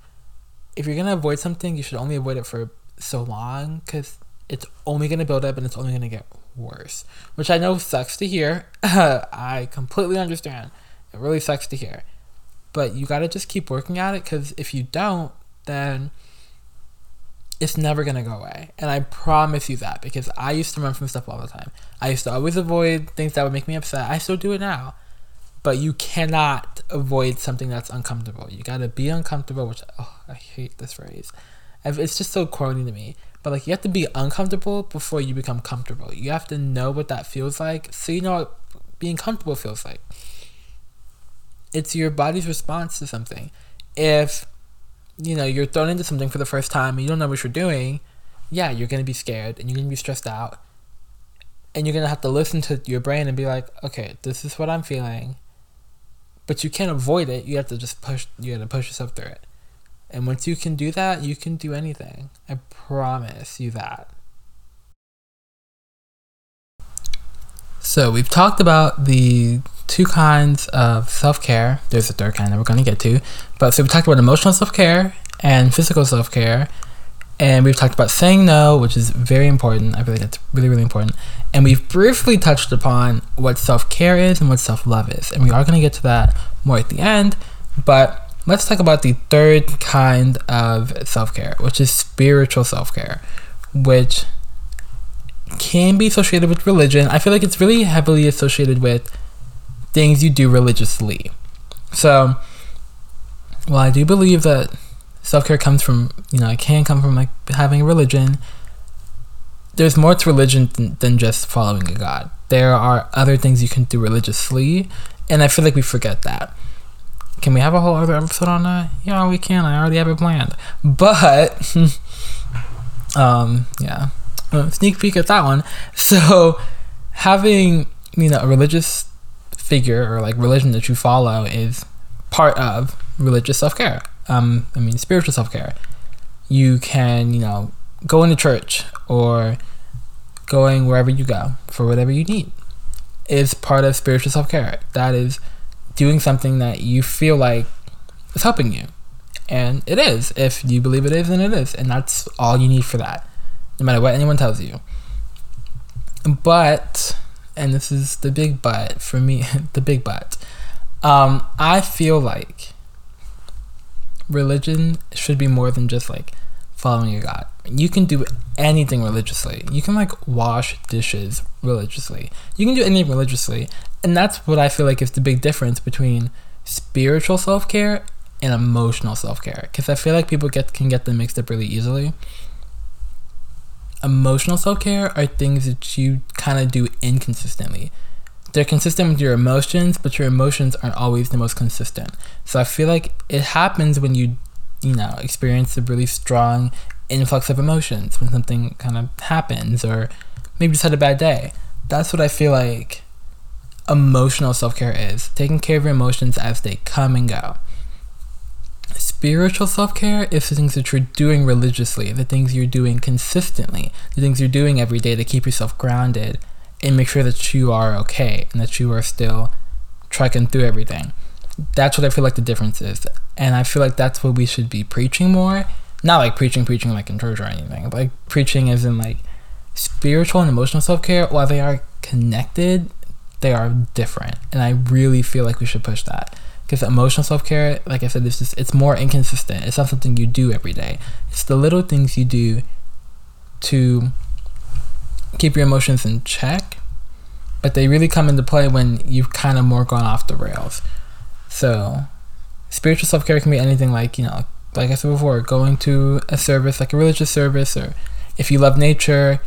If 0.75 0.87
you're 0.87 0.95
gonna 0.95 1.13
avoid 1.13 1.39
something, 1.39 1.77
you 1.77 1.83
should 1.83 1.97
only 1.97 2.15
avoid 2.15 2.37
it 2.37 2.45
for 2.45 2.71
so 2.97 3.23
long 3.23 3.81
because 3.85 4.17
it's 4.49 4.65
only 4.85 5.07
gonna 5.07 5.25
build 5.25 5.45
up 5.45 5.57
and 5.57 5.65
it's 5.65 5.77
only 5.77 5.93
gonna 5.93 6.09
get 6.09 6.25
worse. 6.55 7.05
Which 7.35 7.49
I 7.49 7.57
know 7.57 7.77
sucks 7.77 8.17
to 8.17 8.27
hear. 8.27 8.65
I 8.83 9.67
completely 9.71 10.17
understand. 10.17 10.71
It 11.13 11.19
really 11.19 11.39
sucks 11.39 11.67
to 11.67 11.75
hear 11.75 12.03
but 12.73 12.95
you 12.95 13.05
got 13.05 13.19
to 13.19 13.27
just 13.27 13.47
keep 13.47 13.69
working 13.69 13.97
at 13.97 14.15
it 14.15 14.23
because 14.23 14.53
if 14.57 14.73
you 14.73 14.83
don't, 14.83 15.31
then 15.65 16.11
it's 17.59 17.77
never 17.77 18.03
to 18.03 18.21
go 18.23 18.31
away. 18.31 18.71
And 18.79 18.89
I 18.89 19.01
promise 19.01 19.69
you 19.69 19.77
that 19.77 20.01
because 20.01 20.27
I 20.35 20.51
used 20.51 20.73
to 20.73 20.81
run 20.81 20.95
from 20.95 21.07
stuff 21.07 21.29
all 21.29 21.39
the 21.39 21.47
time. 21.47 21.71
I 22.01 22.09
used 22.09 22.25
to 22.25 22.31
always 22.31 22.57
avoid 22.57 23.11
things 23.11 23.33
that 23.33 23.43
would 23.43 23.53
make 23.53 23.67
me 23.67 23.75
upset. 23.75 24.09
I 24.09 24.17
still 24.17 24.35
do 24.35 24.51
it 24.51 24.59
now. 24.59 24.95
But 25.63 25.77
you 25.77 25.93
cannot 25.93 26.81
avoid 26.89 27.39
something 27.39 27.69
that's 27.69 27.89
uncomfortable. 27.89 28.47
You 28.51 28.63
got 28.63 28.77
to 28.77 28.89
be 28.89 29.09
uncomfortable, 29.09 29.65
which, 29.65 29.81
oh, 29.97 30.19
I 30.27 30.33
hate 30.33 30.77
this 30.77 30.93
phrase. 30.93 31.31
It's 31.83 32.17
just 32.17 32.31
so 32.31 32.45
corny 32.45 32.85
to 32.85 32.91
me. 32.91 33.15
But 33.41 33.51
like, 33.51 33.65
you 33.65 33.71
have 33.71 33.81
to 33.81 33.89
be 33.89 34.07
uncomfortable 34.13 34.83
before 34.83 35.21
you 35.21 35.33
become 35.33 35.61
comfortable. 35.61 36.13
You 36.13 36.31
have 36.31 36.47
to 36.47 36.57
know 36.57 36.91
what 36.91 37.07
that 37.07 37.25
feels 37.25 37.59
like 37.59 37.93
so 37.93 38.11
you 38.11 38.21
know 38.21 38.33
what 38.33 38.59
being 38.99 39.17
comfortable 39.17 39.55
feels 39.55 39.83
like 39.83 39.99
it's 41.73 41.95
your 41.95 42.09
body's 42.09 42.47
response 42.47 42.99
to 42.99 43.07
something. 43.07 43.51
If 43.97 44.45
you 45.17 45.35
know 45.35 45.45
you're 45.45 45.65
thrown 45.65 45.89
into 45.89 46.03
something 46.03 46.29
for 46.29 46.37
the 46.37 46.45
first 46.45 46.71
time 46.71 46.95
and 46.95 47.01
you 47.01 47.07
don't 47.07 47.19
know 47.19 47.27
what 47.27 47.43
you're 47.43 47.51
doing, 47.51 47.99
yeah, 48.49 48.69
you're 48.71 48.87
gonna 48.87 49.03
be 49.03 49.13
scared 49.13 49.59
and 49.59 49.69
you're 49.69 49.75
gonna 49.75 49.89
be 49.89 49.95
stressed 49.95 50.27
out, 50.27 50.59
and 51.73 51.85
you're 51.85 51.93
gonna 51.93 52.07
have 52.07 52.21
to 52.21 52.29
listen 52.29 52.61
to 52.61 52.81
your 52.85 52.99
brain 52.99 53.27
and 53.27 53.35
be 53.35 53.45
like, 53.45 53.67
okay, 53.83 54.15
this 54.21 54.45
is 54.45 54.57
what 54.59 54.69
I'm 54.69 54.83
feeling. 54.83 55.35
But 56.45 56.63
you 56.63 56.69
can't 56.69 56.91
avoid 56.91 57.29
it. 57.29 57.45
You 57.45 57.57
have 57.57 57.67
to 57.67 57.77
just 57.77 58.01
push. 58.01 58.27
You 58.39 58.53
have 58.53 58.61
to 58.61 58.67
push 58.67 58.87
yourself 58.87 59.11
through 59.15 59.31
it. 59.31 59.45
And 60.09 60.27
once 60.27 60.47
you 60.47 60.55
can 60.55 60.75
do 60.75 60.91
that, 60.91 61.23
you 61.23 61.35
can 61.35 61.55
do 61.55 61.73
anything. 61.73 62.29
I 62.47 62.59
promise 62.69 63.59
you 63.59 63.71
that. 63.71 64.09
So 67.79 68.11
we've 68.11 68.29
talked 68.29 68.61
about 68.61 69.05
the 69.05 69.59
two 69.87 70.05
kinds 70.05 70.67
of 70.69 71.09
self 71.09 71.41
care. 71.41 71.81
There's 71.89 72.09
a 72.09 72.13
third 72.13 72.35
kind 72.35 72.51
that 72.51 72.57
we're 72.57 72.63
going 72.63 72.83
to 72.83 72.89
get 72.89 72.99
to. 72.99 73.19
But 73.59 73.71
so 73.71 73.83
we 73.83 73.89
talked 73.89 74.07
about 74.07 74.19
emotional 74.19 74.53
self 74.53 74.71
care 74.71 75.15
and 75.41 75.73
physical 75.73 76.05
self 76.05 76.31
care. 76.31 76.69
And 77.39 77.65
we've 77.65 77.75
talked 77.75 77.93
about 77.93 78.11
saying 78.11 78.45
no, 78.45 78.77
which 78.77 78.95
is 78.95 79.09
very 79.09 79.47
important. 79.47 79.95
I 79.95 80.03
feel 80.03 80.13
like 80.13 80.21
that's 80.21 80.39
really, 80.53 80.69
really 80.69 80.83
important. 80.83 81.15
And 81.53 81.63
we've 81.63 81.87
briefly 81.89 82.37
touched 82.37 82.71
upon 82.71 83.21
what 83.35 83.57
self 83.57 83.89
care 83.89 84.17
is 84.17 84.39
and 84.39 84.49
what 84.49 84.59
self 84.59 84.85
love 84.85 85.11
is. 85.11 85.31
And 85.31 85.43
we 85.43 85.49
are 85.49 85.63
going 85.63 85.75
to 85.75 85.81
get 85.81 85.93
to 85.93 86.03
that 86.03 86.37
more 86.63 86.77
at 86.77 86.89
the 86.89 86.99
end. 86.99 87.35
But 87.83 88.31
let's 88.45 88.67
talk 88.67 88.79
about 88.79 89.01
the 89.01 89.13
third 89.29 89.79
kind 89.79 90.37
of 90.47 91.07
self 91.07 91.33
care, 91.33 91.55
which 91.59 91.81
is 91.81 91.91
spiritual 91.91 92.63
self 92.63 92.93
care, 92.93 93.21
which 93.73 94.25
can 95.59 95.97
be 95.97 96.07
associated 96.07 96.49
with 96.49 96.65
religion. 96.65 97.07
I 97.07 97.19
feel 97.19 97.33
like 97.33 97.43
it's 97.43 97.59
really 97.59 97.83
heavily 97.83 98.27
associated 98.27 98.81
with 98.81 99.15
things 99.93 100.23
you 100.23 100.29
do 100.29 100.49
religiously. 100.49 101.31
So, 101.91 102.35
well, 103.67 103.79
I 103.79 103.91
do 103.91 104.05
believe 104.05 104.43
that 104.43 104.75
self 105.23 105.45
care 105.45 105.57
comes 105.57 105.81
from, 105.81 106.11
you 106.31 106.39
know, 106.39 106.49
it 106.49 106.59
can 106.59 106.83
come 106.83 107.01
from 107.01 107.15
like 107.15 107.29
having 107.49 107.81
a 107.81 107.85
religion. 107.85 108.37
There's 109.75 109.97
more 109.97 110.13
to 110.13 110.29
religion 110.29 110.69
than, 110.73 110.97
than 110.99 111.17
just 111.17 111.47
following 111.47 111.89
a 111.89 111.95
God. 111.95 112.29
There 112.49 112.73
are 112.73 113.09
other 113.13 113.37
things 113.37 113.63
you 113.63 113.69
can 113.69 113.85
do 113.85 113.99
religiously, 113.99 114.87
and 115.29 115.41
I 115.41 115.47
feel 115.47 115.65
like 115.65 115.73
we 115.73 115.81
forget 115.81 116.21
that. 116.21 116.55
Can 117.41 117.55
we 117.55 117.59
have 117.59 117.73
a 117.73 117.81
whole 117.81 117.95
other 117.95 118.15
episode 118.15 118.47
on 118.47 118.63
that? 118.63 118.91
Yeah, 119.03 119.27
we 119.27 119.39
can. 119.39 119.65
I 119.65 119.79
already 119.79 119.97
have 119.97 120.07
it 120.07 120.17
planned. 120.19 120.55
But, 120.83 121.75
um, 123.15 123.65
yeah, 123.81 124.09
sneak 124.69 124.99
peek 124.99 125.17
at 125.17 125.27
that 125.27 125.43
one. 125.43 125.63
So, 125.95 126.59
having 127.11 127.87
you 128.15 128.29
know 128.29 128.39
a 128.39 128.47
religious 128.47 129.09
figure 129.57 130.13
or 130.13 130.21
like 130.21 130.35
religion 130.37 130.71
that 130.73 130.87
you 130.87 130.95
follow 130.95 131.45
is 131.45 131.85
part 132.29 132.57
of 132.57 132.95
religious 133.17 133.57
self 133.57 133.75
care. 133.75 134.01
Um, 134.27 134.67
I 134.75 134.79
mean, 134.79 134.97
spiritual 134.97 135.33
self 135.33 135.51
care. 135.51 135.75
You 136.49 136.79
can, 136.79 137.33
you 137.33 137.39
know, 137.39 137.71
go 138.05 138.23
into 138.23 138.35
church 138.35 138.83
or 139.07 139.57
going 140.45 140.87
wherever 140.87 141.09
you 141.09 141.23
go 141.25 141.53
for 141.67 141.85
whatever 141.85 142.11
you 142.11 142.23
need 142.23 142.51
is 143.29 143.53
part 143.53 143.83
of 143.83 143.95
spiritual 143.95 144.31
self 144.31 144.49
care. 144.49 144.79
That 144.93 145.15
is 145.15 145.39
doing 145.95 146.19
something 146.19 146.59
that 146.59 146.81
you 146.81 147.03
feel 147.03 147.37
like 147.37 147.65
is 148.33 148.43
helping 148.43 148.71
you. 148.73 148.85
And 149.49 149.83
it 149.85 149.99
is. 149.99 150.33
If 150.35 150.63
you 150.63 150.81
believe 150.81 151.05
it 151.05 151.11
is, 151.11 151.29
then 151.29 151.41
it 151.41 151.53
is. 151.53 151.75
And 151.75 151.89
that's 151.89 152.27
all 152.39 152.57
you 152.57 152.67
need 152.67 152.85
for 152.85 152.97
that, 152.97 153.27
no 153.79 153.85
matter 153.85 154.01
what 154.01 154.15
anyone 154.15 154.37
tells 154.37 154.61
you. 154.61 154.79
But 156.43 157.17
and 157.55 157.73
this 157.73 157.91
is 157.91 158.17
the 158.17 158.31
big 158.31 158.61
but 158.61 159.01
for 159.01 159.19
me, 159.19 159.43
the 159.73 159.81
big 159.81 160.03
but. 160.03 160.37
Um, 161.01 161.45
I 161.59 161.81
feel 161.81 162.19
like 162.19 162.72
religion 164.29 164.97
should 165.13 165.37
be 165.37 165.47
more 165.47 165.71
than 165.71 165.87
just 165.87 166.09
like 166.09 166.33
following 166.75 167.11
your 167.11 167.21
God. 167.21 167.45
You 167.65 167.87
can 167.87 168.05
do 168.05 168.25
anything 168.57 169.03
religiously. 169.03 169.63
You 169.71 169.81
can 169.81 169.95
like 169.95 170.27
wash 170.27 170.77
dishes 170.89 171.41
religiously. 171.61 172.29
You 172.57 172.65
can 172.65 172.75
do 172.75 172.83
anything 172.83 173.09
religiously. 173.09 173.69
And 174.03 174.17
that's 174.17 174.45
what 174.45 174.59
I 174.59 174.67
feel 174.69 174.85
like 174.85 175.01
is 175.01 175.11
the 175.11 175.21
big 175.21 175.41
difference 175.41 175.79
between 175.79 176.29
spiritual 176.65 177.37
self 177.37 177.67
care 177.67 178.03
and 178.41 178.53
emotional 178.53 179.15
self 179.15 179.41
care. 179.41 179.69
Because 179.71 179.87
I 179.87 179.95
feel 179.95 180.13
like 180.13 180.27
people 180.27 180.49
get 180.49 180.73
can 180.73 180.89
get 180.89 181.05
them 181.05 181.17
mixed 181.17 181.39
up 181.39 181.49
really 181.49 181.65
easily. 181.65 182.13
Emotional 184.03 184.57
self 184.57 184.81
care 184.81 185.17
are 185.17 185.25
things 185.25 185.65
that 185.65 185.97
you 185.97 186.21
kind 186.33 186.59
of 186.59 186.69
do 186.69 186.87
inconsistently. 187.01 187.91
They're 188.53 188.65
consistent 188.65 189.09
with 189.09 189.19
your 189.19 189.33
emotions, 189.33 189.97
but 189.97 190.17
your 190.17 190.27
emotions 190.27 190.75
aren't 190.77 190.95
always 190.95 191.29
the 191.29 191.37
most 191.37 191.55
consistent. 191.55 192.11
So 192.45 192.59
I 192.59 192.63
feel 192.63 192.87
like 192.87 193.11
it 193.29 193.41
happens 193.41 193.99
when 193.99 194.15
you 194.15 194.37
you 194.83 194.93
know, 194.93 195.15
experience 195.19 195.77
a 195.77 195.81
really 195.81 196.05
strong 196.05 196.71
influx 197.09 197.49
of 197.49 197.59
emotions 197.59 198.19
when 198.19 198.29
something 198.31 198.75
kind 198.77 198.97
of 198.97 199.09
happens 199.21 199.83
or 199.83 200.09
maybe 200.59 200.73
just 200.73 200.83
had 200.83 200.93
a 200.93 200.97
bad 200.97 201.17
day. 201.17 201.53
That's 201.89 202.13
what 202.13 202.21
I 202.21 202.27
feel 202.27 202.51
like 202.51 203.01
emotional 203.89 204.53
self 204.53 204.75
care 204.75 204.95
is 204.95 205.29
taking 205.29 205.59
care 205.59 205.77
of 205.77 205.83
your 205.83 205.93
emotions 205.93 206.37
as 206.37 206.61
they 206.61 206.79
come 206.85 207.15
and 207.15 207.29
go. 207.29 207.55
Spiritual 208.95 209.67
self 209.67 209.95
care 209.95 210.27
is 210.31 210.49
the 210.49 210.55
things 210.55 210.75
that 210.75 210.91
you're 210.91 211.01
doing 211.01 211.45
religiously, 211.45 212.11
the 212.11 212.25
things 212.25 212.55
you're 212.55 212.65
doing 212.65 212.99
consistently, 212.99 213.91
the 214.15 214.21
things 214.21 214.39
you're 214.39 214.49
doing 214.49 214.79
every 214.79 214.99
day 214.99 215.15
to 215.15 215.23
keep 215.23 215.45
yourself 215.45 215.77
grounded 215.77 216.39
and 216.83 216.95
make 216.95 217.07
sure 217.07 217.23
that 217.23 217.53
you 217.53 217.71
are 217.71 217.95
okay 217.95 218.47
and 218.51 218.61
that 218.61 218.79
you 218.79 218.91
are 218.91 219.01
still 219.01 219.51
trekking 220.09 220.45
through 220.45 220.65
everything 220.65 221.13
that's 221.75 221.97
what 221.97 222.05
I 222.05 222.09
feel 222.09 222.23
like 222.23 222.35
the 222.35 222.41
difference 222.41 222.81
is. 222.81 223.05
And 223.37 223.55
I 223.55 223.63
feel 223.63 223.81
like 223.81 223.95
that's 223.95 224.23
what 224.23 224.35
we 224.35 224.45
should 224.45 224.69
be 224.69 224.83
preaching 224.83 225.31
more. 225.31 225.65
Not 226.03 226.17
like 226.17 226.35
preaching, 226.35 226.65
preaching 226.65 226.91
like 226.91 227.09
in 227.09 227.19
church 227.19 227.39
or 227.39 227.45
anything. 227.45 227.89
Like 227.89 228.11
preaching 228.27 228.67
is 228.67 228.85
in 228.85 228.97
like 228.97 229.17
spiritual 229.73 230.41
and 230.41 230.49
emotional 230.49 230.81
self 230.81 231.01
care, 231.01 231.27
while 231.27 231.47
they 231.47 231.59
are 231.61 231.83
connected, 232.01 232.89
they 233.41 233.53
are 233.53 233.69
different. 233.93 234.35
And 234.51 234.61
I 234.61 234.71
really 234.71 235.21
feel 235.21 235.45
like 235.45 235.59
we 235.59 235.65
should 235.65 235.83
push 235.83 236.03
that. 236.03 236.37
Because 236.63 236.83
emotional 236.83 237.23
self 237.23 237.45
care, 237.45 237.79
like 237.85 238.03
I 238.03 238.07
said, 238.07 238.25
it's 238.25 238.39
just 238.39 238.57
it's 238.57 238.73
more 238.73 238.97
inconsistent. 238.97 239.65
It's 239.65 239.77
not 239.77 239.89
something 239.89 240.17
you 240.17 240.25
do 240.25 240.51
every 240.51 240.73
day. 240.73 240.97
It's 241.29 241.43
the 241.43 241.55
little 241.55 241.81
things 241.81 242.17
you 242.17 242.25
do 242.25 242.61
to 243.61 244.09
keep 245.37 245.55
your 245.55 245.65
emotions 245.65 246.05
in 246.05 246.23
check. 246.23 246.62
But 247.63 247.73
they 247.73 247.87
really 247.87 248.07
come 248.07 248.29
into 248.29 248.43
play 248.43 248.67
when 248.67 249.01
you've 249.07 249.33
kind 249.33 249.57
of 249.57 249.65
more 249.65 249.85
gone 249.85 250.03
off 250.03 250.27
the 250.27 250.35
rails. 250.35 250.83
So, 251.49 252.01
spiritual 252.69 253.07
self 253.07 253.25
care 253.25 253.39
can 253.39 253.51
be 253.51 253.57
anything 253.57 253.91
like, 253.91 254.19
you 254.19 254.25
know, 254.25 254.45
like 254.75 254.91
I 254.91 254.95
said 254.95 255.11
before, 255.11 255.41
going 255.41 255.77
to 255.77 256.21
a 256.29 256.37
service, 256.37 256.79
like 256.79 256.93
a 256.93 256.97
religious 256.97 257.31
service, 257.31 257.75
or 257.75 257.95
if 258.37 258.51
you 258.51 258.59
love 258.59 258.77
nature, 258.77 259.39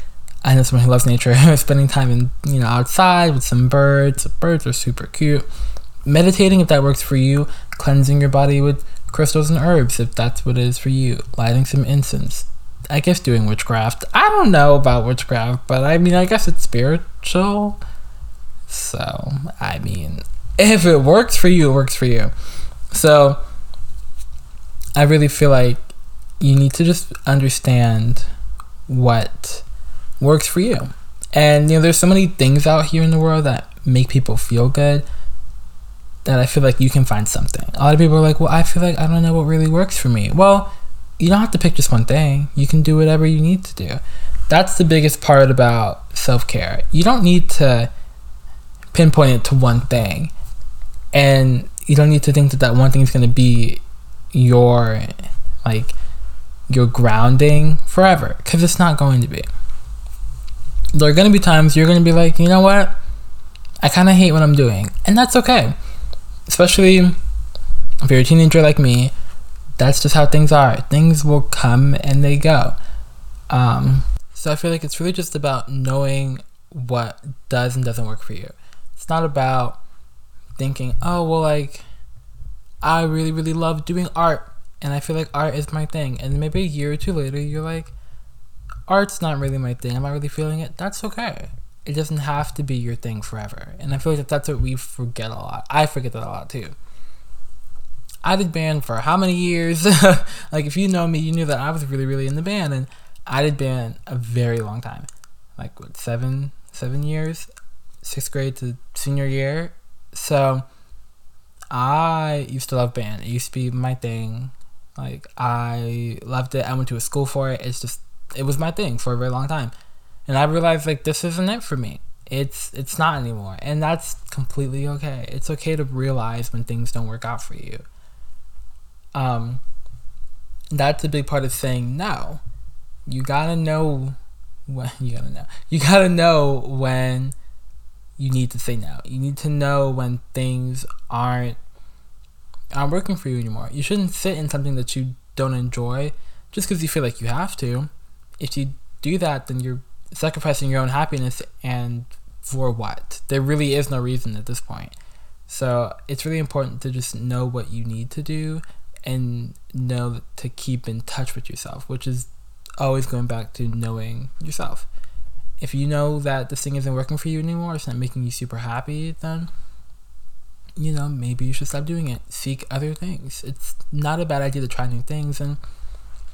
I 0.45 0.55
know 0.55 0.63
someone 0.63 0.85
who 0.85 0.91
loves 0.91 1.07
nature, 1.07 1.35
spending 1.57 1.89
time 1.89 2.11
in, 2.11 2.31
you 2.47 2.61
know, 2.61 2.67
outside 2.67 3.35
with 3.35 3.43
some 3.43 3.69
birds. 3.69 4.27
Birds 4.27 4.67
are 4.67 4.73
super 4.73 5.07
cute. 5.07 5.47
Meditating, 6.05 6.61
if 6.61 6.69
that 6.69 6.83
works 6.83 7.03
for 7.03 7.17
you, 7.17 7.49
cleansing 7.73 8.21
your 8.21 8.31
body 8.31 8.61
with 8.61 8.85
crystals 9.11 9.51
and 9.51 9.59
herbs, 9.59 9.99
if 9.99 10.15
that's 10.15 10.47
what 10.47 10.57
it 10.57 10.63
is 10.63 10.79
for 10.79 10.89
you, 10.89 11.21
lighting 11.37 11.65
some 11.65 11.85
incense. 11.85 12.45
I 12.89 13.01
guess 13.01 13.19
doing 13.19 13.47
witchcraft. 13.47 14.05
I 14.15 14.29
don't 14.29 14.53
know 14.53 14.77
about 14.77 15.05
witchcraft, 15.05 15.67
but 15.67 15.83
I 15.83 15.99
mean, 15.99 16.15
I 16.15 16.25
guess 16.25 16.47
it's 16.47 16.63
spiritual. 16.63 17.81
So, 18.67 19.31
I 19.61 19.79
mean, 19.79 20.21
if 20.59 20.85
it 20.85 20.99
works 20.99 21.37
for 21.37 21.49
you, 21.49 21.71
it 21.71 21.75
works 21.75 21.95
for 21.95 22.07
you. 22.07 22.31
So 22.93 23.39
I 24.95 25.03
really 25.03 25.29
feel 25.29 25.51
like 25.51 25.77
you 26.41 26.57
need 26.57 26.73
to 26.75 26.85
just 26.85 27.13
understand 27.27 28.27
what 28.87 29.63
works 30.21 30.47
for 30.47 30.61
you. 30.61 30.89
And 31.33 31.71
you 31.71 31.77
know, 31.77 31.83
there's 31.83 31.99
so 31.99 32.07
many 32.07 32.27
things 32.27 32.67
out 32.67 32.87
here 32.87 33.03
in 33.03 33.11
the 33.11 33.19
world 33.19 33.45
that 33.45 33.71
make 33.85 34.09
people 34.09 34.37
feel 34.37 34.69
good 34.69 35.05
that 36.25 36.41
I 36.41 36.47
feel 36.47 36.63
like 36.63 36.81
you 36.81 36.91
can 36.91 37.05
find 37.05 37.29
something. 37.29 37.69
A 37.75 37.79
lot 37.79 37.95
of 37.95 38.01
people 38.01 38.17
are 38.17 38.21
like, 38.21 38.41
well, 38.41 38.49
I 38.49 38.63
feel 38.63 38.83
like 38.83 38.99
I 38.99 39.07
don't 39.07 39.23
know 39.23 39.35
what 39.35 39.45
really 39.45 39.69
works 39.69 39.97
for 39.97 40.09
me. 40.09 40.31
Well, 40.33 40.73
you 41.19 41.29
don't 41.29 41.41
have 41.41 41.53
to 41.53 41.59
pick 41.59 41.75
just 41.75 41.93
one 41.93 42.05
thing. 42.05 42.49
You 42.55 42.67
can 42.67 42.83
do 42.83 42.97
whatever 42.97 43.27
you 43.27 43.41
need 43.41 43.65
to 43.65 43.75
do. 43.75 43.99
That's 44.49 44.77
the 44.77 44.85
biggest 44.85 45.21
part 45.21 45.51
about 45.51 46.17
self 46.17 46.47
care. 46.47 46.83
You 46.91 47.03
don't 47.03 47.23
need 47.23 47.49
to 47.51 47.91
pinpoint 48.97 49.33
it 49.33 49.45
to 49.45 49.55
one 49.55 49.83
thing. 49.83 50.31
And 51.13 51.69
you 51.87 51.95
don't 51.95 52.11
need 52.11 52.23
to 52.25 52.33
think 52.33 52.51
that 52.51 52.61
that 52.61 52.75
one 52.75 52.91
thing 52.91 53.03
is 53.03 53.11
going 53.11 53.27
to 53.27 53.33
be 53.33 53.81
your 54.33 55.01
like 55.65 55.93
your 56.69 56.87
grounding 56.87 57.79
forever 57.87 58.35
because 58.39 58.63
it's 58.63 58.79
not 58.79 58.99
going 58.99 59.21
to 59.21 59.29
be. 59.29 59.43
There 60.93 61.09
are 61.09 61.13
going 61.13 61.31
to 61.31 61.33
be 61.33 61.39
times 61.39 61.77
you're 61.77 61.87
going 61.87 61.99
to 61.99 62.05
be 62.05 62.13
like 62.13 62.39
you 62.39 62.49
know 62.49 62.61
what? 62.61 62.97
I 63.83 63.89
kind 63.89 64.09
of 64.09 64.17
hate 64.17 64.33
what 64.33 64.43
i'm 64.43 64.55
doing. 64.55 64.91
And 65.05 65.17
that's 65.17 65.37
okay. 65.37 65.75
Especially 66.49 66.99
if 68.03 68.11
you're 68.11 68.21
a 68.21 68.25
teenager 68.25 68.63
like 68.63 68.79
me 68.79 69.13
that's 69.79 70.01
just 70.01 70.15
how 70.15 70.25
things 70.25 70.53
are. 70.53 70.81
Things 70.83 71.23
will 71.23 71.43
come 71.43 71.95
and 72.01 72.25
they 72.25 72.39
go. 72.39 72.75
Um, 73.51 74.05
so 74.37 74.53
i 74.53 74.55
feel 74.55 74.71
like 74.71 74.85
it's 74.85 75.01
really 75.01 75.13
just 75.13 75.35
about 75.35 75.69
knowing 75.71 76.39
what 76.71 77.25
does 77.49 77.75
and 77.75 77.85
doesn't 77.85 78.07
work 78.07 78.23
for 78.23 78.35
you 78.35 78.53
it's 79.07 79.11
not 79.11 79.25
about 79.25 79.79
thinking, 80.59 80.97
oh, 81.01 81.23
well, 81.23 81.41
like, 81.41 81.81
I 82.83 83.05
really, 83.05 83.31
really 83.31 83.53
love 83.53 83.85
doing 83.85 84.09
art 84.17 84.53
and 84.83 84.93
I 84.93 84.99
feel 84.99 85.15
like 85.15 85.29
art 85.33 85.55
is 85.55 85.73
my 85.73 85.87
thing. 85.87 86.21
And 86.21 86.41
maybe 86.41 86.63
a 86.63 86.67
year 86.67 86.91
or 86.91 86.97
two 86.97 87.13
later, 87.13 87.39
you're 87.39 87.63
like, 87.63 87.93
art's 88.89 89.23
not 89.23 89.39
really 89.39 89.59
my 89.59 89.75
thing. 89.75 89.95
Am 89.95 90.05
I 90.05 90.11
really 90.11 90.27
feeling 90.27 90.59
it? 90.59 90.77
That's 90.77 91.05
okay. 91.05 91.51
It 91.85 91.93
doesn't 91.93 92.17
have 92.17 92.53
to 92.55 92.65
be 92.65 92.75
your 92.75 92.97
thing 92.97 93.23
forever. 93.23 93.77
And 93.79 93.95
I 93.95 93.99
feel 93.99 94.15
like 94.15 94.27
that's 94.27 94.49
what 94.49 94.61
we 94.61 94.75
forget 94.75 95.31
a 95.31 95.35
lot. 95.35 95.69
I 95.71 95.87
forget 95.87 96.13
that 96.13 96.25
a 96.25 96.27
lot 96.27 96.51
too. 96.51 96.71
I 98.25 98.35
did 98.35 98.51
band 98.51 98.85
for 98.85 98.97
how 98.97 99.17
many 99.17 99.35
years? 99.35 99.85
like, 100.53 100.67
if 100.67 100.77
you 100.77 100.89
know 100.89 101.07
me, 101.07 101.21
you 101.21 101.31
knew 101.31 101.45
that 101.45 101.61
I 101.61 101.71
was 101.71 101.87
really, 101.87 102.07
really 102.07 102.27
in 102.27 102.35
the 102.35 102.43
band. 102.43 102.75
And 102.75 102.89
I 103.25 103.43
did 103.43 103.57
band 103.57 104.01
a 104.09 104.17
very 104.17 104.59
long 104.59 104.81
time. 104.81 105.07
Like, 105.57 105.79
what, 105.79 105.97
seven, 105.97 106.51
seven 106.73 107.05
years? 107.05 107.49
Sixth 108.07 108.31
grade 108.31 108.57
to 108.57 108.77
senior 108.95 109.27
year 109.27 109.73
so 110.17 110.63
I 111.71 112.47
used 112.49 112.69
to 112.71 112.77
love 112.77 112.95
band. 112.95 113.23
It 113.23 113.29
used 113.29 113.47
to 113.47 113.53
be 113.53 113.71
my 113.71 113.95
thing. 113.95 114.51
Like 114.97 115.27
I 115.37 116.19
loved 116.25 116.55
it. 116.55 116.65
I 116.65 116.75
went 116.75 116.89
to 116.89 116.97
a 116.97 117.01
school 117.01 117.27
for 117.27 117.51
it. 117.51 117.61
It's 117.61 117.81
just 117.81 118.01
it 118.35 118.43
was 118.43 118.59
my 118.59 118.71
thing 118.71 118.99
for 118.99 119.13
a 119.13 119.17
very 119.17 119.31
long 119.31 119.49
time. 119.49 119.71
And 120.27 120.37
I 120.37 120.45
realized 120.45 120.87
like 120.87 121.05
this 121.05 121.23
isn't 121.23 121.49
it 121.49 121.63
for 121.63 121.77
me. 121.77 122.01
It's 122.31 122.73
it's 122.73 122.99
not 122.99 123.21
anymore. 123.21 123.57
And 123.61 123.83
that's 123.83 124.15
completely 124.31 124.89
okay. 124.89 125.27
It's 125.29 125.51
okay 125.51 125.77
to 125.77 125.85
realize 125.85 126.53
when 126.53 126.65
things 126.65 126.93
don't 126.93 127.07
work 127.07 127.25
out 127.25 127.43
for 127.43 127.55
you. 127.55 127.83
Um 129.15 129.61
that's 130.71 131.05
a 131.05 131.09
big 131.09 131.27
part 131.27 131.45
of 131.45 131.53
saying 131.53 131.97
no. 131.97 132.41
You 133.07 133.23
gotta 133.23 133.55
know 133.55 134.15
when 134.67 134.91
you 135.01 135.17
gotta 135.17 135.31
know. 135.31 135.47
You 135.69 135.79
gotta 135.79 136.09
know 136.09 136.61
when 136.67 137.33
you 138.19 138.31
need 138.31 138.51
to 138.51 138.59
say 138.59 138.77
no. 138.77 139.01
You 139.05 139.19
need 139.19 139.37
to 139.39 139.49
know 139.49 139.91
when 139.91 140.21
things 140.33 140.87
aren't 141.11 141.57
aren't 142.75 142.93
working 142.93 143.17
for 143.17 143.29
you 143.29 143.39
anymore. 143.39 143.71
You 143.73 143.83
shouldn't 143.83 144.11
sit 144.11 144.37
in 144.37 144.49
something 144.49 144.75
that 144.75 144.97
you 144.97 145.15
don't 145.37 145.55
enjoy 145.55 146.13
just 146.51 146.69
because 146.69 146.83
you 146.83 146.89
feel 146.89 147.03
like 147.03 147.21
you 147.21 147.29
have 147.29 147.57
to. 147.59 147.89
If 148.41 148.57
you 148.57 148.75
do 149.03 149.19
that, 149.19 149.47
then 149.47 149.61
you're 149.61 149.81
sacrificing 150.13 150.71
your 150.71 150.81
own 150.81 150.89
happiness 150.89 151.43
and 151.63 152.07
for 152.41 152.71
what? 152.71 153.21
There 153.29 153.41
really 153.41 153.75
is 153.75 153.91
no 153.91 154.01
reason 154.01 154.37
at 154.37 154.47
this 154.47 154.61
point. 154.61 154.95
So 155.47 155.95
it's 156.09 156.25
really 156.25 156.39
important 156.39 156.81
to 156.83 156.91
just 156.91 157.15
know 157.15 157.45
what 157.45 157.71
you 157.71 157.85
need 157.85 158.11
to 158.13 158.23
do 158.23 158.63
and 159.05 159.55
know 159.73 160.21
to 160.37 160.49
keep 160.49 160.89
in 160.89 161.03
touch 161.03 161.35
with 161.35 161.49
yourself, 161.49 161.89
which 161.89 162.07
is 162.07 162.27
always 162.79 163.07
going 163.07 163.27
back 163.27 163.53
to 163.55 163.69
knowing 163.69 164.31
yourself 164.43 164.87
if 165.61 165.75
you 165.75 165.87
know 165.87 166.19
that 166.19 166.49
this 166.49 166.63
thing 166.63 166.77
isn't 166.77 166.95
working 166.95 167.17
for 167.17 167.29
you 167.29 167.39
anymore, 167.39 167.75
it's 167.75 167.87
not 167.87 167.97
making 167.97 168.25
you 168.25 168.31
super 168.31 168.59
happy, 168.59 169.17
then 169.21 169.49
you 170.77 170.93
know 170.93 171.09
maybe 171.09 171.47
you 171.47 171.53
should 171.53 171.69
stop 171.69 171.87
doing 171.87 172.09
it. 172.09 172.21
Seek 172.29 172.65
other 172.71 172.95
things. 172.95 173.43
It's 173.45 173.75
not 173.91 174.21
a 174.21 174.27
bad 174.27 174.43
idea 174.43 174.63
to 174.63 174.69
try 174.69 174.87
new 174.87 175.03
things, 175.03 175.41
and 175.41 175.57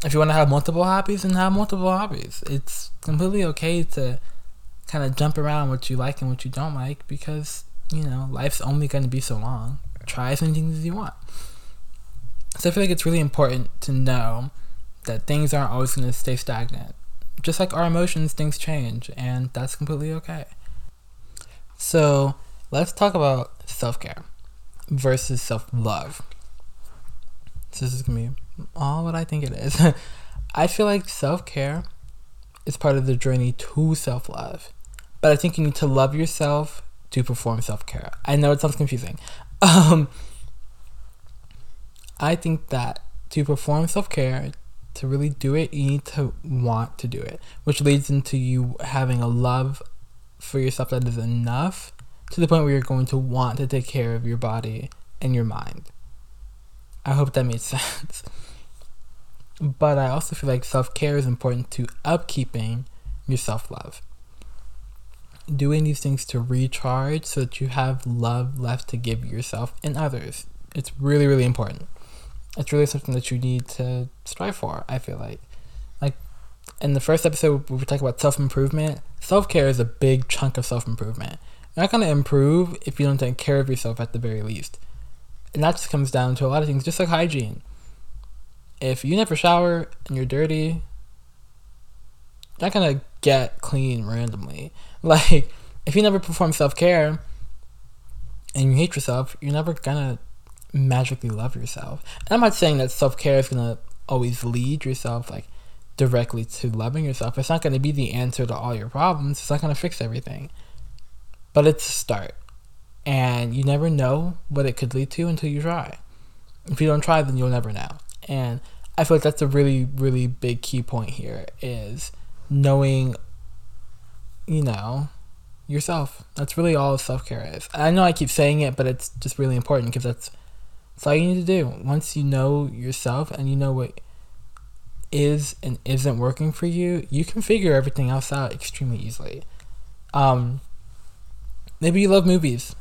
if 0.04 0.12
you 0.12 0.18
want 0.18 0.30
to 0.30 0.34
have 0.34 0.48
multiple 0.48 0.82
hobbies, 0.82 1.22
then 1.22 1.32
have 1.32 1.52
multiple 1.52 1.90
hobbies. 1.90 2.42
It's 2.48 2.90
completely 3.00 3.44
okay 3.44 3.84
to 3.84 4.18
kind 4.88 5.04
of 5.04 5.16
jump 5.16 5.38
around 5.38 5.70
what 5.70 5.88
you 5.88 5.96
like 5.96 6.20
and 6.20 6.28
what 6.28 6.44
you 6.44 6.50
don't 6.50 6.74
like 6.74 7.06
because 7.06 7.64
you 7.92 8.02
know 8.02 8.28
life's 8.30 8.60
only 8.60 8.88
going 8.88 9.04
to 9.04 9.10
be 9.10 9.20
so 9.20 9.36
long. 9.36 9.78
Try 10.04 10.32
as 10.32 10.42
many 10.42 10.54
things 10.54 10.78
as 10.78 10.84
you 10.84 10.94
want. 10.94 11.14
So 12.58 12.68
I 12.68 12.72
feel 12.72 12.82
like 12.82 12.90
it's 12.90 13.06
really 13.06 13.20
important 13.20 13.68
to 13.82 13.92
know 13.92 14.50
that 15.06 15.26
things 15.26 15.54
aren't 15.54 15.70
always 15.70 15.94
going 15.94 16.06
to 16.06 16.12
stay 16.12 16.36
stagnant 16.36 16.94
just 17.42 17.60
like 17.60 17.74
our 17.74 17.84
emotions, 17.84 18.32
things 18.32 18.58
change, 18.58 19.10
and 19.16 19.50
that's 19.52 19.76
completely 19.76 20.12
okay. 20.12 20.44
So, 21.76 22.36
let's 22.70 22.92
talk 22.92 23.14
about 23.14 23.68
self 23.68 23.98
care 23.98 24.22
versus 24.88 25.42
self 25.42 25.68
love. 25.72 26.22
So 27.72 27.86
this 27.86 27.94
is 27.94 28.02
gonna 28.02 28.20
be 28.20 28.30
all 28.76 29.04
what 29.04 29.14
I 29.14 29.24
think 29.24 29.44
it 29.44 29.52
is. 29.52 29.80
I 30.54 30.66
feel 30.66 30.86
like 30.86 31.08
self 31.08 31.46
care 31.46 31.84
is 32.66 32.76
part 32.76 32.96
of 32.96 33.06
the 33.06 33.16
journey 33.16 33.52
to 33.52 33.94
self 33.94 34.28
love. 34.28 34.72
But 35.20 35.32
I 35.32 35.36
think 35.36 35.56
you 35.56 35.64
need 35.64 35.74
to 35.76 35.86
love 35.86 36.14
yourself 36.14 36.82
to 37.10 37.24
perform 37.24 37.60
self 37.62 37.86
care. 37.86 38.10
I 38.24 38.36
know 38.36 38.52
it 38.52 38.60
sounds 38.60 38.76
confusing. 38.76 39.18
Um, 39.64 40.08
I 42.18 42.34
think 42.34 42.70
that 42.70 42.98
to 43.30 43.44
perform 43.44 43.86
self 43.86 44.08
care, 44.08 44.50
to 44.94 45.06
really 45.06 45.30
do 45.30 45.54
it, 45.54 45.72
you 45.72 45.86
need 45.86 46.04
to 46.06 46.34
want 46.44 46.98
to 46.98 47.08
do 47.08 47.20
it, 47.20 47.40
which 47.64 47.80
leads 47.80 48.10
into 48.10 48.36
you 48.36 48.76
having 48.80 49.20
a 49.20 49.26
love 49.26 49.82
for 50.38 50.58
yourself 50.58 50.90
that 50.90 51.06
is 51.06 51.16
enough 51.16 51.92
to 52.30 52.40
the 52.40 52.48
point 52.48 52.64
where 52.64 52.72
you're 52.72 52.82
going 52.82 53.06
to 53.06 53.16
want 53.16 53.58
to 53.58 53.66
take 53.66 53.86
care 53.86 54.14
of 54.14 54.26
your 54.26 54.36
body 54.36 54.90
and 55.20 55.34
your 55.34 55.44
mind. 55.44 55.84
I 57.04 57.12
hope 57.12 57.32
that 57.32 57.44
made 57.44 57.60
sense. 57.60 58.22
But 59.60 59.98
I 59.98 60.08
also 60.08 60.34
feel 60.34 60.48
like 60.48 60.64
self 60.64 60.92
care 60.94 61.16
is 61.16 61.26
important 61.26 61.70
to 61.72 61.84
upkeeping 62.04 62.84
your 63.28 63.38
self 63.38 63.70
love. 63.70 64.02
Doing 65.54 65.84
these 65.84 66.00
things 66.00 66.24
to 66.26 66.40
recharge 66.40 67.26
so 67.26 67.40
that 67.40 67.60
you 67.60 67.68
have 67.68 68.06
love 68.06 68.58
left 68.58 68.88
to 68.88 68.96
give 68.96 69.24
yourself 69.24 69.74
and 69.84 69.96
others. 69.96 70.46
It's 70.74 70.92
really, 70.98 71.26
really 71.26 71.44
important. 71.44 71.86
It's 72.56 72.72
really 72.72 72.86
something 72.86 73.14
that 73.14 73.30
you 73.30 73.38
need 73.38 73.68
to 73.68 74.08
strive 74.24 74.56
for, 74.56 74.84
I 74.88 74.98
feel 74.98 75.16
like. 75.16 75.40
Like 76.00 76.14
in 76.80 76.92
the 76.92 77.00
first 77.00 77.24
episode, 77.24 77.68
we 77.70 77.76
were 77.76 77.84
talking 77.84 78.06
about 78.06 78.20
self 78.20 78.38
improvement. 78.38 79.00
Self 79.20 79.48
care 79.48 79.68
is 79.68 79.80
a 79.80 79.84
big 79.84 80.28
chunk 80.28 80.58
of 80.58 80.66
self 80.66 80.86
improvement. 80.86 81.38
You're 81.74 81.84
not 81.84 81.90
to 81.90 82.08
improve 82.08 82.76
if 82.84 83.00
you 83.00 83.06
don't 83.06 83.18
take 83.18 83.38
care 83.38 83.58
of 83.58 83.70
yourself 83.70 84.00
at 84.00 84.12
the 84.12 84.18
very 84.18 84.42
least. 84.42 84.78
And 85.54 85.62
that 85.62 85.76
just 85.76 85.90
comes 85.90 86.10
down 86.10 86.34
to 86.36 86.46
a 86.46 86.48
lot 86.48 86.62
of 86.62 86.68
things, 86.68 86.84
just 86.84 86.98
like 87.00 87.08
hygiene 87.08 87.62
if 88.82 89.04
you 89.04 89.16
never 89.16 89.36
shower 89.36 89.88
and 90.06 90.16
you're 90.16 90.26
dirty, 90.26 90.82
you're 92.58 92.68
not 92.68 92.72
gonna 92.72 93.00
get 93.22 93.60
clean 93.60 94.04
randomly. 94.04 94.72
Like, 95.04 95.50
if 95.84 95.96
you 95.96 96.02
never 96.02 96.20
perform 96.20 96.52
self 96.52 96.76
care 96.76 97.18
and 98.54 98.70
you 98.70 98.76
hate 98.76 98.94
yourself, 98.94 99.36
you're 99.40 99.52
never 99.52 99.72
gonna 99.72 100.20
magically 100.72 101.30
love 101.30 101.56
yourself. 101.56 102.02
And 102.20 102.34
I'm 102.34 102.40
not 102.40 102.54
saying 102.54 102.78
that 102.78 102.90
self 102.90 103.16
care 103.16 103.38
is 103.38 103.48
gonna 103.48 103.78
always 104.08 104.44
lead 104.44 104.84
yourself 104.84 105.30
like 105.30 105.46
directly 105.96 106.44
to 106.44 106.68
loving 106.70 107.04
yourself. 107.04 107.38
It's 107.38 107.48
not 107.48 107.62
gonna 107.62 107.78
be 107.78 107.92
the 107.92 108.12
answer 108.12 108.46
to 108.46 108.54
all 108.54 108.74
your 108.74 108.88
problems. 108.88 109.38
It's 109.38 109.50
not 109.50 109.60
gonna 109.60 109.74
fix 109.74 110.00
everything. 110.00 110.50
But 111.52 111.66
it's 111.66 111.86
a 111.86 111.92
start. 111.92 112.34
And 113.04 113.54
you 113.54 113.64
never 113.64 113.90
know 113.90 114.38
what 114.48 114.66
it 114.66 114.76
could 114.76 114.94
lead 114.94 115.10
to 115.12 115.28
until 115.28 115.50
you 115.50 115.60
try. 115.60 115.98
If 116.66 116.80
you 116.80 116.86
don't 116.86 117.02
try, 117.02 117.22
then 117.22 117.36
you'll 117.36 117.48
never 117.48 117.72
know. 117.72 117.88
And 118.28 118.60
I 118.96 119.04
feel 119.04 119.16
like 119.16 119.24
that's 119.24 119.42
a 119.42 119.46
really, 119.46 119.88
really 119.96 120.26
big 120.26 120.62
key 120.62 120.82
point 120.82 121.10
here 121.10 121.46
is 121.60 122.12
knowing, 122.48 123.16
you 124.46 124.62
know, 124.62 125.08
yourself. 125.66 126.24
That's 126.36 126.56
really 126.56 126.76
all 126.76 126.96
self 126.98 127.26
care 127.26 127.50
is. 127.54 127.68
I 127.74 127.90
know 127.90 128.02
I 128.02 128.12
keep 128.12 128.30
saying 128.30 128.60
it, 128.60 128.76
but 128.76 128.86
it's 128.86 129.08
just 129.20 129.38
really 129.38 129.56
important 129.56 129.90
because 129.90 130.04
that's, 130.04 130.30
that's 130.94 131.06
all 131.06 131.14
you 131.14 131.34
need 131.34 131.40
to 131.40 131.46
do. 131.46 131.74
Once 131.84 132.16
you 132.16 132.24
know 132.24 132.66
yourself 132.66 133.30
and 133.30 133.48
you 133.48 133.56
know 133.56 133.72
what 133.72 134.00
is 135.10 135.56
and 135.62 135.78
isn't 135.84 136.18
working 136.18 136.52
for 136.52 136.66
you, 136.66 137.06
you 137.10 137.24
can 137.24 137.42
figure 137.42 137.74
everything 137.74 138.10
else 138.10 138.32
out 138.32 138.52
extremely 138.52 138.98
easily. 138.98 139.42
Um, 140.14 140.60
maybe 141.80 142.00
you 142.00 142.08
love 142.08 142.26
movies. 142.26 142.74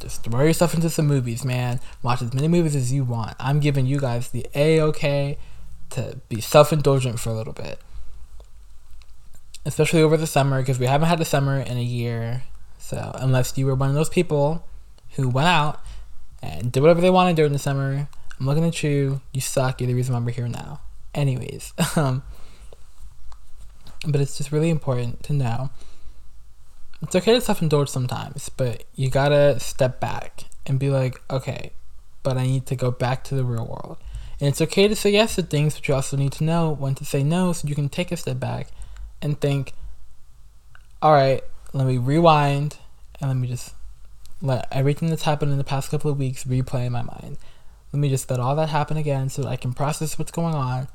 Just 0.00 0.24
throw 0.24 0.44
yourself 0.44 0.74
into 0.74 0.90
some 0.90 1.06
movies, 1.06 1.44
man. 1.44 1.80
Watch 2.02 2.20
as 2.20 2.34
many 2.34 2.48
movies 2.48 2.74
as 2.74 2.92
you 2.92 3.04
want. 3.04 3.36
I'm 3.38 3.60
giving 3.60 3.86
you 3.86 4.00
guys 4.00 4.28
the 4.28 4.46
A 4.54 4.80
OK 4.80 5.38
to 5.90 6.20
be 6.28 6.40
self 6.40 6.72
indulgent 6.72 7.20
for 7.20 7.30
a 7.30 7.34
little 7.34 7.52
bit. 7.52 7.78
Especially 9.64 10.02
over 10.02 10.16
the 10.16 10.26
summer, 10.26 10.60
because 10.60 10.78
we 10.78 10.86
haven't 10.86 11.08
had 11.08 11.20
a 11.20 11.24
summer 11.24 11.58
in 11.58 11.78
a 11.78 11.82
year. 11.82 12.42
So, 12.78 13.12
unless 13.14 13.56
you 13.56 13.64
were 13.64 13.74
one 13.74 13.88
of 13.88 13.94
those 13.94 14.10
people 14.10 14.66
who 15.12 15.28
went 15.28 15.48
out 15.48 15.80
and 16.44 16.72
did 16.72 16.80
whatever 16.80 17.00
they 17.00 17.10
want 17.10 17.26
wanted 17.26 17.36
during 17.36 17.52
the 17.52 17.58
summer, 17.58 18.08
I'm 18.38 18.46
looking 18.46 18.64
at 18.64 18.82
you. 18.82 19.20
You 19.32 19.40
suck. 19.40 19.80
You're 19.80 19.88
the 19.88 19.94
reason 19.94 20.14
why 20.14 20.20
we're 20.20 20.32
here 20.32 20.48
now. 20.48 20.80
Anyways, 21.14 21.72
um, 21.96 22.22
but 24.06 24.20
it's 24.20 24.36
just 24.36 24.52
really 24.52 24.70
important 24.70 25.22
to 25.24 25.32
know 25.32 25.70
it's 27.04 27.14
okay 27.14 27.34
to 27.34 27.40
self 27.40 27.60
indulge 27.60 27.88
sometimes, 27.88 28.48
but 28.48 28.84
you 28.94 29.10
gotta 29.10 29.60
step 29.60 30.00
back 30.00 30.44
and 30.66 30.78
be 30.78 30.88
like, 30.88 31.20
okay, 31.30 31.72
but 32.22 32.38
I 32.38 32.46
need 32.46 32.66
to 32.66 32.76
go 32.76 32.90
back 32.90 33.24
to 33.24 33.34
the 33.34 33.44
real 33.44 33.66
world. 33.66 33.98
And 34.40 34.48
it's 34.48 34.62
okay 34.62 34.88
to 34.88 34.96
say 34.96 35.10
yes 35.10 35.34
to 35.34 35.42
things, 35.42 35.74
but 35.74 35.86
you 35.86 35.94
also 35.94 36.16
need 36.16 36.32
to 36.32 36.44
know 36.44 36.70
when 36.70 36.94
to 36.96 37.04
say 37.04 37.22
no 37.22 37.52
so 37.52 37.68
you 37.68 37.74
can 37.74 37.90
take 37.90 38.10
a 38.10 38.16
step 38.16 38.40
back 38.40 38.68
and 39.20 39.38
think, 39.38 39.74
all 41.02 41.12
right, 41.12 41.44
let 41.74 41.86
me 41.86 41.98
rewind 41.98 42.78
and 43.20 43.28
let 43.28 43.36
me 43.36 43.48
just 43.48 43.74
let 44.44 44.68
everything 44.70 45.08
that's 45.08 45.22
happened 45.22 45.52
in 45.52 45.58
the 45.58 45.64
past 45.64 45.90
couple 45.90 46.10
of 46.10 46.18
weeks 46.18 46.44
replay 46.44 46.86
in 46.86 46.92
my 46.92 47.02
mind. 47.02 47.38
Let 47.92 48.00
me 48.00 48.08
just 48.08 48.30
let 48.30 48.40
all 48.40 48.54
that 48.56 48.68
happen 48.68 48.96
again 48.96 49.28
so 49.30 49.42
that 49.42 49.48
I 49.48 49.56
can 49.56 49.72
process 49.72 50.18
what's 50.18 50.30
going 50.30 50.54
on 50.54 50.88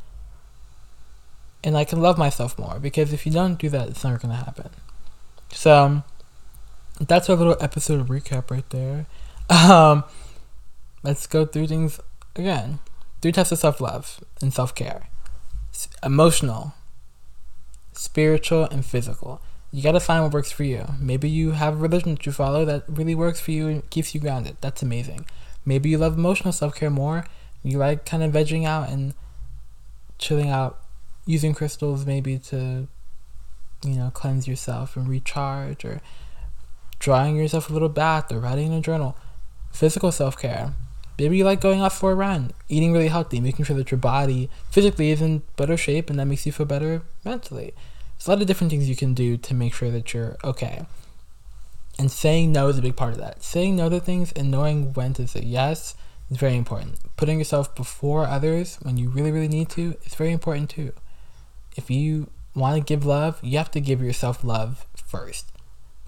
and 1.63 1.75
I 1.75 1.83
can 1.83 2.01
love 2.01 2.17
myself 2.17 2.57
more 2.59 2.79
because 2.79 3.11
if 3.11 3.25
you 3.25 3.31
don't 3.31 3.59
do 3.59 3.69
that, 3.69 3.89
it's 3.89 4.03
never 4.03 4.17
going 4.17 4.37
to 4.37 4.43
happen. 4.43 4.69
So 5.51 6.03
that's 6.99 7.29
our 7.29 7.35
little 7.35 7.57
episode 7.59 8.07
recap 8.07 8.51
right 8.51 8.69
there. 8.69 9.05
Um, 9.51 10.03
let's 11.01 11.25
go 11.25 11.43
through 11.43 11.65
things 11.65 11.99
again. 12.35 12.77
Three 13.19 13.31
types 13.31 13.51
of 13.51 13.57
self 13.57 13.81
love 13.81 14.23
and 14.43 14.53
self 14.53 14.75
care 14.75 15.09
emotional, 16.03 16.75
spiritual, 17.93 18.65
and 18.65 18.85
physical. 18.85 19.41
You 19.71 19.83
gotta 19.83 19.99
find 19.99 20.23
what 20.23 20.33
works 20.33 20.51
for 20.51 20.63
you. 20.63 20.85
Maybe 20.99 21.29
you 21.29 21.51
have 21.51 21.75
a 21.75 21.77
religion 21.77 22.15
that 22.15 22.25
you 22.25 22.31
follow 22.31 22.65
that 22.65 22.83
really 22.87 23.15
works 23.15 23.39
for 23.39 23.51
you 23.51 23.67
and 23.67 23.89
keeps 23.89 24.15
you 24.15 24.21
grounded. 24.21 24.57
That's 24.61 24.81
amazing. 24.81 25.25
Maybe 25.65 25.89
you 25.89 25.97
love 25.97 26.17
emotional 26.17 26.51
self 26.51 26.75
care 26.75 26.89
more. 26.89 27.25
You 27.63 27.77
like 27.77 28.05
kind 28.05 28.23
of 28.23 28.31
vegging 28.31 28.65
out 28.65 28.89
and 28.89 29.13
chilling 30.17 30.49
out, 30.49 30.79
using 31.25 31.53
crystals 31.53 32.05
maybe 32.05 32.39
to 32.39 32.87
you 33.83 33.95
know, 33.95 34.11
cleanse 34.13 34.47
yourself 34.47 34.97
and 34.97 35.07
recharge 35.07 35.85
or 35.85 36.01
drawing 36.99 37.35
yourself 37.35 37.69
a 37.69 37.73
little 37.73 37.89
bath 37.89 38.31
or 38.31 38.39
writing 38.39 38.67
in 38.67 38.73
a 38.73 38.81
journal. 38.81 39.17
Physical 39.71 40.11
self 40.11 40.37
care. 40.37 40.73
Maybe 41.17 41.37
you 41.37 41.43
like 41.43 41.59
going 41.59 41.81
out 41.81 41.91
for 41.91 42.11
a 42.11 42.15
run, 42.15 42.51
eating 42.69 42.93
really 42.93 43.09
healthy, 43.09 43.41
making 43.41 43.65
sure 43.65 43.75
that 43.75 43.91
your 43.91 43.97
body 43.97 44.49
physically 44.71 45.11
is 45.11 45.21
in 45.21 45.43
better 45.57 45.75
shape 45.75 46.09
and 46.09 46.17
that 46.17 46.25
makes 46.25 46.45
you 46.45 46.51
feel 46.51 46.65
better 46.65 47.01
mentally. 47.25 47.73
There's 48.19 48.27
a 48.27 48.31
lot 48.31 48.41
of 48.41 48.47
different 48.47 48.69
things 48.69 48.89
you 48.89 48.97
can 48.97 49.13
do 49.13 49.37
to 49.37 49.53
make 49.53 49.73
sure 49.73 49.89
that 49.91 50.13
you're 50.13 50.35
okay. 50.43 50.85
And 51.97 52.11
saying 52.11 52.51
no 52.51 52.67
is 52.67 52.77
a 52.77 52.81
big 52.81 52.97
part 52.97 53.13
of 53.13 53.19
that. 53.19 53.41
Saying 53.41 53.77
no 53.77 53.87
to 53.87 54.01
things 54.01 54.33
and 54.33 54.51
knowing 54.51 54.91
when 54.91 55.13
to 55.13 55.25
say 55.25 55.39
yes 55.39 55.95
is 56.29 56.35
very 56.35 56.57
important. 56.57 56.97
Putting 57.15 57.39
yourself 57.39 57.73
before 57.75 58.25
others 58.25 58.77
when 58.81 58.97
you 58.97 59.07
really, 59.07 59.31
really 59.31 59.47
need 59.47 59.69
to 59.69 59.95
is 60.03 60.15
very 60.15 60.33
important 60.33 60.69
too. 60.69 60.91
If 61.77 61.89
you 61.89 62.29
want 62.53 62.75
to 62.75 62.83
give 62.83 63.05
love, 63.05 63.39
you 63.41 63.57
have 63.57 63.71
to 63.71 63.79
give 63.79 64.01
yourself 64.01 64.43
love 64.43 64.85
first. 65.07 65.53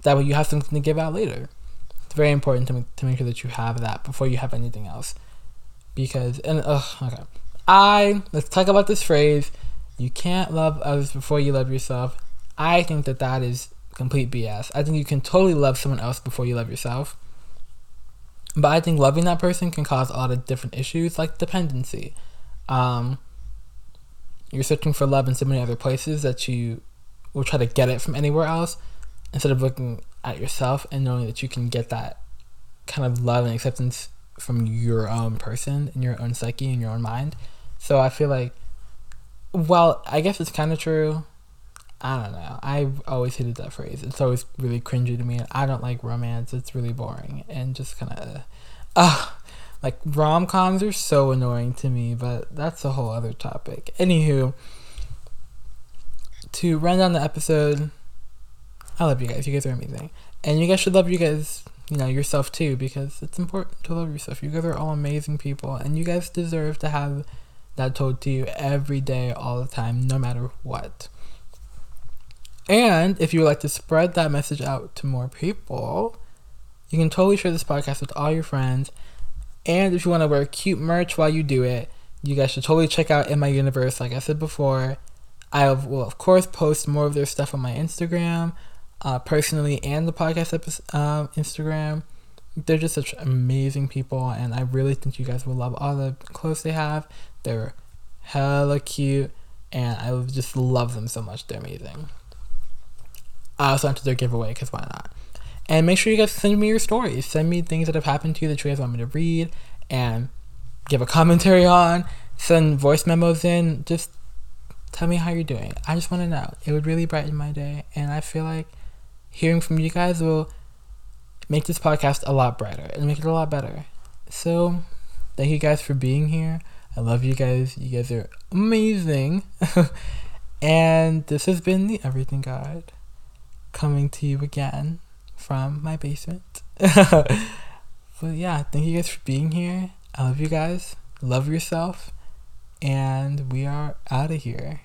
That 0.04 0.18
way, 0.18 0.24
you 0.24 0.34
have 0.34 0.48
something 0.48 0.76
to 0.76 0.84
give 0.84 0.98
out 0.98 1.14
later. 1.14 1.48
It's 2.06 2.16
very 2.16 2.32
important 2.32 2.68
to, 2.68 2.84
to 2.98 3.06
make 3.06 3.20
sure 3.20 3.28
that 3.28 3.42
you 3.42 3.52
have 3.52 3.80
that 3.80 4.04
before 4.04 4.28
you 4.28 4.36
have 4.36 4.54
anything 4.54 4.86
else. 4.86 5.16
Because, 5.96 6.40
and, 6.40 6.62
ugh, 6.66 6.84
okay. 7.02 7.24
I, 7.70 8.24
let's 8.34 8.50
talk 8.50 8.68
about 8.68 8.88
this 8.88 9.02
phrase 9.02 9.50
you 10.02 10.10
can't 10.10 10.54
love 10.54 10.82
others 10.82 11.12
before 11.12 11.40
you 11.40 11.54
love 11.54 11.72
yourself. 11.72 12.18
I 12.58 12.84
think 12.84 13.06
that 13.06 13.20
that 13.20 13.44
is 13.44 13.70
complete 13.94 14.32
BS. 14.32 14.72
I 14.74 14.84
think 14.84 14.98
you 14.98 15.06
can 15.06 15.22
totally 15.22 15.54
love 15.54 15.78
someone 15.78 16.00
else 16.00 16.20
before 16.20 16.46
you 16.46 16.56
love 16.56 16.70
yourself. 16.70 17.18
But 18.56 18.70
I 18.70 18.80
think 18.80 19.00
loving 19.00 19.26
that 19.26 19.40
person 19.40 19.72
can 19.72 19.84
cause 19.84 20.10
a 20.10 20.14
lot 20.14 20.32
of 20.32 20.46
different 20.46 20.78
issues 20.78 21.18
like 21.18 21.38
dependency. 21.38 22.14
Um, 22.68 23.18
you're 24.52 24.64
searching 24.64 24.94
for 24.94 25.06
love 25.06 25.28
in 25.28 25.36
so 25.36 25.46
many 25.46 25.62
other 25.62 25.76
places 25.76 26.22
that 26.24 26.48
you 26.48 26.82
will 27.34 27.44
try 27.44 27.58
to 27.60 27.66
get 27.66 27.90
it 27.90 28.02
from 28.02 28.16
anywhere 28.16 28.46
else 28.46 28.78
instead 29.34 29.52
of 29.52 29.62
looking 29.62 30.02
at 30.24 30.40
yourself 30.40 30.86
and 30.92 31.04
knowing 31.04 31.26
that 31.26 31.42
you 31.42 31.48
can 31.48 31.70
get 31.70 31.90
that 31.90 32.20
kind 32.88 33.06
of 33.06 33.24
love 33.24 33.46
and 33.46 33.56
acceptance 33.56 34.10
from 34.38 34.66
your 34.66 35.10
own 35.10 35.38
person 35.38 35.92
in 35.96 36.02
your 36.02 36.22
own 36.22 36.34
psyche 36.34 36.72
and 36.72 36.82
your 36.82 36.92
own 36.92 37.02
mind. 37.02 37.36
So 37.78 38.00
I 38.00 38.10
feel 38.10 38.30
like, 38.30 38.54
well, 39.54 40.04
I 40.06 40.22
guess 40.22 40.40
it's 40.40 40.52
kind 40.52 40.72
of 40.72 40.80
true. 40.80 41.24
I 42.00 42.24
don't 42.24 42.32
know. 42.32 42.60
I've 42.64 43.02
always 43.08 43.36
hated 43.36 43.56
that 43.56 43.74
phrase. 43.74 44.02
It's 44.02 44.20
always 44.20 44.46
really 44.58 44.82
cringy 44.82 45.18
to 45.18 45.24
me. 45.24 45.40
I 45.52 45.66
don't 45.66 45.84
like 45.84 46.04
romance. 46.04 46.54
It's 46.54 46.74
really 46.74 46.94
boring 46.94 47.44
and 47.48 47.76
just 47.76 48.00
kind 48.00 48.12
of, 48.14 48.42
uh, 48.96 49.30
like 49.84 50.00
rom 50.06 50.48
coms 50.48 50.82
are 50.84 50.92
so 50.92 51.32
annoying 51.32 51.74
to 51.76 51.90
me, 51.90 52.16
but 52.16 52.56
that's 52.56 52.84
a 52.86 52.92
whole 52.92 53.10
other 53.10 53.34
topic. 53.34 53.94
Anywho, 54.00 54.54
to 56.54 56.78
run 56.78 56.98
down 56.98 57.14
the 57.14 57.22
episode, 57.22 57.92
I 59.00 59.06
love 59.06 59.22
you 59.22 59.28
guys. 59.28 59.48
You 59.48 59.54
guys 59.54 59.66
are 59.66 59.72
amazing, 59.72 60.10
and 60.44 60.60
you 60.60 60.68
guys 60.68 60.80
should 60.80 60.94
love 60.94 61.10
you 61.10 61.18
guys, 61.18 61.64
you 61.90 61.98
know, 61.98 62.08
yourself 62.08 62.52
too, 62.52 62.76
because 62.76 63.22
it's 63.22 63.40
important 63.40 63.84
to 63.84 63.94
love 63.94 64.12
yourself. 64.12 64.44
You 64.44 64.50
guys 64.50 64.66
are 64.66 64.76
all 64.76 64.92
amazing 64.92 65.38
people, 65.38 65.76
and 65.76 65.98
you 65.98 66.04
guys 66.04 66.30
deserve 66.30 66.78
to 66.80 66.90
have 66.90 67.26
that 67.76 67.96
told 67.96 68.22
to 68.22 68.30
you 68.30 68.46
every 68.58 69.02
day, 69.02 69.32
all 69.32 69.62
the 69.62 69.68
time, 69.68 70.08
no 70.08 70.20
matter 70.20 70.52
what. 70.64 71.08
And 72.70 73.20
if 73.20 73.34
you 73.34 73.42
would 73.42 73.48
like 73.48 73.60
to 73.62 73.70
spread 73.70 74.14
that 74.14 74.32
message 74.32 74.62
out 74.62 74.96
to 74.98 75.06
more 75.06 75.28
people, 75.28 76.18
you 76.90 76.98
can 76.98 77.10
totally 77.10 77.38
share 77.38 77.52
this 77.52 77.64
podcast 77.64 78.02
with 78.02 78.14
all 78.16 78.32
your 78.32 78.44
friends. 78.44 78.92
And 79.66 79.94
if 79.96 80.06
you 80.06 80.12
want 80.12 80.22
to 80.22 80.28
wear 80.28 80.46
cute 80.46 80.80
merch 80.80 81.18
while 81.18 81.30
you 81.30 81.44
do 81.44 81.64
it, 81.64 81.90
you 82.24 82.36
guys 82.36 82.52
should 82.52 82.64
totally 82.64 82.88
check 82.88 83.10
out 83.10 83.30
In 83.30 83.40
My 83.40 83.48
Universe. 83.48 84.00
Like 84.00 84.14
I 84.14 84.20
said 84.20 84.40
before, 84.40 84.98
I 85.52 85.72
will, 85.72 86.04
of 86.04 86.18
course, 86.18 86.46
post 86.46 86.88
more 86.88 87.06
of 87.06 87.14
their 87.14 87.26
stuff 87.26 87.54
on 87.54 87.60
my 87.60 87.74
Instagram, 87.74 88.54
uh, 89.02 89.20
personally, 89.20 89.84
and 89.84 90.08
the 90.08 90.14
podcast 90.14 90.54
uh, 90.94 91.28
Instagram. 91.36 92.04
They're 92.56 92.78
just 92.78 92.96
such 92.96 93.14
amazing 93.18 93.88
people, 93.88 94.30
and 94.30 94.54
I 94.54 94.62
really 94.62 94.94
think 94.94 95.18
you 95.18 95.26
guys 95.26 95.46
will 95.46 95.56
love 95.56 95.74
all 95.78 95.96
the 95.96 96.16
clothes 96.26 96.64
they 96.64 96.72
have. 96.72 97.08
They're 97.44 97.74
hella 98.22 98.80
cute, 98.80 99.32
and 99.72 99.98
I 99.98 100.22
just 100.32 100.56
love 100.56 100.96
them 100.96 101.08
so 101.08 101.22
much. 101.22 101.48
They're 101.48 101.60
amazing. 101.60 102.10
I 103.60 103.72
also 103.72 103.88
entered 103.88 104.06
their 104.06 104.16
giveaway 104.16 104.50
because 104.50 104.74
why 104.74 104.82
not? 104.82 105.12
And 105.70 105.86
make 105.86 105.98
sure 105.98 106.12
you 106.12 106.18
guys 106.18 106.32
send 106.32 106.60
me 106.60 106.68
your 106.68 106.80
stories. 106.80 107.26
Send 107.26 107.50
me 107.50 107.62
things 107.62 107.86
that 107.86 107.96
have 107.96 108.06
happened 108.06 108.36
to 108.38 108.46
you 108.46 108.50
that 108.50 108.64
you 108.64 108.72
guys 108.72 108.80
want 108.80 108.92
me 108.92 108.98
to 109.00 109.06
read 109.06 109.52
and 109.90 110.30
give 110.90 111.02
a 111.02 111.06
commentary 111.06 111.66
on. 111.66 112.06
Send 112.38 112.80
voice 112.80 113.06
memos 113.06 113.46
in. 113.46 113.86
Just 113.86 114.10
tell 114.92 115.08
me 115.08 115.18
how 115.18 115.32
you're 115.32 115.44
doing. 115.44 115.74
I 115.88 115.96
just 115.96 116.12
want 116.12 116.24
to 116.24 116.30
know. 116.30 116.54
It 116.66 116.72
would 116.72 116.86
really 116.86 117.06
brighten 117.06 117.36
my 117.36 117.52
day. 117.52 117.86
And 117.96 118.12
I 118.12 118.20
feel 118.20 118.44
like 118.44 118.68
hearing 119.30 119.62
from 119.62 119.80
you 119.80 119.90
guys 119.90 120.22
will 120.22 120.52
make 121.48 121.66
this 121.66 121.80
podcast 121.80 122.24
a 122.26 122.34
lot 122.34 122.58
brighter 122.58 122.90
and 122.94 123.06
make 123.06 123.20
it 123.20 123.26
a 123.26 123.32
lot 123.32 123.50
better. 123.50 123.86
So, 124.30 124.84
thank 125.38 125.52
you 125.52 125.60
guys 125.60 125.82
for 125.82 125.94
being 125.94 126.30
here. 126.30 126.62
I 126.96 127.00
love 127.00 127.24
you 127.24 127.36
guys. 127.36 127.78
You 127.78 127.98
guys 127.98 128.12
are 128.12 128.30
amazing. 128.52 129.44
and 130.62 131.26
this 131.28 131.46
has 131.46 131.62
been 131.62 131.88
the 131.88 132.02
Everything 132.04 132.42
Guide 132.42 132.92
coming 133.72 134.10
to 134.10 134.28
you 134.28 134.40
again 134.40 135.00
from 135.36 135.82
my 135.82 135.96
basement. 135.96 136.62
but 136.78 137.32
yeah, 138.22 138.64
thank 138.64 138.86
you 138.86 138.96
guys 138.96 139.10
for 139.10 139.22
being 139.24 139.52
here. 139.52 139.92
I 140.16 140.24
love 140.24 140.40
you 140.40 140.48
guys. 140.48 140.96
Love 141.22 141.48
yourself. 141.48 142.12
And 142.82 143.52
we 143.52 143.66
are 143.66 143.96
out 144.10 144.32
of 144.32 144.44
here. 144.44 144.82